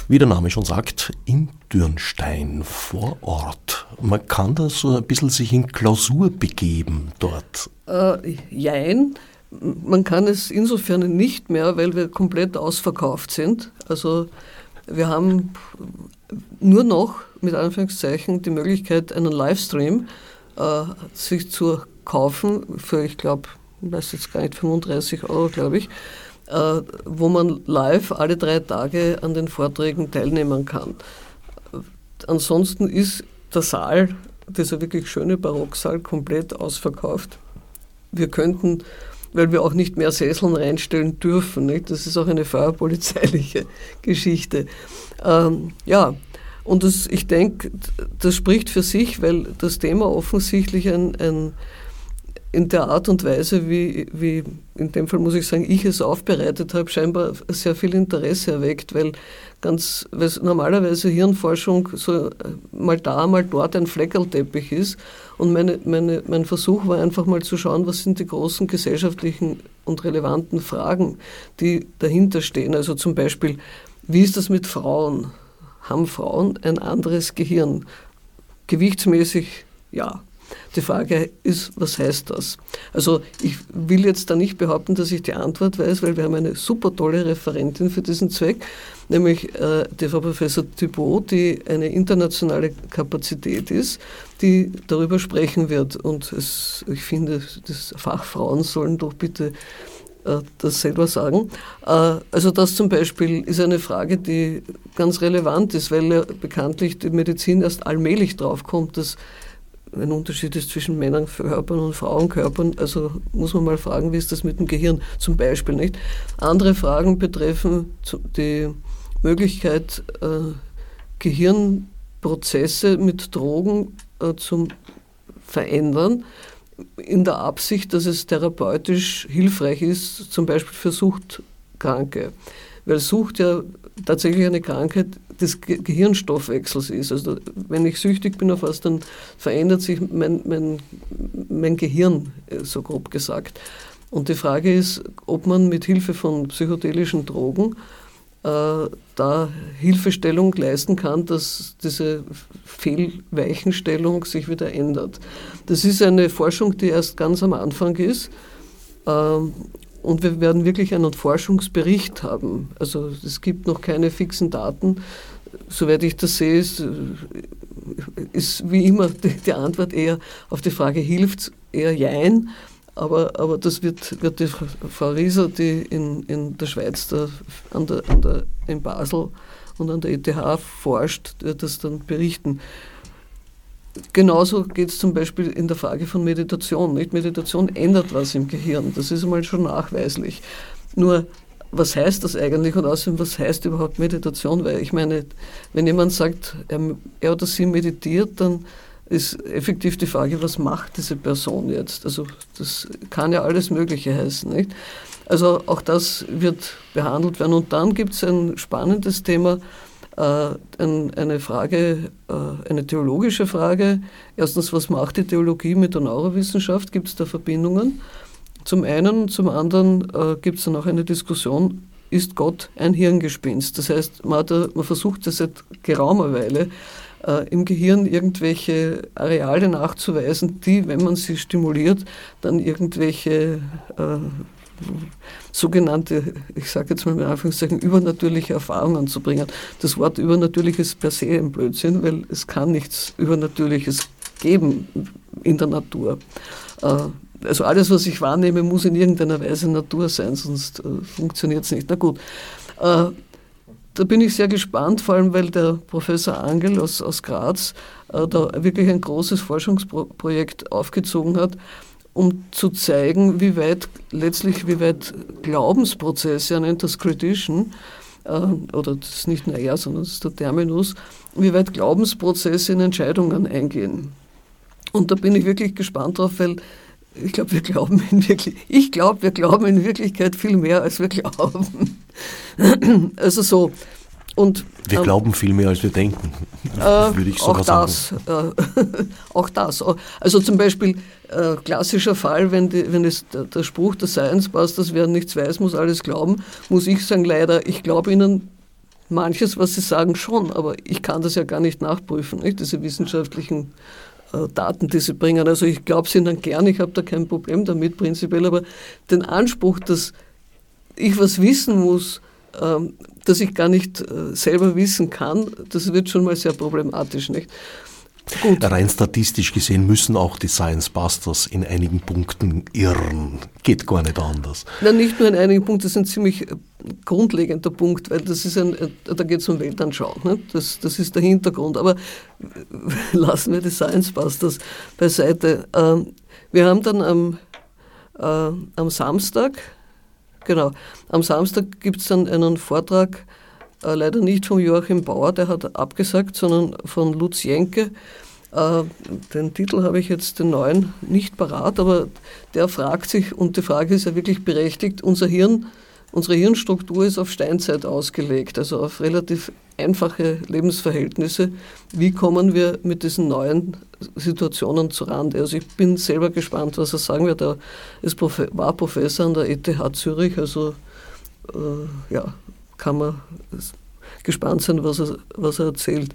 Wie 0.09 0.19
der 0.19 0.29
Name 0.29 0.51
schon 0.51 0.65
sagt, 0.65 1.11
in 1.25 1.49
Dürnstein 1.73 2.63
vor 2.63 3.17
Ort. 3.23 3.87
Man 4.01 4.25
kann 4.27 4.55
da 4.55 4.69
so 4.69 4.97
ein 4.97 5.05
bisschen 5.05 5.31
sich 5.31 5.53
in 5.53 5.67
Klausur 5.67 6.31
begeben 6.31 7.11
dort. 7.19 7.71
Äh, 7.89 8.37
jein. 8.51 9.15
Man 9.61 10.05
kann 10.05 10.27
es 10.27 10.51
insofern 10.51 11.17
nicht 11.17 11.51
mehr, 11.51 11.77
weil 11.77 11.95
wir 11.95 12.09
komplett 12.09 12.57
ausverkauft 12.57 13.31
sind. 13.31 13.73
Also 13.89 14.29
wir 14.87 15.09
haben 15.09 15.53
nur 16.61 16.85
noch 16.85 17.17
mit 17.41 17.55
Anführungszeichen 17.55 18.43
die 18.43 18.51
Möglichkeit, 18.51 19.13
einen 19.13 19.33
Livestream 19.33 20.09
äh, 20.57 20.83
sich 21.15 21.51
zu 21.51 21.81
kaufen 22.05 22.79
für, 22.79 23.05
ich 23.05 23.17
glaube, 23.17 23.49
ich 23.83 23.93
weiß 23.93 24.13
jetzt 24.13 24.33
gar 24.33 24.41
nicht, 24.41 24.55
35 24.55 25.29
Euro, 25.29 25.49
glaube 25.49 25.79
ich, 25.79 25.89
äh, 26.47 26.81
wo 27.05 27.29
man 27.29 27.61
live 27.67 28.13
alle 28.13 28.37
drei 28.37 28.61
Tage 28.61 29.19
an 29.23 29.35
den 29.35 29.49
Vorträgen 29.49 30.11
teilnehmen 30.11 30.65
kann. 30.65 30.95
Ansonsten 32.27 32.89
ist 32.89 33.25
der 33.55 33.63
Saal, 33.63 34.15
dieser 34.49 34.81
wirklich 34.81 35.11
schöne 35.11 35.37
Barocksaal, 35.37 36.01
komplett 36.01 36.55
ausverkauft. 36.55 37.39
Wir 38.13 38.29
könnten, 38.29 38.85
weil 39.37 39.53
wir 39.53 39.62
auch 39.62 39.74
nicht 39.74 39.97
mehr 39.97 40.11
Sesseln 40.11 40.57
reinstellen 40.57 41.20
dürfen, 41.20 41.66
nicht? 41.66 41.91
das 41.91 42.07
ist 42.07 42.16
auch 42.16 42.26
eine 42.26 42.45
feuerpolizeiliche 42.45 43.66
Geschichte. 44.03 44.66
Ähm, 45.24 45.72
ja, 45.84 46.14
und 46.64 46.82
das, 46.82 47.07
ich 47.07 47.26
denke, 47.26 47.70
das 48.18 48.34
spricht 48.34 48.70
für 48.70 48.82
sich, 48.82 49.22
weil 49.22 49.47
das 49.59 49.78
Thema 49.78 50.07
offensichtlich 50.07 50.89
ein, 50.89 51.14
ein 51.20 51.53
in 52.57 52.71
der 52.71 52.89
Art 52.89 53.11
und 53.11 53.23
Weise, 53.23 53.69
wie, 53.69 54.07
wie 54.15 54.43
in 54.77 54.91
dem 54.91 55.09
Fall 55.09 55.21
muss 55.21 55.35
ich 55.35 55.47
sagen, 55.47 55.71
ich 55.71 55.85
es 55.85 56.01
aufbereitet 56.01 56.73
habe, 56.73 56.89
scheinbar 56.89 57.35
sehr 57.49 57.75
viel 57.75 57.95
Interesse 57.95 58.53
erweckt, 58.53 58.95
weil 58.95 59.13
ganz, 59.61 60.09
weil 60.11 60.31
normalerweise 60.41 61.11
Hirnforschung 61.11 61.91
so 61.93 62.29
äh, 62.29 62.33
mal 62.73 62.97
da, 62.99 63.27
mal 63.27 63.45
dort 63.45 63.77
ein 63.77 63.87
Fleckerlteppich 63.87 64.73
ist. 64.73 64.97
Und 65.37 65.53
meine, 65.53 65.79
meine, 65.85 66.23
mein 66.29 66.47
Versuch 66.47 66.87
war 66.87 66.99
einfach 66.99 67.27
mal 67.27 67.43
zu 67.43 67.59
schauen, 67.59 67.87
was 67.87 68.03
sind 68.03 68.21
die 68.21 68.27
großen 68.27 68.67
gesellschaftlichen 68.67 69.61
und 69.85 70.03
relevanten 70.05 70.61
Fragen, 70.61 71.19
die 71.61 71.87
dahinter 71.99 72.41
stehen. 72.41 72.75
Also 72.75 72.95
zum 72.95 73.15
Beispiel, 73.15 73.59
wie 74.05 74.23
ist 74.23 74.39
das 74.39 74.49
mit 74.49 74.67
Frauen? 74.67 75.31
Haben 75.83 76.07
Frauen 76.07 76.59
ein 76.63 76.79
anderes 76.79 77.35
Gehirn? 77.35 77.85
Gewichtsmäßig 78.67 79.67
ja. 79.93 80.23
Die 80.75 80.81
Frage 80.81 81.31
ist, 81.43 81.73
was 81.77 81.99
heißt 81.99 82.31
das? 82.31 82.59
Also 82.93 83.21
ich 83.41 83.57
will 83.73 84.05
jetzt 84.05 84.31
da 84.31 84.37
nicht 84.37 84.59
behaupten, 84.59 84.95
dass 84.95 85.11
ich 85.11 85.23
die 85.23 85.33
Antwort 85.33 85.79
weiß, 85.79 86.03
weil 86.03 86.17
wir 86.17 86.25
haben 86.25 86.35
eine 86.35 86.55
super 86.55 86.95
tolle 86.95 87.25
Referentin 87.25 87.91
für 87.91 88.03
diesen 88.03 88.31
Zweck, 88.31 88.65
nämlich 89.09 89.55
äh, 89.55 89.85
die 89.99 90.09
Frau 90.09 90.21
Professor 90.21 90.65
Thibault, 90.77 91.31
die 91.31 91.59
eine 91.69 91.89
internationale 91.89 92.71
Kapazität 92.91 93.71
ist, 93.71 94.01
die 94.43 94.71
darüber 94.87 95.19
sprechen 95.19 95.69
wird. 95.71 95.97
Und 95.97 96.33
es, 96.33 96.85
ich 96.89 97.03
finde, 97.03 97.43
das 97.67 97.95
Fachfrauen 97.97 98.63
sollen 98.63 98.99
doch 98.99 99.15
bitte 99.15 99.53
äh, 100.27 100.41
das 100.59 100.81
selber 100.81 101.07
sagen. 101.07 101.51
Äh, 101.87 102.17
also 102.31 102.51
das 102.51 102.75
zum 102.75 102.89
Beispiel 102.89 103.43
ist 103.43 103.61
eine 103.61 103.79
Frage, 103.79 104.19
die 104.19 104.63
ganz 104.97 105.21
relevant 105.21 105.75
ist, 105.75 105.91
weil 105.91 106.05
ja 106.13 106.25
bekanntlich 106.41 106.99
die 106.99 107.11
Medizin 107.11 107.63
erst 107.63 107.87
allmählich 107.87 108.37
draufkommt, 108.37 108.97
dass 108.97 109.17
ein 110.01 110.13
Unterschied 110.13 110.57
ist 110.57 110.71
zwischen 110.71 110.99
Männerkörpern 110.99 111.79
und 111.79 111.95
Frauenkörpern. 111.95 112.77
Also 112.79 113.13
muss 113.33 113.55
man 113.55 113.65
mal 113.65 113.79
fragen, 113.79 114.13
wie 114.13 114.17
ist 114.17 114.33
das 114.33 114.45
mit 114.45 114.59
dem 114.59 114.67
Gehirn 114.67 115.03
zum 115.19 115.37
Beispiel 115.37 115.75
nicht. 115.75 115.99
Andere 116.39 116.75
Fragen 116.75 117.19
betreffen 117.19 117.97
die 118.37 118.69
Möglichkeit, 119.23 120.03
äh, 120.21 120.53
Gehirnprozesse 121.19 122.99
mit 122.99 123.35
Drogen 123.35 123.97
äh, 124.21 124.35
zu 124.35 124.69
verändern, 125.47 126.25
in 126.97 127.25
der 127.25 127.39
Absicht, 127.39 127.95
dass 127.95 128.07
es 128.07 128.27
therapeutisch 128.27 129.27
hilfreich 129.31 129.83
ist, 129.83 130.33
zum 130.33 130.45
Beispiel 130.45 130.75
für 130.75 130.93
Suchtkranke. 130.93 132.33
Weil 132.85 132.99
Sucht 132.99 133.39
ja 133.39 133.63
tatsächlich 134.05 134.45
eine 134.47 134.61
Krankheit 134.61 135.09
des 135.41 135.61
Gehirnstoffwechsels 135.61 136.91
ist. 136.91 137.12
Also 137.12 137.37
wenn 137.55 137.87
ich 137.87 137.99
süchtig 137.99 138.39
bin 138.39 138.51
auf 138.51 138.62
was, 138.62 138.80
dann 138.80 139.01
verändert 139.39 139.82
sich 139.82 140.01
mein, 140.01 140.41
mein, 140.45 140.78
mein 141.49 141.76
Gehirn, 141.76 142.32
äh, 142.47 142.64
so 142.64 142.82
grob 142.82 143.11
gesagt. 143.11 143.61
Und 144.11 144.28
die 144.28 144.34
Frage 144.34 144.72
ist, 144.72 145.03
ob 145.26 145.47
man 145.47 145.68
mit 145.68 145.84
Hilfe 145.84 146.14
von 146.14 146.49
psychedelischen 146.49 147.26
Drogen 147.26 147.76
äh, 148.45 148.89
da 149.16 149.49
Hilfestellung 149.78 150.55
leisten 150.55 150.95
kann, 150.95 151.26
dass 151.26 151.76
diese 151.82 152.22
Fehlweichenstellung 152.64 154.24
sich 154.24 154.49
wieder 154.49 154.72
ändert. 154.72 155.18
Das 155.66 155.84
ist 155.84 156.01
eine 156.03 156.30
Forschung, 156.30 156.76
die 156.76 156.89
erst 156.91 157.16
ganz 157.16 157.43
am 157.43 157.53
Anfang 157.53 157.97
ist. 157.97 158.30
Ähm, 159.07 159.53
und 160.03 160.23
wir 160.23 160.41
werden 160.41 160.65
wirklich 160.65 160.95
einen 160.95 161.13
Forschungsbericht 161.13 162.23
haben. 162.23 162.71
Also 162.79 163.11
es 163.25 163.41
gibt 163.41 163.67
noch 163.67 163.81
keine 163.81 164.11
fixen 164.11 164.51
Daten. 164.51 165.03
Soweit 165.69 166.03
ich 166.03 166.17
das 166.17 166.37
sehe, 166.37 166.59
ist, 166.59 166.85
ist 168.33 168.71
wie 168.71 168.87
immer 168.87 169.09
die, 169.09 169.31
die 169.31 169.53
Antwort 169.53 169.93
eher 169.93 170.19
auf 170.51 170.61
die 170.61 170.71
Frage, 170.71 171.01
hilft 171.01 171.53
eher 171.73 171.95
Jein. 171.95 172.49
Aber, 172.95 173.39
aber 173.39 173.59
das 173.59 173.83
wird, 173.83 174.23
wird 174.23 174.41
die 174.41 174.47
Frau 174.47 175.11
Rieser, 175.11 175.49
die 175.49 175.83
in, 175.83 176.23
in 176.25 176.57
der 176.57 176.67
Schweiz, 176.67 177.09
da, 177.09 177.29
an 177.71 177.87
der, 177.87 178.03
an 178.09 178.23
der, 178.23 178.45
in 178.67 178.81
Basel 178.81 179.29
und 179.77 179.91
an 179.91 180.01
der 180.01 180.13
ETH 180.13 180.61
forscht, 180.61 181.37
wird 181.41 181.63
das 181.63 181.79
dann 181.79 182.01
berichten. 182.07 182.61
Genauso 184.13 184.65
geht 184.65 184.91
es 184.91 184.99
zum 184.99 185.15
Beispiel 185.15 185.49
in 185.49 185.69
der 185.69 185.77
Frage 185.77 186.07
von 186.07 186.25
Meditation. 186.25 186.95
Nicht? 186.95 187.13
Meditation 187.13 187.75
ändert 187.75 188.13
was 188.13 188.35
im 188.35 188.49
Gehirn, 188.49 188.93
das 188.95 189.11
ist 189.11 189.25
einmal 189.25 189.45
schon 189.45 189.65
nachweislich. 189.65 190.43
Nur, 190.95 191.27
was 191.73 191.97
heißt 191.97 192.25
das 192.25 192.37
eigentlich 192.37 192.77
und 192.77 192.87
außerdem, 192.87 193.19
was 193.19 193.39
heißt 193.39 193.65
überhaupt 193.65 193.99
Meditation? 193.99 194.65
Weil 194.65 194.81
ich 194.81 194.93
meine, 194.93 195.27
wenn 195.73 195.87
jemand 195.87 196.13
sagt, 196.13 196.57
er, 196.69 196.81
er 197.21 197.33
oder 197.33 197.47
sie 197.47 197.67
meditiert, 197.67 198.41
dann 198.41 198.65
ist 199.09 199.45
effektiv 199.47 199.97
die 199.97 200.07
Frage, 200.07 200.43
was 200.43 200.59
macht 200.59 200.97
diese 200.97 201.17
Person 201.17 201.69
jetzt? 201.69 202.05
Also 202.05 202.27
das 202.59 202.89
kann 203.11 203.33
ja 203.33 203.43
alles 203.43 203.71
Mögliche 203.71 204.15
heißen. 204.15 204.51
Nicht? 204.53 204.71
Also 205.27 205.63
auch 205.67 205.83
das 205.83 206.25
wird 206.29 206.75
behandelt 206.95 207.39
werden. 207.41 207.53
Und 207.53 207.73
dann 207.73 207.95
gibt 207.95 208.15
es 208.15 208.25
ein 208.25 208.59
spannendes 208.59 209.23
Thema, 209.23 209.59
eine 210.17 211.41
Frage, 211.41 212.11
äh, 212.29 212.71
eine 212.71 212.87
theologische 212.87 213.47
Frage. 213.47 214.01
Erstens, 214.37 214.73
was 214.73 214.89
macht 214.89 215.19
die 215.19 215.25
Theologie 215.25 215.75
mit 215.75 215.95
der 215.95 216.01
Neurowissenschaft? 216.01 216.93
Gibt 216.93 217.09
es 217.09 217.17
da 217.17 217.27
Verbindungen? 217.27 218.01
Zum 218.64 218.85
einen, 218.85 219.29
zum 219.29 219.49
anderen 219.49 220.09
äh, 220.14 220.37
gibt 220.41 220.59
es 220.59 220.64
dann 220.64 220.77
auch 220.77 220.87
eine 220.87 221.05
Diskussion, 221.05 221.83
ist 222.09 222.35
Gott 222.35 222.71
ein 222.77 222.95
Hirngespinst? 222.95 223.77
Das 223.79 223.91
heißt, 223.91 224.25
man, 224.25 224.47
da, 224.47 224.69
man 224.75 224.85
versucht 224.85 225.27
das 225.27 225.37
seit 225.39 225.64
geraumer 225.83 226.33
Weile 226.33 226.71
im 227.51 227.64
Gehirn 227.64 228.07
irgendwelche 228.07 229.09
Areale 229.17 229.69
nachzuweisen, 229.69 230.61
die, 230.61 230.87
wenn 230.87 231.03
man 231.03 231.17
sie 231.17 231.37
stimuliert, 231.37 232.05
dann 232.41 232.61
irgendwelche 232.61 233.61
sogenannte, 235.53 236.35
ich 236.55 236.70
sage 236.70 236.91
jetzt 236.91 237.07
mal 237.07 237.12
in 237.12 237.22
Anführungszeichen, 237.22 237.79
übernatürliche 237.79 238.55
Erfahrungen 238.55 239.07
zu 239.07 239.20
bringen. 239.20 239.47
Das 239.81 239.97
Wort 239.97 240.18
übernatürlich 240.18 240.79
ist 240.79 241.01
per 241.01 241.11
se 241.11 241.27
ein 241.27 241.53
Blödsinn, 241.53 242.03
weil 242.03 242.24
es 242.29 242.47
kann 242.47 242.72
nichts 242.72 243.14
Übernatürliches 243.16 244.09
geben 244.41 244.89
in 245.43 245.59
der 245.59 245.68
Natur. 245.68 246.18
Äh, 246.83 246.97
also 247.45 247.64
alles, 247.64 247.91
was 247.91 248.07
ich 248.07 248.20
wahrnehme, 248.20 248.62
muss 248.62 248.85
in 248.85 248.95
irgendeiner 248.95 249.41
Weise 249.41 249.68
Natur 249.68 250.09
sein, 250.09 250.37
sonst 250.37 250.81
äh, 250.81 251.05
funktioniert 251.05 251.64
es 251.64 251.72
nicht. 251.72 251.89
Na 251.89 251.97
gut. 251.97 252.18
Äh, 252.81 253.07
da 253.95 254.05
bin 254.05 254.20
ich 254.20 254.37
sehr 254.37 254.49
gespannt, 254.49 255.01
vor 255.01 255.14
allem 255.14 255.33
weil 255.33 255.51
der 255.51 255.79
Professor 255.87 256.45
Angel 256.45 256.79
aus, 256.81 257.01
aus 257.01 257.22
Graz 257.22 257.72
da 258.09 258.51
wirklich 258.62 258.91
ein 258.91 259.01
großes 259.01 259.41
Forschungsprojekt 259.41 260.70
aufgezogen 260.70 261.39
hat, 261.39 261.57
um 262.17 262.45
zu 262.51 262.71
zeigen, 262.71 263.43
wie 263.43 263.57
weit 263.57 263.91
letztlich, 264.11 264.67
wie 264.67 264.81
weit 264.81 265.12
Glaubensprozesse, 265.43 266.55
er 266.55 266.61
nennt 266.61 266.83
das 266.83 266.99
Credition, 266.99 267.75
äh, 268.25 268.31
oder 268.73 268.97
das 268.97 269.19
ist 269.19 269.29
nicht 269.29 269.47
nur 269.47 269.59
er, 269.59 269.77
sondern 269.77 270.03
das 270.03 270.12
ist 270.12 270.25
der 270.25 270.35
Terminus, 270.35 270.95
wie 271.35 271.53
weit 271.53 271.75
Glaubensprozesse 271.75 272.73
in 272.73 272.81
Entscheidungen 272.81 273.47
eingehen. 273.47 274.12
Und 274.93 275.11
da 275.11 275.14
bin 275.14 275.37
ich 275.37 275.45
wirklich 275.45 275.75
gespannt 275.75 276.17
drauf, 276.19 276.33
weil 276.39 276.57
ich 277.23 277.33
glaube, 277.33 277.53
wir 277.53 277.61
glauben 277.61 278.03
ich 278.69 278.93
glaube, 278.93 279.23
wir 279.23 279.31
glauben 279.31 279.67
in 279.67 279.85
Wirklichkeit 279.85 280.37
viel 280.37 280.57
mehr, 280.57 280.81
als 280.81 280.99
wir 280.99 281.09
glauben. 281.09 281.99
Also 283.17 283.43
so. 283.43 283.73
Und, 284.37 284.66
wir 284.89 284.99
ähm, 284.99 285.05
glauben 285.05 285.32
viel 285.32 285.55
mehr, 285.55 285.70
als 285.70 285.82
wir 285.82 285.91
denken, 285.91 286.30
äh, 286.76 286.80
würde 286.80 287.30
ich 287.30 287.39
sogar 287.39 287.62
auch 287.62 287.64
das, 287.64 288.09
sagen. 288.26 288.53
Äh, 288.76 289.05
auch 289.34 289.49
das. 289.49 289.82
Also 290.20 290.41
zum 290.41 290.59
Beispiel 290.59 290.99
äh, 291.28 291.57
klassischer 291.64 292.14
Fall, 292.14 292.53
wenn, 292.53 292.68
die, 292.68 292.93
wenn 292.93 293.07
es 293.07 293.26
der, 293.28 293.45
der, 293.45 293.62
Spruch 293.62 293.95
der 293.95 294.09
Science 294.09 294.51
Busters, 294.51 294.93
wer 294.93 295.07
nichts 295.07 295.34
weiß, 295.37 295.59
muss 295.59 295.74
alles 295.74 296.03
glauben, 296.03 296.45
muss 296.68 296.87
ich 296.87 297.05
sagen, 297.05 297.24
leider, 297.24 297.66
ich 297.66 297.82
glaube 297.82 298.12
Ihnen 298.12 298.49
manches, 299.09 299.57
was 299.57 299.74
Sie 299.74 299.80
sagen, 299.80 300.14
schon, 300.14 300.53
aber 300.53 300.74
ich 300.84 301.01
kann 301.01 301.22
das 301.22 301.34
ja 301.34 301.45
gar 301.45 301.61
nicht 301.61 301.80
nachprüfen, 301.80 302.41
nicht? 302.41 302.61
diese 302.61 302.82
wissenschaftlichen 302.82 303.72
äh, 304.34 304.49
Daten, 304.53 304.89
die 304.89 305.01
Sie 305.01 305.14
bringen. 305.14 305.49
Also 305.49 305.64
ich 305.64 305.87
glaube 305.87 306.11
Sie 306.11 306.22
dann 306.22 306.43
gern, 306.43 306.66
ich 306.66 306.78
habe 306.78 306.93
da 306.93 307.01
kein 307.01 307.26
Problem 307.26 307.64
damit 307.64 307.97
prinzipiell, 307.97 308.45
aber 308.45 308.61
den 309.11 309.22
Anspruch, 309.22 309.80
dass 309.80 310.12
ich 310.95 311.18
was 311.18 311.41
wissen 311.41 311.80
muss, 311.80 312.20
ähm, 312.61 312.95
das 313.27 313.41
ich 313.41 313.55
gar 313.55 313.68
nicht 313.68 314.01
äh, 314.01 314.35
selber 314.35 314.74
wissen 314.77 315.11
kann, 315.11 315.51
das 315.68 315.93
wird 315.93 316.09
schon 316.09 316.24
mal 316.24 316.37
sehr 316.37 316.53
problematisch. 316.53 317.29
Nicht? 317.29 317.51
Gut. 318.43 318.64
Rein 318.64 318.89
statistisch 318.89 319.53
gesehen 319.53 319.87
müssen 319.87 320.16
auch 320.16 320.39
die 320.39 320.49
Science 320.49 320.91
Busters 320.91 321.47
in 321.47 321.64
einigen 321.64 322.01
Punkten 322.01 322.64
irren. 322.72 323.39
Geht 323.62 323.87
gar 323.87 324.03
nicht 324.03 324.18
anders. 324.18 324.64
Na, 324.81 324.91
nicht 324.91 325.20
nur 325.20 325.29
in 325.29 325.37
einigen 325.37 325.64
Punkten, 325.64 325.85
das 325.85 325.93
ist 325.93 325.97
ein 325.97 326.05
ziemlich 326.07 326.43
äh, 326.43 326.57
grundlegender 327.05 327.70
Punkt, 327.70 328.11
weil 328.11 328.20
das 328.20 328.45
ist 328.45 328.59
ein, 328.59 328.74
äh, 328.74 328.89
da 329.05 329.22
geht 329.22 329.41
es 329.41 329.49
um 329.49 329.61
Weltanschauung. 329.61 330.20
Ne? 330.24 330.39
Das, 330.53 330.81
das 330.81 330.99
ist 330.99 331.14
der 331.14 331.22
Hintergrund. 331.22 331.77
Aber 331.77 331.95
lassen 333.12 333.53
wir 333.53 333.61
die 333.61 333.70
Science 333.70 334.11
Busters 334.11 334.59
beiseite. 334.97 335.68
Ähm, 335.74 336.12
wir 336.51 336.66
haben 336.66 336.83
dann 336.83 337.03
am, 337.03 337.39
am 338.18 338.89
Samstag, 338.89 339.59
genau, 340.47 340.73
am 341.09 341.23
Samstag 341.23 341.81
gibt 341.81 342.01
es 342.01 342.07
dann 342.07 342.27
einen 342.27 342.57
Vortrag 342.57 343.27
äh, 343.85 343.95
leider 343.95 344.21
nicht 344.21 344.47
von 344.47 344.59
Joachim 344.59 345.05
Bauer, 345.05 345.33
der 345.33 345.49
hat 345.49 345.77
abgesagt, 345.77 346.37
sondern 346.37 346.77
von 346.85 347.13
Lutz 347.13 347.43
Jenke. 347.43 347.91
Äh, 348.53 348.83
den 349.35 349.53
Titel 349.53 349.83
habe 349.83 349.99
ich 349.99 350.09
jetzt 350.09 350.39
den 350.39 350.51
neuen 350.51 350.95
nicht 351.03 351.37
parat, 351.37 351.79
aber 351.79 352.09
der 352.55 352.69
fragt 352.69 353.11
sich, 353.11 353.37
und 353.37 353.57
die 353.57 353.63
Frage 353.63 353.95
ist 353.95 354.07
ja 354.07 354.15
wirklich 354.15 354.45
berechtigt, 354.45 355.03
unser 355.03 355.27
Hirn, 355.27 355.67
unsere 356.13 356.37
Hirnstruktur 356.37 357.05
ist 357.05 357.19
auf 357.19 357.31
Steinzeit 357.31 357.85
ausgelegt, 357.85 358.59
also 358.59 358.81
auf 358.81 359.01
relativ 359.01 359.53
einfache 359.79 360.39
Lebensverhältnisse. 360.49 361.53
Wie 361.93 362.13
kommen 362.13 362.55
wir 362.55 362.79
mit 362.83 363.03
diesen 363.03 363.29
neuen 363.29 363.77
Situationen 364.15 364.91
zu 364.91 365.05
Rande? 365.05 365.39
Also 365.39 365.59
ich 365.59 365.67
bin 365.77 365.97
selber 365.97 366.31
gespannt, 366.31 366.79
was 366.79 366.93
er 366.93 366.99
sagen 366.99 367.27
wird. 367.27 367.43
Er 367.43 367.59
ist 368.03 368.21
war 368.21 368.73
Professor 368.73 369.27
an 369.27 369.35
der 369.35 369.51
ETH 369.51 369.97
Zürich, 369.97 370.39
also 370.39 370.75
äh, 371.53 372.15
ja, 372.15 372.35
kann 372.79 372.99
man 372.99 373.21
gespannt 374.23 374.63
sein, 374.63 374.83
was 374.83 374.99
er, 374.99 375.19
was 375.35 375.59
er 375.59 375.67
erzählt. 375.67 376.15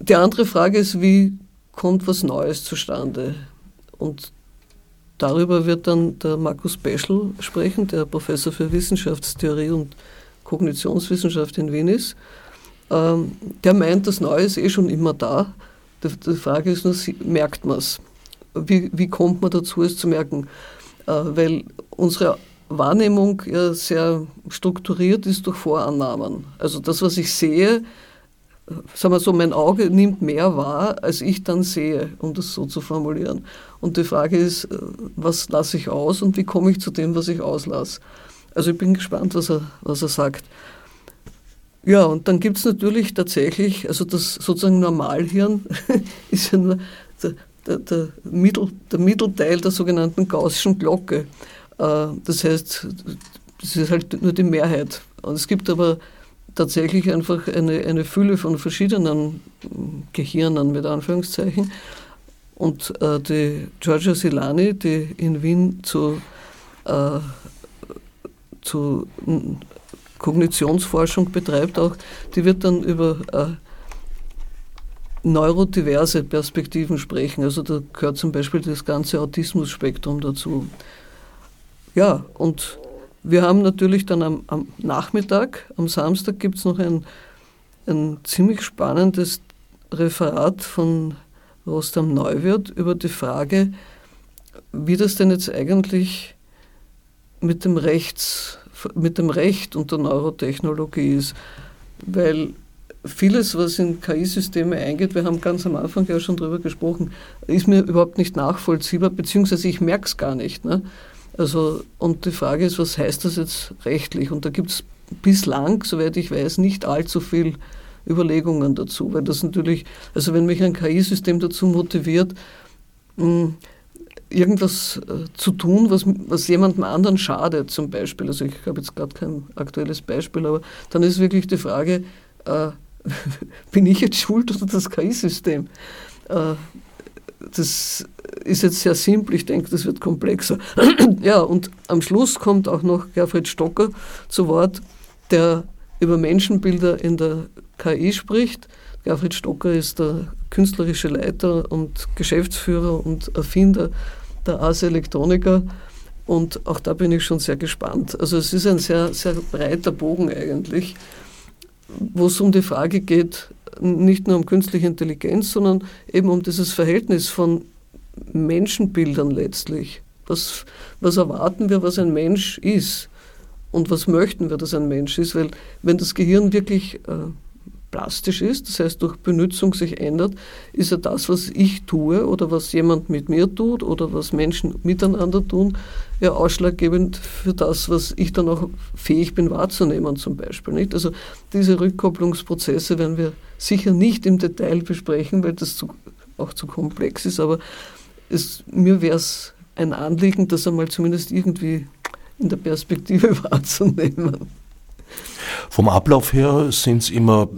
Die 0.00 0.14
andere 0.14 0.44
Frage 0.44 0.78
ist, 0.78 1.00
wie 1.00 1.38
kommt 1.72 2.06
was 2.06 2.22
Neues 2.22 2.64
zustande? 2.64 3.34
Und 3.96 4.32
darüber 5.18 5.66
wird 5.66 5.86
dann 5.86 6.18
der 6.18 6.36
Markus 6.36 6.76
Peschel 6.76 7.30
sprechen, 7.40 7.86
der 7.86 8.04
Professor 8.04 8.52
für 8.52 8.70
Wissenschaftstheorie 8.72 9.70
und 9.70 9.96
Kognitionswissenschaft 10.44 11.58
in 11.58 11.72
Wien 11.72 11.88
ist. 11.88 12.16
Ähm, 12.90 13.32
der 13.62 13.74
meint, 13.74 14.06
das 14.06 14.20
Neue 14.20 14.44
ist 14.44 14.58
eh 14.58 14.68
schon 14.68 14.88
immer 14.88 15.14
da. 15.14 15.54
Die 16.02 16.34
Frage 16.34 16.70
ist 16.70 16.84
nur, 16.84 16.94
merkt 17.24 17.64
man 17.64 17.78
es? 17.78 17.98
Wie, 18.54 18.90
wie 18.92 19.08
kommt 19.08 19.40
man 19.40 19.50
dazu, 19.50 19.82
es 19.82 19.96
zu 19.96 20.06
merken? 20.06 20.46
Äh, 21.06 21.12
weil 21.12 21.64
unsere 21.90 22.38
Wahrnehmung 22.68 23.42
ja 23.46 23.72
sehr 23.72 24.26
strukturiert 24.48 25.26
ist 25.26 25.46
durch 25.46 25.56
Vorannahmen. 25.56 26.44
Also 26.58 26.80
das, 26.80 27.02
was 27.02 27.16
ich 27.16 27.32
sehe, 27.32 27.82
sagen 28.94 29.14
wir 29.14 29.20
so, 29.20 29.32
mein 29.32 29.52
Auge 29.52 29.90
nimmt 29.90 30.22
mehr 30.22 30.56
wahr, 30.56 30.96
als 31.02 31.20
ich 31.20 31.44
dann 31.44 31.62
sehe, 31.62 32.10
um 32.18 32.34
das 32.34 32.54
so 32.54 32.66
zu 32.66 32.80
formulieren. 32.80 33.44
Und 33.80 33.96
die 33.96 34.04
Frage 34.04 34.38
ist, 34.38 34.68
was 35.16 35.48
lasse 35.50 35.76
ich 35.76 35.88
aus 35.88 36.22
und 36.22 36.36
wie 36.36 36.44
komme 36.44 36.70
ich 36.70 36.80
zu 36.80 36.90
dem, 36.90 37.14
was 37.14 37.28
ich 37.28 37.40
auslasse? 37.40 38.00
Also 38.54 38.70
ich 38.70 38.78
bin 38.78 38.94
gespannt, 38.94 39.34
was 39.34 39.50
er, 39.50 39.62
was 39.82 40.02
er 40.02 40.08
sagt. 40.08 40.44
Ja, 41.84 42.04
und 42.04 42.28
dann 42.28 42.40
gibt 42.40 42.56
es 42.56 42.64
natürlich 42.64 43.12
tatsächlich, 43.12 43.88
also 43.88 44.06
das 44.06 44.36
sozusagen 44.36 44.80
Normalhirn 44.80 45.66
ist 46.30 46.50
ja 46.52 46.58
nur 46.58 46.78
der, 47.22 47.34
der, 47.66 47.78
der, 47.78 48.08
Mittel, 48.22 48.70
der 48.90 48.98
Mittelteil 48.98 49.60
der 49.60 49.70
sogenannten 49.70 50.26
gaußschen 50.26 50.78
Glocke. 50.78 51.26
Äh, 51.78 52.06
das 52.24 52.44
heißt, 52.44 52.86
das 53.60 53.76
ist 53.76 53.90
halt 53.90 54.22
nur 54.22 54.32
die 54.32 54.44
Mehrheit. 54.44 55.02
Und 55.20 55.34
es 55.34 55.46
gibt 55.46 55.68
aber 55.68 55.98
tatsächlich 56.54 57.12
einfach 57.12 57.48
eine, 57.48 57.84
eine 57.84 58.04
Fülle 58.04 58.36
von 58.36 58.58
verschiedenen 58.58 59.40
Gehirnen 60.12 60.72
mit 60.72 60.86
Anführungszeichen. 60.86 61.72
Und 62.54 62.92
äh, 63.02 63.20
die 63.20 63.68
Giorgia 63.80 64.14
Silani, 64.14 64.74
die 64.74 65.08
in 65.16 65.42
Wien 65.42 65.80
zu, 65.82 66.20
äh, 66.84 67.18
zu 68.62 69.08
Kognitionsforschung 70.18 71.32
betreibt, 71.32 71.78
auch, 71.78 71.96
die 72.34 72.44
wird 72.44 72.64
dann 72.64 72.82
über 72.82 73.18
äh, 73.32 73.46
neurodiverse 75.24 76.22
Perspektiven 76.22 76.98
sprechen. 76.98 77.42
Also 77.42 77.62
da 77.62 77.82
gehört 77.92 78.18
zum 78.18 78.30
Beispiel 78.30 78.60
das 78.60 78.84
ganze 78.84 79.20
Autismus-Spektrum 79.20 80.20
dazu. 80.20 80.68
Ja, 81.94 82.24
und 82.34 82.78
wir 83.24 83.42
haben 83.42 83.62
natürlich 83.62 84.04
dann 84.06 84.22
am, 84.22 84.44
am 84.48 84.68
Nachmittag, 84.78 85.72
am 85.76 85.88
Samstag 85.88 86.38
gibt 86.38 86.58
es 86.58 86.64
noch 86.66 86.78
ein, 86.78 87.04
ein 87.86 88.18
ziemlich 88.22 88.60
spannendes 88.60 89.40
Referat 89.90 90.62
von 90.62 91.14
Rostam 91.66 92.12
Neuwirth 92.12 92.68
über 92.68 92.94
die 92.94 93.08
Frage, 93.08 93.72
wie 94.72 94.98
das 94.98 95.14
denn 95.14 95.30
jetzt 95.30 95.50
eigentlich 95.50 96.34
mit 97.40 97.64
dem, 97.64 97.78
Rechts, 97.78 98.58
mit 98.94 99.16
dem 99.16 99.30
Recht 99.30 99.74
und 99.74 99.90
der 99.90 99.98
Neurotechnologie 99.98 101.14
ist. 101.14 101.34
Weil 102.06 102.50
vieles, 103.06 103.56
was 103.56 103.78
in 103.78 104.02
KI-Systeme 104.02 104.76
eingeht, 104.76 105.14
wir 105.14 105.24
haben 105.24 105.40
ganz 105.40 105.64
am 105.64 105.76
Anfang 105.76 106.06
ja 106.08 106.20
schon 106.20 106.36
darüber 106.36 106.58
gesprochen, 106.58 107.12
ist 107.46 107.68
mir 107.68 107.80
überhaupt 107.80 108.18
nicht 108.18 108.36
nachvollziehbar, 108.36 109.08
beziehungsweise 109.08 109.66
ich 109.68 109.80
merke 109.80 110.04
es 110.04 110.18
gar 110.18 110.34
nicht. 110.34 110.66
Ne? 110.66 110.82
Also, 111.36 111.82
und 111.98 112.24
die 112.26 112.30
Frage 112.30 112.64
ist, 112.64 112.78
was 112.78 112.96
heißt 112.96 113.24
das 113.24 113.36
jetzt 113.36 113.74
rechtlich? 113.84 114.30
Und 114.30 114.44
da 114.44 114.50
gibt 114.50 114.70
es 114.70 114.84
bislang, 115.22 115.82
soweit 115.82 116.16
ich 116.16 116.30
weiß, 116.30 116.58
nicht 116.58 116.84
allzu 116.84 117.20
viel 117.20 117.54
Überlegungen 118.06 118.74
dazu, 118.74 119.12
weil 119.12 119.22
das 119.22 119.42
natürlich, 119.42 119.84
also 120.14 120.32
wenn 120.34 120.46
mich 120.46 120.62
ein 120.62 120.74
KI-System 120.74 121.40
dazu 121.40 121.66
motiviert, 121.66 122.34
hm, 123.16 123.54
irgendwas 124.30 125.00
äh, 125.08 125.24
zu 125.34 125.52
tun, 125.52 125.90
was, 125.90 126.04
was 126.06 126.48
jemandem 126.48 126.84
anderen 126.84 127.18
schadet, 127.18 127.70
zum 127.70 127.90
Beispiel. 127.90 128.26
Also 128.26 128.44
ich 128.44 128.54
habe 128.66 128.80
jetzt 128.80 128.94
gerade 128.94 129.14
kein 129.14 129.44
aktuelles 129.54 130.02
Beispiel, 130.02 130.46
aber 130.46 130.60
dann 130.90 131.02
ist 131.02 131.18
wirklich 131.18 131.46
die 131.46 131.56
Frage, 131.56 132.04
äh, 132.44 132.68
bin 133.70 133.86
ich 133.86 134.00
jetzt 134.00 134.16
schuld 134.16 134.54
oder 134.54 134.66
das 134.66 134.90
KI-System? 134.90 135.68
Äh, 136.28 136.54
das 137.54 138.04
ist 138.44 138.62
jetzt 138.62 138.80
sehr 138.80 138.94
simpel, 138.94 139.34
ich 139.34 139.46
denke, 139.46 139.70
das 139.70 139.84
wird 139.84 140.00
komplexer. 140.00 140.58
ja, 141.22 141.40
und 141.40 141.70
am 141.88 142.02
Schluss 142.02 142.36
kommt 142.36 142.68
auch 142.68 142.82
noch 142.82 143.06
Gerfried 143.14 143.48
Stocker 143.48 143.90
zu 144.28 144.48
Wort, 144.48 144.80
der 145.30 145.64
über 146.00 146.18
Menschenbilder 146.18 147.02
in 147.02 147.16
der 147.16 147.46
KI 147.78 148.12
spricht. 148.12 148.68
Gerfried 149.04 149.34
Stocker 149.34 149.72
ist 149.72 149.98
der 149.98 150.32
künstlerische 150.50 151.08
Leiter 151.08 151.70
und 151.70 152.06
Geschäftsführer 152.14 153.04
und 153.04 153.34
Erfinder 153.36 153.90
der 154.46 154.60
Ase 154.60 154.86
Elektronika. 154.86 155.62
Und 156.26 156.66
auch 156.66 156.80
da 156.80 156.94
bin 156.94 157.12
ich 157.12 157.24
schon 157.24 157.38
sehr 157.38 157.56
gespannt. 157.56 158.18
Also 158.18 158.38
es 158.38 158.52
ist 158.52 158.66
ein 158.66 158.78
sehr, 158.78 159.12
sehr 159.12 159.34
breiter 159.34 159.92
Bogen 159.92 160.30
eigentlich, 160.30 160.94
wo 161.98 162.26
es 162.26 162.40
um 162.40 162.50
die 162.50 162.62
Frage 162.62 163.00
geht, 163.00 163.48
nicht 163.80 164.26
nur 164.28 164.36
um 164.36 164.46
künstliche 164.46 164.86
Intelligenz, 164.86 165.52
sondern 165.52 165.84
eben 166.12 166.28
um 166.28 166.42
dieses 166.42 166.72
Verhältnis 166.72 167.28
von 167.28 167.62
Menschenbildern 168.32 169.30
letztlich. 169.30 170.02
Was, 170.26 170.64
was 171.00 171.16
erwarten 171.16 171.68
wir, 171.68 171.82
was 171.82 171.98
ein 171.98 172.12
Mensch 172.12 172.58
ist? 172.58 173.08
Und 173.70 173.90
was 173.90 174.06
möchten 174.06 174.50
wir, 174.50 174.56
dass 174.56 174.72
ein 174.72 174.88
Mensch 174.88 175.18
ist? 175.18 175.34
Weil 175.34 175.50
wenn 175.82 175.98
das 175.98 176.14
Gehirn 176.14 176.52
wirklich 176.52 176.94
äh, 177.08 177.30
plastisch 177.94 178.42
ist, 178.42 178.68
das 178.68 178.80
heißt 178.80 179.02
durch 179.02 179.16
Benutzung 179.18 179.72
sich 179.72 180.00
ändert, 180.00 180.34
ist 180.72 180.90
ja 180.90 180.96
das, 180.96 181.28
was 181.28 181.48
ich 181.50 181.84
tue 181.84 182.26
oder 182.26 182.50
was 182.50 182.72
jemand 182.72 183.08
mit 183.08 183.28
mir 183.28 183.54
tut 183.54 183.84
oder 183.84 184.12
was 184.12 184.32
Menschen 184.32 184.74
miteinander 184.82 185.46
tun, 185.46 185.78
ja 186.18 186.32
ausschlaggebend 186.32 187.16
für 187.16 187.54
das, 187.54 187.88
was 187.88 188.12
ich 188.16 188.32
dann 188.32 188.48
auch 188.48 188.68
fähig 188.96 189.36
bin 189.36 189.48
wahrzunehmen 189.48 190.16
zum 190.16 190.36
Beispiel. 190.36 190.74
Nicht? 190.74 190.92
Also 190.92 191.12
diese 191.52 191.78
Rückkopplungsprozesse 191.78 192.98
werden 192.98 193.16
wir 193.16 193.32
sicher 193.58 193.92
nicht 193.92 194.26
im 194.26 194.38
Detail 194.38 194.82
besprechen, 194.82 195.44
weil 195.44 195.52
das 195.52 195.76
zu, 195.76 195.88
auch 196.36 196.52
zu 196.52 196.66
komplex 196.66 197.26
ist, 197.26 197.38
aber 197.38 197.60
es, 198.28 198.64
mir 198.66 199.02
wäre 199.02 199.14
es 199.14 199.54
ein 199.76 199.92
Anliegen, 199.92 200.48
das 200.48 200.66
einmal 200.66 200.88
zumindest 200.88 201.30
irgendwie 201.30 201.86
in 202.40 202.48
der 202.48 202.56
Perspektive 202.56 203.40
wahrzunehmen. 203.44 204.63
Vom 205.70 205.88
Ablauf 205.88 206.32
her 206.32 206.70
sind 206.70 207.02
es 207.02 207.10
immer 207.10 207.48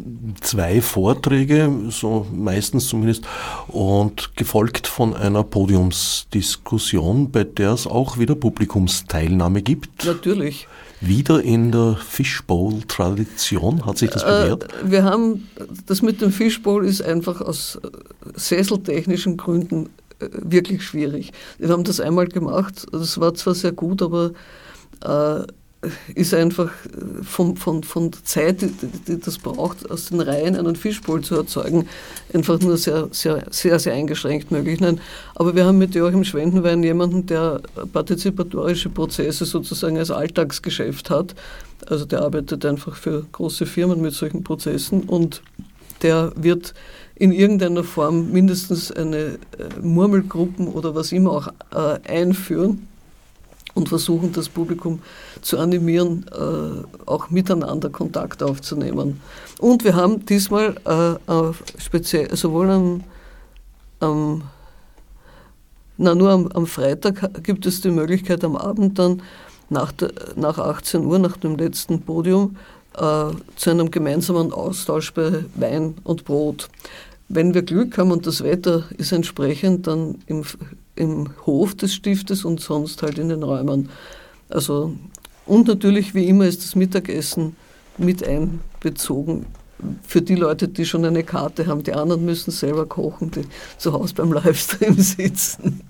zwei 0.40 0.80
Vorträge, 0.80 1.70
so 1.90 2.26
meistens 2.32 2.88
zumindest, 2.88 3.24
und 3.68 4.36
gefolgt 4.36 4.86
von 4.86 5.14
einer 5.14 5.42
Podiumsdiskussion, 5.42 7.30
bei 7.30 7.44
der 7.44 7.72
es 7.72 7.86
auch 7.86 8.18
wieder 8.18 8.34
Publikumsteilnahme 8.34 9.62
gibt. 9.62 10.04
Natürlich. 10.04 10.66
Wieder 11.00 11.42
in 11.42 11.72
der 11.72 11.96
Fishbowl-Tradition 11.96 13.84
hat 13.84 13.98
sich 13.98 14.10
das 14.10 14.22
äh, 14.22 14.26
bewährt? 14.26 14.64
Äh, 14.64 14.90
wir 14.90 15.04
haben, 15.04 15.48
das 15.86 16.00
mit 16.00 16.22
dem 16.22 16.32
Fishbowl 16.32 16.86
ist 16.86 17.02
einfach 17.02 17.42
aus 17.42 17.78
sesseltechnischen 18.34 19.36
Gründen 19.36 19.90
äh, 20.20 20.28
wirklich 20.32 20.82
schwierig. 20.82 21.32
Wir 21.58 21.68
haben 21.68 21.84
das 21.84 22.00
einmal 22.00 22.28
gemacht, 22.28 22.86
das 22.92 23.20
war 23.20 23.34
zwar 23.34 23.54
sehr 23.54 23.72
gut, 23.72 24.00
aber 24.00 24.32
äh, 25.02 25.46
ist 26.14 26.34
einfach 26.34 26.70
äh, 26.84 27.22
von, 27.22 27.56
von, 27.56 27.82
von 27.82 28.10
der 28.10 28.24
Zeit, 28.24 28.62
die, 28.62 29.20
das 29.20 29.38
braucht, 29.38 29.90
aus 29.90 30.06
den 30.06 30.20
Reihen 30.20 30.56
einen 30.56 30.76
Fischbowl 30.76 31.22
zu 31.22 31.36
erzeugen, 31.36 31.88
einfach 32.32 32.60
nur 32.60 32.76
sehr, 32.76 33.08
sehr, 33.10 33.44
sehr, 33.50 33.78
sehr 33.78 33.94
eingeschränkt 33.94 34.50
möglich. 34.50 34.80
Nein, 34.80 35.00
aber 35.34 35.54
wir 35.54 35.64
haben 35.64 35.78
mit 35.78 35.94
Joachim 35.94 36.24
Schwendenwein 36.24 36.82
jemanden, 36.82 37.26
der 37.26 37.60
partizipatorische 37.92 38.88
Prozesse 38.88 39.44
sozusagen 39.44 39.98
als 39.98 40.10
Alltagsgeschäft 40.10 41.10
hat. 41.10 41.34
Also 41.86 42.04
der 42.04 42.22
arbeitet 42.22 42.64
einfach 42.64 42.96
für 42.96 43.26
große 43.32 43.66
Firmen 43.66 44.00
mit 44.00 44.14
solchen 44.14 44.42
Prozessen 44.42 45.02
und 45.02 45.42
der 46.02 46.32
wird 46.36 46.74
in 47.14 47.32
irgendeiner 47.32 47.84
Form 47.84 48.30
mindestens 48.30 48.92
eine 48.92 49.16
äh, 49.16 49.38
Murmelgruppen 49.80 50.68
oder 50.68 50.94
was 50.94 51.12
immer 51.12 51.30
auch 51.30 51.48
äh, 51.74 51.98
einführen 52.08 52.86
und 53.76 53.90
versuchen, 53.90 54.32
das 54.32 54.48
Publikum 54.48 55.00
zu 55.42 55.58
animieren, 55.58 56.24
äh, 56.32 56.82
auch 57.04 57.30
miteinander 57.30 57.90
Kontakt 57.90 58.42
aufzunehmen. 58.42 59.20
Und 59.60 59.84
wir 59.84 59.94
haben 59.94 60.24
diesmal 60.24 60.74
äh, 60.86 61.80
speziell, 61.80 62.34
sowohl 62.34 62.70
am, 62.70 63.04
am 64.00 64.42
na, 65.98 66.14
nur 66.14 66.30
am, 66.30 66.48
am, 66.48 66.66
Freitag 66.66 67.42
gibt 67.44 67.66
es 67.66 67.82
die 67.82 67.90
Möglichkeit, 67.90 68.44
am 68.44 68.56
Abend 68.56 68.98
dann 68.98 69.22
nach, 69.68 69.92
der, 69.92 70.10
nach 70.36 70.58
18 70.58 71.04
Uhr, 71.04 71.18
nach 71.18 71.36
dem 71.36 71.56
letzten 71.56 72.00
Podium, 72.00 72.56
äh, 72.94 73.26
zu 73.56 73.70
einem 73.70 73.90
gemeinsamen 73.90 74.52
Austausch 74.52 75.12
bei 75.12 75.44
Wein 75.54 75.94
und 76.02 76.24
Brot. 76.24 76.68
Wenn 77.28 77.52
wir 77.52 77.62
Glück 77.62 77.98
haben 77.98 78.10
und 78.10 78.26
das 78.26 78.42
Wetter 78.42 78.84
ist 78.96 79.12
entsprechend, 79.12 79.86
dann 79.86 80.22
im 80.26 80.44
im 80.96 81.28
Hof 81.44 81.74
des 81.74 81.94
Stiftes 81.94 82.44
und 82.44 82.60
sonst 82.60 83.02
halt 83.02 83.18
in 83.18 83.28
den 83.28 83.42
Räumen. 83.42 83.90
Also, 84.48 84.94
und 85.44 85.68
natürlich, 85.68 86.14
wie 86.14 86.26
immer, 86.26 86.46
ist 86.46 86.64
das 86.64 86.74
Mittagessen 86.74 87.56
mit 87.98 88.26
einbezogen. 88.26 89.46
Für 90.06 90.22
die 90.22 90.34
Leute, 90.34 90.68
die 90.68 90.86
schon 90.86 91.04
eine 91.04 91.22
Karte 91.22 91.66
haben, 91.66 91.82
die 91.82 91.92
anderen 91.92 92.24
müssen 92.24 92.50
selber 92.50 92.86
kochen, 92.86 93.30
die 93.30 93.42
zu 93.76 93.92
Hause 93.92 94.14
beim 94.14 94.32
Livestream 94.32 94.94
sitzen. 94.98 95.82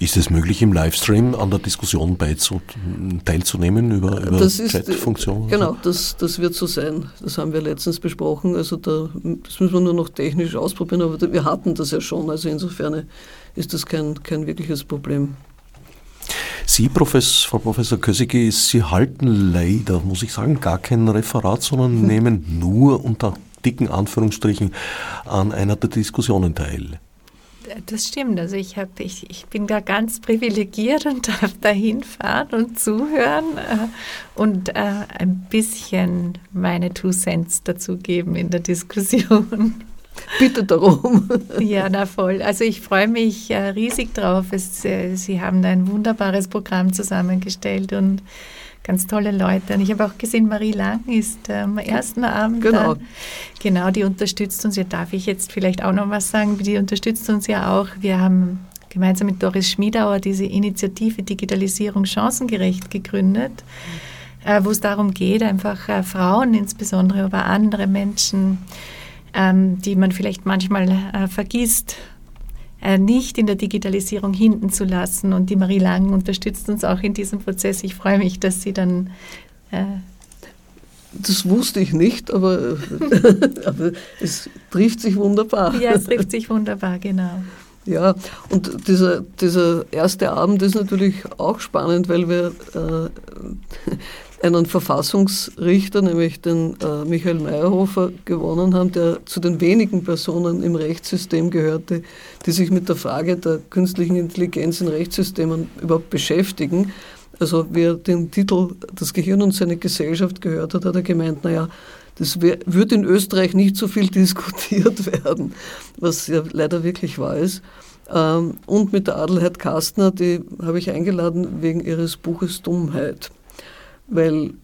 Ist 0.00 0.16
es 0.16 0.30
möglich, 0.30 0.62
im 0.62 0.72
Livestream 0.72 1.34
an 1.34 1.50
der 1.50 1.60
Diskussion 1.60 2.18
teilzunehmen 3.24 3.92
über, 3.92 4.20
über 4.20 4.48
Chat-Funktionen? 4.48 5.48
Genau, 5.48 5.76
das, 5.82 6.16
das 6.16 6.40
wird 6.40 6.54
so 6.54 6.66
sein. 6.66 7.10
Das 7.20 7.38
haben 7.38 7.52
wir 7.52 7.60
letztens 7.60 8.00
besprochen. 8.00 8.56
Also 8.56 8.76
da, 8.76 9.08
das 9.14 9.60
müssen 9.60 9.72
wir 9.72 9.80
nur 9.80 9.94
noch 9.94 10.08
technisch 10.08 10.56
ausprobieren, 10.56 11.02
aber 11.02 11.32
wir 11.32 11.44
hatten 11.44 11.74
das 11.74 11.92
ja 11.92 12.00
schon. 12.00 12.30
Also 12.30 12.48
insofern 12.48 13.04
ist 13.54 13.74
das 13.74 13.86
kein, 13.86 14.22
kein 14.22 14.46
wirkliches 14.46 14.84
Problem. 14.84 15.36
Sie, 16.66 16.88
Professor, 16.88 17.50
Frau 17.50 17.58
Professor 17.58 18.00
Kösigi, 18.00 18.50
Sie 18.50 18.82
halten 18.82 19.52
leider, 19.52 20.00
muss 20.00 20.22
ich 20.22 20.32
sagen, 20.32 20.60
gar 20.60 20.78
kein 20.78 21.08
Referat, 21.08 21.62
sondern 21.62 21.92
hm. 21.92 22.06
nehmen 22.06 22.58
nur 22.58 23.04
unter 23.04 23.34
dicken 23.64 23.88
Anführungsstrichen 23.88 24.72
an 25.24 25.52
einer 25.52 25.76
der 25.76 25.90
Diskussionen 25.90 26.54
teil. 26.54 26.98
Das 27.86 28.08
stimmt. 28.08 28.38
Also 28.40 28.56
ich, 28.56 28.76
hab, 28.76 28.98
ich, 28.98 29.30
ich 29.30 29.46
bin 29.46 29.66
da 29.66 29.80
ganz 29.80 30.20
privilegiert 30.20 31.06
und 31.06 31.28
darf 31.42 31.54
da 31.60 31.70
hinfahren 31.70 32.48
und 32.52 32.78
zuhören 32.78 33.56
äh, 33.56 33.88
und 34.34 34.70
äh, 34.70 35.04
ein 35.18 35.46
bisschen 35.48 36.38
meine 36.52 36.92
Two 36.92 37.10
Cents 37.10 37.62
dazugeben 37.62 38.34
in 38.36 38.50
der 38.50 38.60
Diskussion. 38.60 39.84
Bitte 40.38 40.64
darum. 40.64 41.28
Ja, 41.58 41.88
na 41.88 42.06
voll. 42.06 42.42
Also 42.42 42.64
ich 42.64 42.80
freue 42.80 43.08
mich 43.08 43.50
äh, 43.50 43.68
riesig 43.68 44.14
drauf. 44.14 44.46
Es, 44.50 44.84
äh, 44.84 45.14
Sie 45.16 45.40
haben 45.40 45.64
ein 45.64 45.88
wunderbares 45.88 46.48
Programm 46.48 46.92
zusammengestellt 46.92 47.92
und 47.92 48.22
ganz 48.82 49.06
tolle 49.06 49.30
Leute. 49.30 49.74
Und 49.74 49.80
ich 49.80 49.90
habe 49.90 50.04
auch 50.04 50.18
gesehen, 50.18 50.48
Marie 50.48 50.72
Lang 50.72 51.00
ist 51.06 51.48
äh, 51.48 51.60
am 51.60 51.78
ersten 51.78 52.24
Abend. 52.24 52.62
Genau. 52.62 52.94
Da. 52.94 53.00
Genau, 53.60 53.90
die 53.90 54.04
unterstützt 54.04 54.64
uns. 54.64 54.76
Ja, 54.76 54.84
darf 54.84 55.12
ich 55.12 55.26
jetzt 55.26 55.52
vielleicht 55.52 55.84
auch 55.84 55.92
noch 55.92 56.08
was 56.10 56.30
sagen? 56.30 56.58
Die 56.58 56.76
unterstützt 56.76 57.28
uns 57.28 57.46
ja 57.46 57.78
auch. 57.78 57.88
Wir 58.00 58.18
haben 58.18 58.60
gemeinsam 58.88 59.26
mit 59.26 59.42
Doris 59.42 59.70
Schmiedauer 59.70 60.18
diese 60.18 60.44
Initiative 60.44 61.22
Digitalisierung 61.22 62.04
chancengerecht 62.04 62.90
gegründet, 62.90 63.64
wo 64.60 64.70
es 64.70 64.80
darum 64.80 65.14
geht, 65.14 65.42
einfach 65.42 66.04
Frauen 66.04 66.52
insbesondere, 66.52 67.24
aber 67.24 67.46
andere 67.46 67.86
Menschen, 67.86 68.58
ähm, 69.34 69.80
die 69.80 69.96
man 69.96 70.12
vielleicht 70.12 70.46
manchmal 70.46 70.88
äh, 70.90 71.28
vergisst, 71.28 71.96
äh, 72.82 72.98
nicht 72.98 73.38
in 73.38 73.46
der 73.46 73.56
Digitalisierung 73.56 74.34
hinten 74.34 74.70
zu 74.70 74.84
lassen. 74.84 75.32
Und 75.32 75.50
die 75.50 75.56
Marie 75.56 75.78
Lang 75.78 76.10
unterstützt 76.10 76.68
uns 76.68 76.84
auch 76.84 77.00
in 77.00 77.14
diesem 77.14 77.38
Prozess. 77.38 77.82
Ich 77.84 77.94
freue 77.94 78.18
mich, 78.18 78.40
dass 78.40 78.62
sie 78.62 78.72
dann. 78.72 79.10
Äh 79.70 79.84
das 81.14 81.46
wusste 81.46 81.80
ich 81.80 81.92
nicht, 81.92 82.32
aber, 82.32 82.78
aber 83.66 83.92
es 84.18 84.48
trifft 84.70 85.00
sich 85.00 85.16
wunderbar. 85.16 85.78
Ja, 85.78 85.92
es 85.92 86.04
trifft 86.04 86.30
sich 86.30 86.48
wunderbar, 86.48 86.98
genau. 86.98 87.42
Ja, 87.84 88.14
und 88.48 88.88
dieser, 88.88 89.20
dieser 89.20 89.84
erste 89.92 90.32
Abend 90.32 90.62
ist 90.62 90.74
natürlich 90.74 91.16
auch 91.38 91.60
spannend, 91.60 92.08
weil 92.08 92.28
wir 92.28 92.52
äh, 92.74 93.10
einen 94.42 94.66
Verfassungsrichter, 94.66 96.02
nämlich 96.02 96.40
den 96.40 96.74
äh, 96.80 97.04
Michael 97.04 97.38
Meyerhofer, 97.38 98.10
gewonnen 98.24 98.74
haben, 98.74 98.90
der 98.90 99.24
zu 99.24 99.38
den 99.38 99.60
wenigen 99.60 100.02
Personen 100.02 100.64
im 100.64 100.74
Rechtssystem 100.74 101.50
gehörte, 101.50 102.02
die 102.44 102.50
sich 102.50 102.70
mit 102.70 102.88
der 102.88 102.96
Frage 102.96 103.36
der 103.36 103.60
künstlichen 103.70 104.16
Intelligenz 104.16 104.80
in 104.80 104.88
Rechtssystemen 104.88 105.68
überhaupt 105.80 106.10
beschäftigen. 106.10 106.92
Also 107.38 107.66
wer 107.70 107.94
den 107.94 108.30
Titel 108.32 108.70
Das 108.94 109.14
Gehirn 109.14 109.42
und 109.42 109.54
seine 109.54 109.76
Gesellschaft 109.76 110.40
gehört 110.40 110.74
hat, 110.74 110.84
hat 110.84 110.96
er 110.96 111.02
gemeint, 111.02 111.44
naja, 111.44 111.68
das 112.16 112.40
wird 112.40 112.92
in 112.92 113.04
Österreich 113.04 113.54
nicht 113.54 113.76
so 113.76 113.86
viel 113.86 114.06
diskutiert 114.08 115.06
werden, 115.06 115.54
was 115.98 116.26
ja 116.26 116.42
leider 116.50 116.82
wirklich 116.82 117.18
wahr 117.18 117.36
ist. 117.36 117.62
Ähm, 118.12 118.54
und 118.66 118.92
mit 118.92 119.06
der 119.06 119.18
Adelheid 119.18 119.60
Kastner, 119.60 120.10
die 120.10 120.40
habe 120.60 120.80
ich 120.80 120.90
eingeladen 120.90 121.62
wegen 121.62 121.80
ihres 121.80 122.16
Buches 122.16 122.60
Dummheit 122.60 123.30
weil 124.12 124.54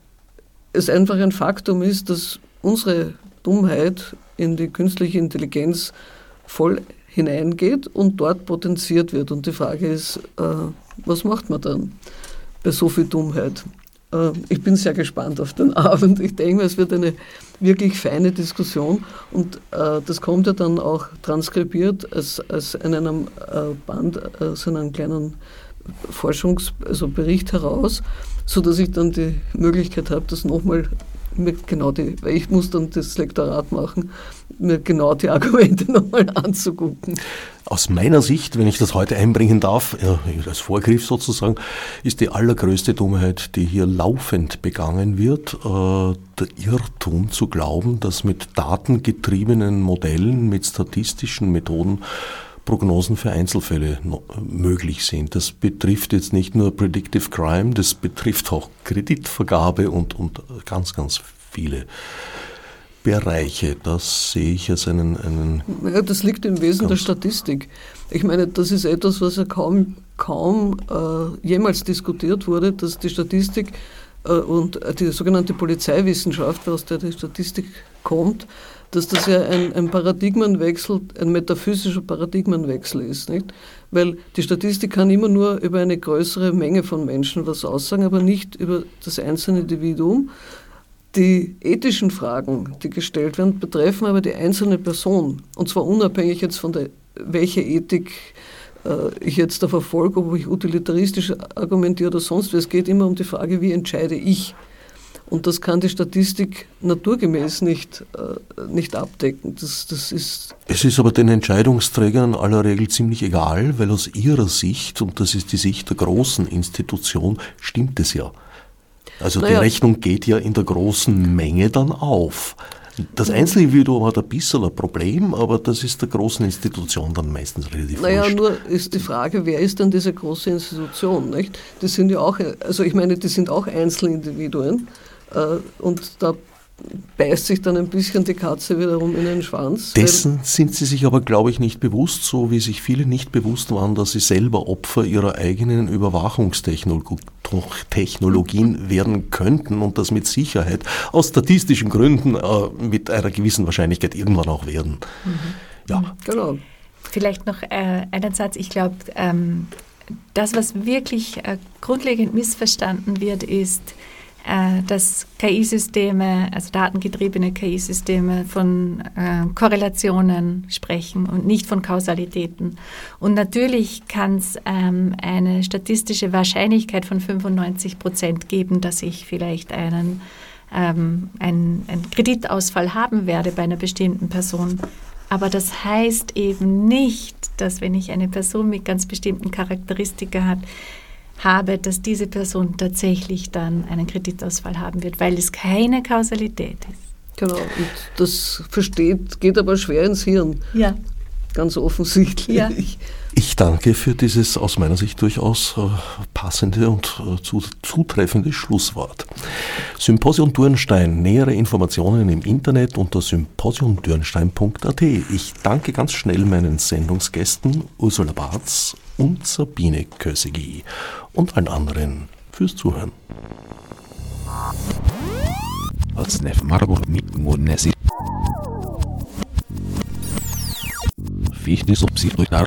es 0.73 0.89
einfach 0.91 1.17
ein 1.17 1.33
Faktum 1.33 1.83
ist, 1.83 2.11
dass 2.11 2.39
unsere 2.63 3.15
Dummheit 3.43 4.15
in 4.37 4.57
die 4.57 4.69
künstliche 4.69 5.19
Intelligenz 5.19 5.93
voll 6.47 6.83
hineingeht 7.09 7.87
und 7.89 8.17
dort 8.19 8.47
potenziert 8.47 9.13
wird. 9.13 9.33
Und 9.33 9.47
die 9.47 9.53
Frage 9.53 9.89
ist, 9.89 10.19
äh, 10.39 10.43
was 11.05 11.25
macht 11.25 11.51
man 11.51 11.61
dann 11.61 11.93
bei 12.63 12.71
so 12.71 12.89
viel 12.89 13.05
Dummheit? 13.05 13.65
Äh, 14.13 14.33
ich 14.51 14.63
bin 14.63 14.77
sehr 14.77 14.95
gespannt 14.95 15.41
auf 15.41 15.55
den 15.55 15.73
Abend. 15.75 16.21
Ich 16.21 16.37
denke, 16.37 16.63
es 16.63 16.77
wird 16.77 16.93
eine 16.93 17.15
wirklich 17.61 17.99
feine 17.99 18.31
Diskussion 18.31 19.05
und 19.31 19.57
äh, 19.73 20.01
das 20.05 20.21
kommt 20.21 20.47
ja 20.47 20.53
dann 20.53 20.79
auch 20.79 21.07
transkribiert 21.23 22.13
als, 22.13 22.41
als 22.51 22.75
in 22.75 22.95
einem 22.95 23.29
äh, 23.51 23.75
Band, 23.87 24.21
äh, 24.41 24.55
so 24.55 24.71
einen 24.71 24.93
kleinen 24.93 25.35
Forschungsbericht 26.11 27.55
also 27.55 27.63
heraus, 27.63 28.03
sodass 28.47 28.79
ich 28.79 28.91
dann 28.91 29.13
die 29.13 29.35
Möglichkeit 29.55 30.11
habe, 30.11 30.25
das 30.27 30.45
nochmal 30.45 30.89
mir 31.39 31.55
genau 31.67 31.93
die, 31.93 32.17
weil 32.23 32.37
ich 32.37 32.51
muss 32.51 32.71
dann 32.71 32.91
das 32.91 33.17
Lektorat 33.17 33.73
machen, 33.73 34.11
mir 34.59 34.79
genau 34.79 35.15
die 35.15 35.29
Argumente 35.31 35.91
nochmal 35.91 36.27
anzugucken. 36.35 37.19
Aus 37.65 37.91
meiner 37.91 38.23
Sicht, 38.23 38.59
wenn 38.59 38.67
ich 38.67 38.79
das 38.79 38.95
heute 38.95 39.17
einbringen 39.17 39.61
darf, 39.61 39.97
als 40.47 40.59
Vorgriff 40.59 41.05
sozusagen, 41.05 41.57
ist 42.03 42.21
die 42.21 42.31
allergrößte 42.31 42.95
Dummheit, 42.95 43.57
die 43.57 43.65
hier 43.65 43.87
laufend 43.87 44.63
begangen 44.63 45.19
wird, 45.19 45.55
äh, 45.55 46.15
der 46.39 46.49
Irrtum 46.57 47.31
zu 47.31 47.49
glauben, 47.49 48.01
dass 48.01 48.25
mit 48.25 48.49
datengetriebenen 48.55 49.83
Modellen, 49.83 50.49
mit 50.49 50.65
statistischen 50.65 51.53
Methoden 51.53 52.01
Prognosen 52.69 53.17
für 53.17 53.31
Einzelfälle 53.31 53.99
möglich 54.47 55.07
sind. 55.07 55.35
Das 55.35 55.53
betrifft 55.53 56.13
jetzt 56.13 56.35
nicht 56.35 56.55
nur 56.55 56.77
Predictive 56.77 57.31
Crime, 57.31 57.73
das 57.73 57.95
betrifft 57.95 58.53
auch 58.53 58.69
Kreditvergabe 58.85 59.91
und, 59.91 60.15
und 60.19 60.43
ganz, 60.67 60.93
ganz 60.93 61.19
viele 61.51 61.87
Bereiche. 63.03 63.75
Das 63.83 64.33
sehe 64.33 64.53
ich 64.53 64.71
als 64.71 64.87
einen. 64.87 65.17
einen 65.17 65.63
ja, 65.83 66.03
das 66.03 66.23
liegt 66.23 66.45
im 66.45 66.61
Wesen 66.61 66.89
der 66.89 66.97
Statistik. 66.97 67.71
Ich 68.11 68.23
meine, 68.23 68.47
das 68.47 68.71
ist 68.71 68.85
etwas, 68.85 69.23
was 69.23 69.37
ja 69.37 69.47
kaum, 69.47 69.97
kaum 70.19 70.77
äh, 70.91 71.49
jemals 71.49 71.85
diskutiert 71.85 72.47
wurde, 72.47 72.73
dass 72.73 72.99
die 72.99 73.09
Statistik 73.09 73.73
äh, 74.25 74.33
und 74.33 74.79
die 75.01 75.07
sogenannte 75.07 75.55
Polizeiwissenschaft, 75.55 76.69
aus 76.69 76.85
der 76.85 76.99
die 76.99 77.13
Statistik 77.13 77.65
kommt, 78.03 78.47
dass 78.91 79.09
das 79.09 79.27
ja 79.27 79.43
ein, 79.43 79.73
ein 79.75 79.91
Paradigmenwechsel, 79.91 81.01
ein 81.21 81.31
metaphysischer 81.31 82.01
Paradigmenwechsel 82.01 83.03
ist. 83.03 83.29
Nicht? 83.29 83.47
Weil 83.91 84.17
die 84.37 84.43
Statistik 84.43 84.93
kann 84.93 85.11
immer 85.11 85.29
nur 85.29 85.61
über 85.61 85.81
eine 85.81 85.99
größere 85.99 86.53
Menge 86.53 86.83
von 86.83 87.05
Menschen 87.05 87.47
was 87.47 87.65
aussagen, 87.65 88.05
aber 88.05 88.23
nicht 88.23 88.57
über 88.57 88.85
das 89.05 89.19
einzelne 89.19 89.61
Individuum. 89.61 90.31
Die 91.17 91.57
ethischen 91.61 92.11
Fragen, 92.11 92.77
die 92.83 92.91
gestellt 92.91 93.39
werden, 93.39 93.59
betreffen 93.59 94.07
aber 94.07 94.21
die 94.21 94.35
einzelne 94.35 94.79
Person. 94.79 95.43
Und 95.57 95.69
zwar 95.69 95.87
unabhängig 95.87 96.41
jetzt 96.41 96.59
von 96.59 96.73
der, 96.73 96.91
welche 97.15 97.61
Ethik 97.61 98.13
äh, 98.85 99.11
ich 99.21 99.37
jetzt 99.37 99.63
da 99.63 99.69
verfolge, 99.69 100.21
ob 100.21 100.37
ich 100.37 100.47
utilitaristisch 100.47 101.33
argumentiere 101.55 102.09
oder 102.09 102.21
sonst 102.21 102.53
was. 102.53 102.61
Es 102.61 102.69
geht 102.69 102.89
immer 102.89 103.07
um 103.07 103.15
die 103.15 103.25
Frage, 103.25 103.61
wie 103.61 103.73
entscheide 103.73 104.15
ich. 104.15 104.55
Und 105.31 105.47
das 105.47 105.61
kann 105.61 105.81
die 105.81 105.89
Statistik 105.89 106.69
naturgemäß 106.81 107.63
nicht, 107.63 108.05
äh, 108.17 108.73
nicht 108.73 108.97
abdecken. 108.97 109.57
Das, 109.61 109.87
das 109.87 110.11
ist 110.13 110.55
es 110.67 110.85
ist 110.85 110.99
aber 110.99 111.13
den 111.13 111.29
Entscheidungsträgern 111.29 112.35
in 112.35 112.39
aller 112.39 112.65
Regel 112.65 112.89
ziemlich 112.89 113.23
egal, 113.23 113.79
weil 113.79 113.91
aus 113.91 114.07
ihrer 114.09 114.49
Sicht, 114.49 115.03
und 115.03 115.21
das 115.21 115.35
ist 115.35 115.53
die 115.53 115.57
Sicht 115.57 115.89
der 115.91 115.97
großen 115.97 116.47
Institution, 116.47 117.39
stimmt 117.61 118.01
es 118.01 118.15
ja. 118.15 118.31
Also 119.21 119.41
naja. 119.41 119.55
die 119.55 119.65
Rechnung 119.65 120.01
geht 120.01 120.27
ja 120.27 120.39
in 120.39 120.55
der 120.55 120.65
großen 120.65 121.35
Menge 121.35 121.71
dann 121.71 121.91
auf. 121.91 122.57
Das 123.15 123.31
Einzelindividuum 123.31 124.05
hat 124.07 124.19
ein 124.19 124.29
bisschen 124.29 124.65
ein 124.65 124.75
Problem, 124.75 125.35
aber 125.35 125.59
das 125.59 125.85
ist 125.85 126.03
der 126.03 126.09
großen 126.09 126.45
Institution 126.45 127.15
dann 127.15 127.33
meistens 127.33 127.73
relativ 127.73 128.01
Naja, 128.01 128.23
wurscht. 128.23 128.37
nur 128.37 128.67
ist 128.67 128.95
die 128.95 128.99
Frage, 128.99 129.47
wer 129.47 129.61
ist 129.61 129.79
denn 129.79 129.91
diese 129.91 130.13
große 130.13 130.51
Institution? 130.51 131.31
Nicht? 131.31 131.59
Das 131.81 131.95
sind 131.95 132.11
ja 132.11 132.19
auch, 132.19 132.39
also 132.61 132.83
ich 132.83 132.95
meine, 132.95 133.17
die 133.17 133.29
sind 133.29 133.51
auch 133.51 133.67
Einzelindividuen 133.67 134.89
und 135.79 136.23
da 136.23 136.35
beißt 137.17 137.47
sich 137.47 137.61
dann 137.61 137.77
ein 137.77 137.89
bisschen 137.89 138.23
die 138.25 138.35
Katze 138.35 138.79
wiederum 138.79 139.17
in 139.17 139.25
den 139.25 139.43
Schwanz. 139.43 139.95
Dessen 139.95 140.39
sind 140.45 140.73
sie 140.75 140.85
sich 140.87 141.07
aber, 141.07 141.21
glaube 141.21 141.51
ich, 141.51 141.59
nicht 141.59 141.81
bewusst, 141.81 142.23
so 142.25 142.53
wie 142.53 142.61
sich 142.61 142.83
viele 142.83 143.05
nicht 143.05 143.33
bewusst 143.33 143.73
waren, 143.73 143.97
dass 143.97 144.13
sie 144.13 144.21
selber 144.21 144.69
Opfer 144.69 145.05
ihrer 145.05 145.35
eigenen 145.35 145.89
Überwachungstechnologien 145.89 148.89
werden 148.89 149.31
könnten 149.31 149.83
und 149.83 149.99
das 149.99 150.13
mit 150.13 150.29
Sicherheit 150.29 150.85
aus 151.11 151.29
statistischen 151.29 151.91
Gründen 151.91 152.37
äh, 152.37 152.69
mit 152.79 153.11
einer 153.11 153.31
gewissen 153.31 153.67
Wahrscheinlichkeit 153.67 154.15
irgendwann 154.15 154.49
auch 154.49 154.67
werden. 154.67 154.99
Mhm. 155.25 155.39
Ja. 155.89 156.17
Genau. 156.25 156.59
Vielleicht 157.11 157.47
noch 157.47 157.63
äh, 157.63 158.07
einen 158.11 158.35
Satz. 158.35 158.57
Ich 158.57 158.71
glaube, 158.71 158.97
ähm, 159.17 159.69
das, 160.35 160.55
was 160.55 160.87
wirklich 160.87 161.39
äh, 161.39 161.59
grundlegend 161.81 162.35
missverstanden 162.35 163.21
wird, 163.21 163.43
ist, 163.43 163.83
äh, 164.47 164.83
dass 164.87 165.27
KI-Systeme, 165.39 166.49
also 166.55 166.71
datengetriebene 166.71 167.53
KI-Systeme 167.53 168.45
von 168.45 169.03
äh, 169.15 169.45
Korrelationen 169.55 170.67
sprechen 170.71 171.27
und 171.27 171.47
nicht 171.47 171.67
von 171.67 171.83
Kausalitäten. 171.83 172.79
Und 173.21 173.35
natürlich 173.35 174.09
kann 174.09 174.37
es 174.37 174.57
ähm, 174.65 175.15
eine 175.21 175.63
statistische 175.65 176.33
Wahrscheinlichkeit 176.33 177.05
von 177.05 177.21
95 177.21 177.99
Prozent 177.99 178.49
geben, 178.49 178.81
dass 178.81 179.03
ich 179.03 179.27
vielleicht 179.27 179.73
einen, 179.73 180.23
ähm, 180.75 181.31
einen, 181.39 181.85
einen 181.89 182.11
Kreditausfall 182.11 182.95
haben 182.95 183.27
werde 183.27 183.53
bei 183.53 183.65
einer 183.65 183.77
bestimmten 183.77 184.29
Person. 184.29 184.81
Aber 185.29 185.51
das 185.51 185.85
heißt 185.85 186.37
eben 186.37 186.87
nicht, 186.87 187.37
dass 187.59 187.81
wenn 187.81 187.95
ich 187.95 188.13
eine 188.13 188.29
Person 188.29 188.71
mit 188.71 188.85
ganz 188.85 189.07
bestimmten 189.07 189.51
Charakteristika 189.51 190.45
hat, 190.45 190.59
habe, 191.45 191.79
dass 191.79 192.03
diese 192.03 192.27
Person 192.27 192.77
tatsächlich 192.77 193.51
dann 193.51 193.85
einen 193.89 194.07
Kreditausfall 194.07 194.79
haben 194.79 195.03
wird, 195.03 195.21
weil 195.21 195.35
es 195.39 195.53
keine 195.53 196.03
Kausalität 196.03 196.79
ist. 196.91 197.39
Genau, 197.39 197.57
und 197.57 197.89
das 198.17 198.63
versteht, 198.69 199.41
geht 199.41 199.59
aber 199.59 199.77
schwer 199.77 200.05
ins 200.05 200.25
Hirn. 200.25 200.61
Ja. 200.75 200.97
Ganz 201.55 201.77
offensichtlich. 201.77 202.57
Ja. 202.57 202.71
Ich 203.39 203.55
danke 203.55 203.95
für 203.95 204.17
dieses 204.17 204.59
aus 204.59 204.81
meiner 204.81 204.97
Sicht 204.97 205.23
durchaus 205.23 205.77
äh, 205.77 205.83
passende 206.35 206.91
und 206.91 207.23
äh, 207.25 207.41
zutreffende 207.41 208.53
Schlusswort. 208.53 209.29
Symposion 209.97 210.53
Dürnstein, 210.53 211.23
nähere 211.23 211.55
Informationen 211.55 212.31
im 212.31 212.43
Internet 212.43 212.99
unter 212.99 213.23
symposiumdürnstein.at. 213.23 215.03
Ich 215.03 215.55
danke 215.63 215.93
ganz 215.93 216.15
schnell 216.15 216.45
meinen 216.45 216.79
Sendungsgästen 216.79 217.85
Ursula 217.99 218.33
Barz 218.33 218.97
und 219.19 219.47
Sabine 219.47 220.05
Kösegi 220.19 220.83
und 221.33 221.57
allen 221.57 221.69
anderen 221.69 222.29
fürs 222.51 222.75
Zuhören. 222.75 223.13
Fichte 231.69 231.95
subsidiar 231.95 232.67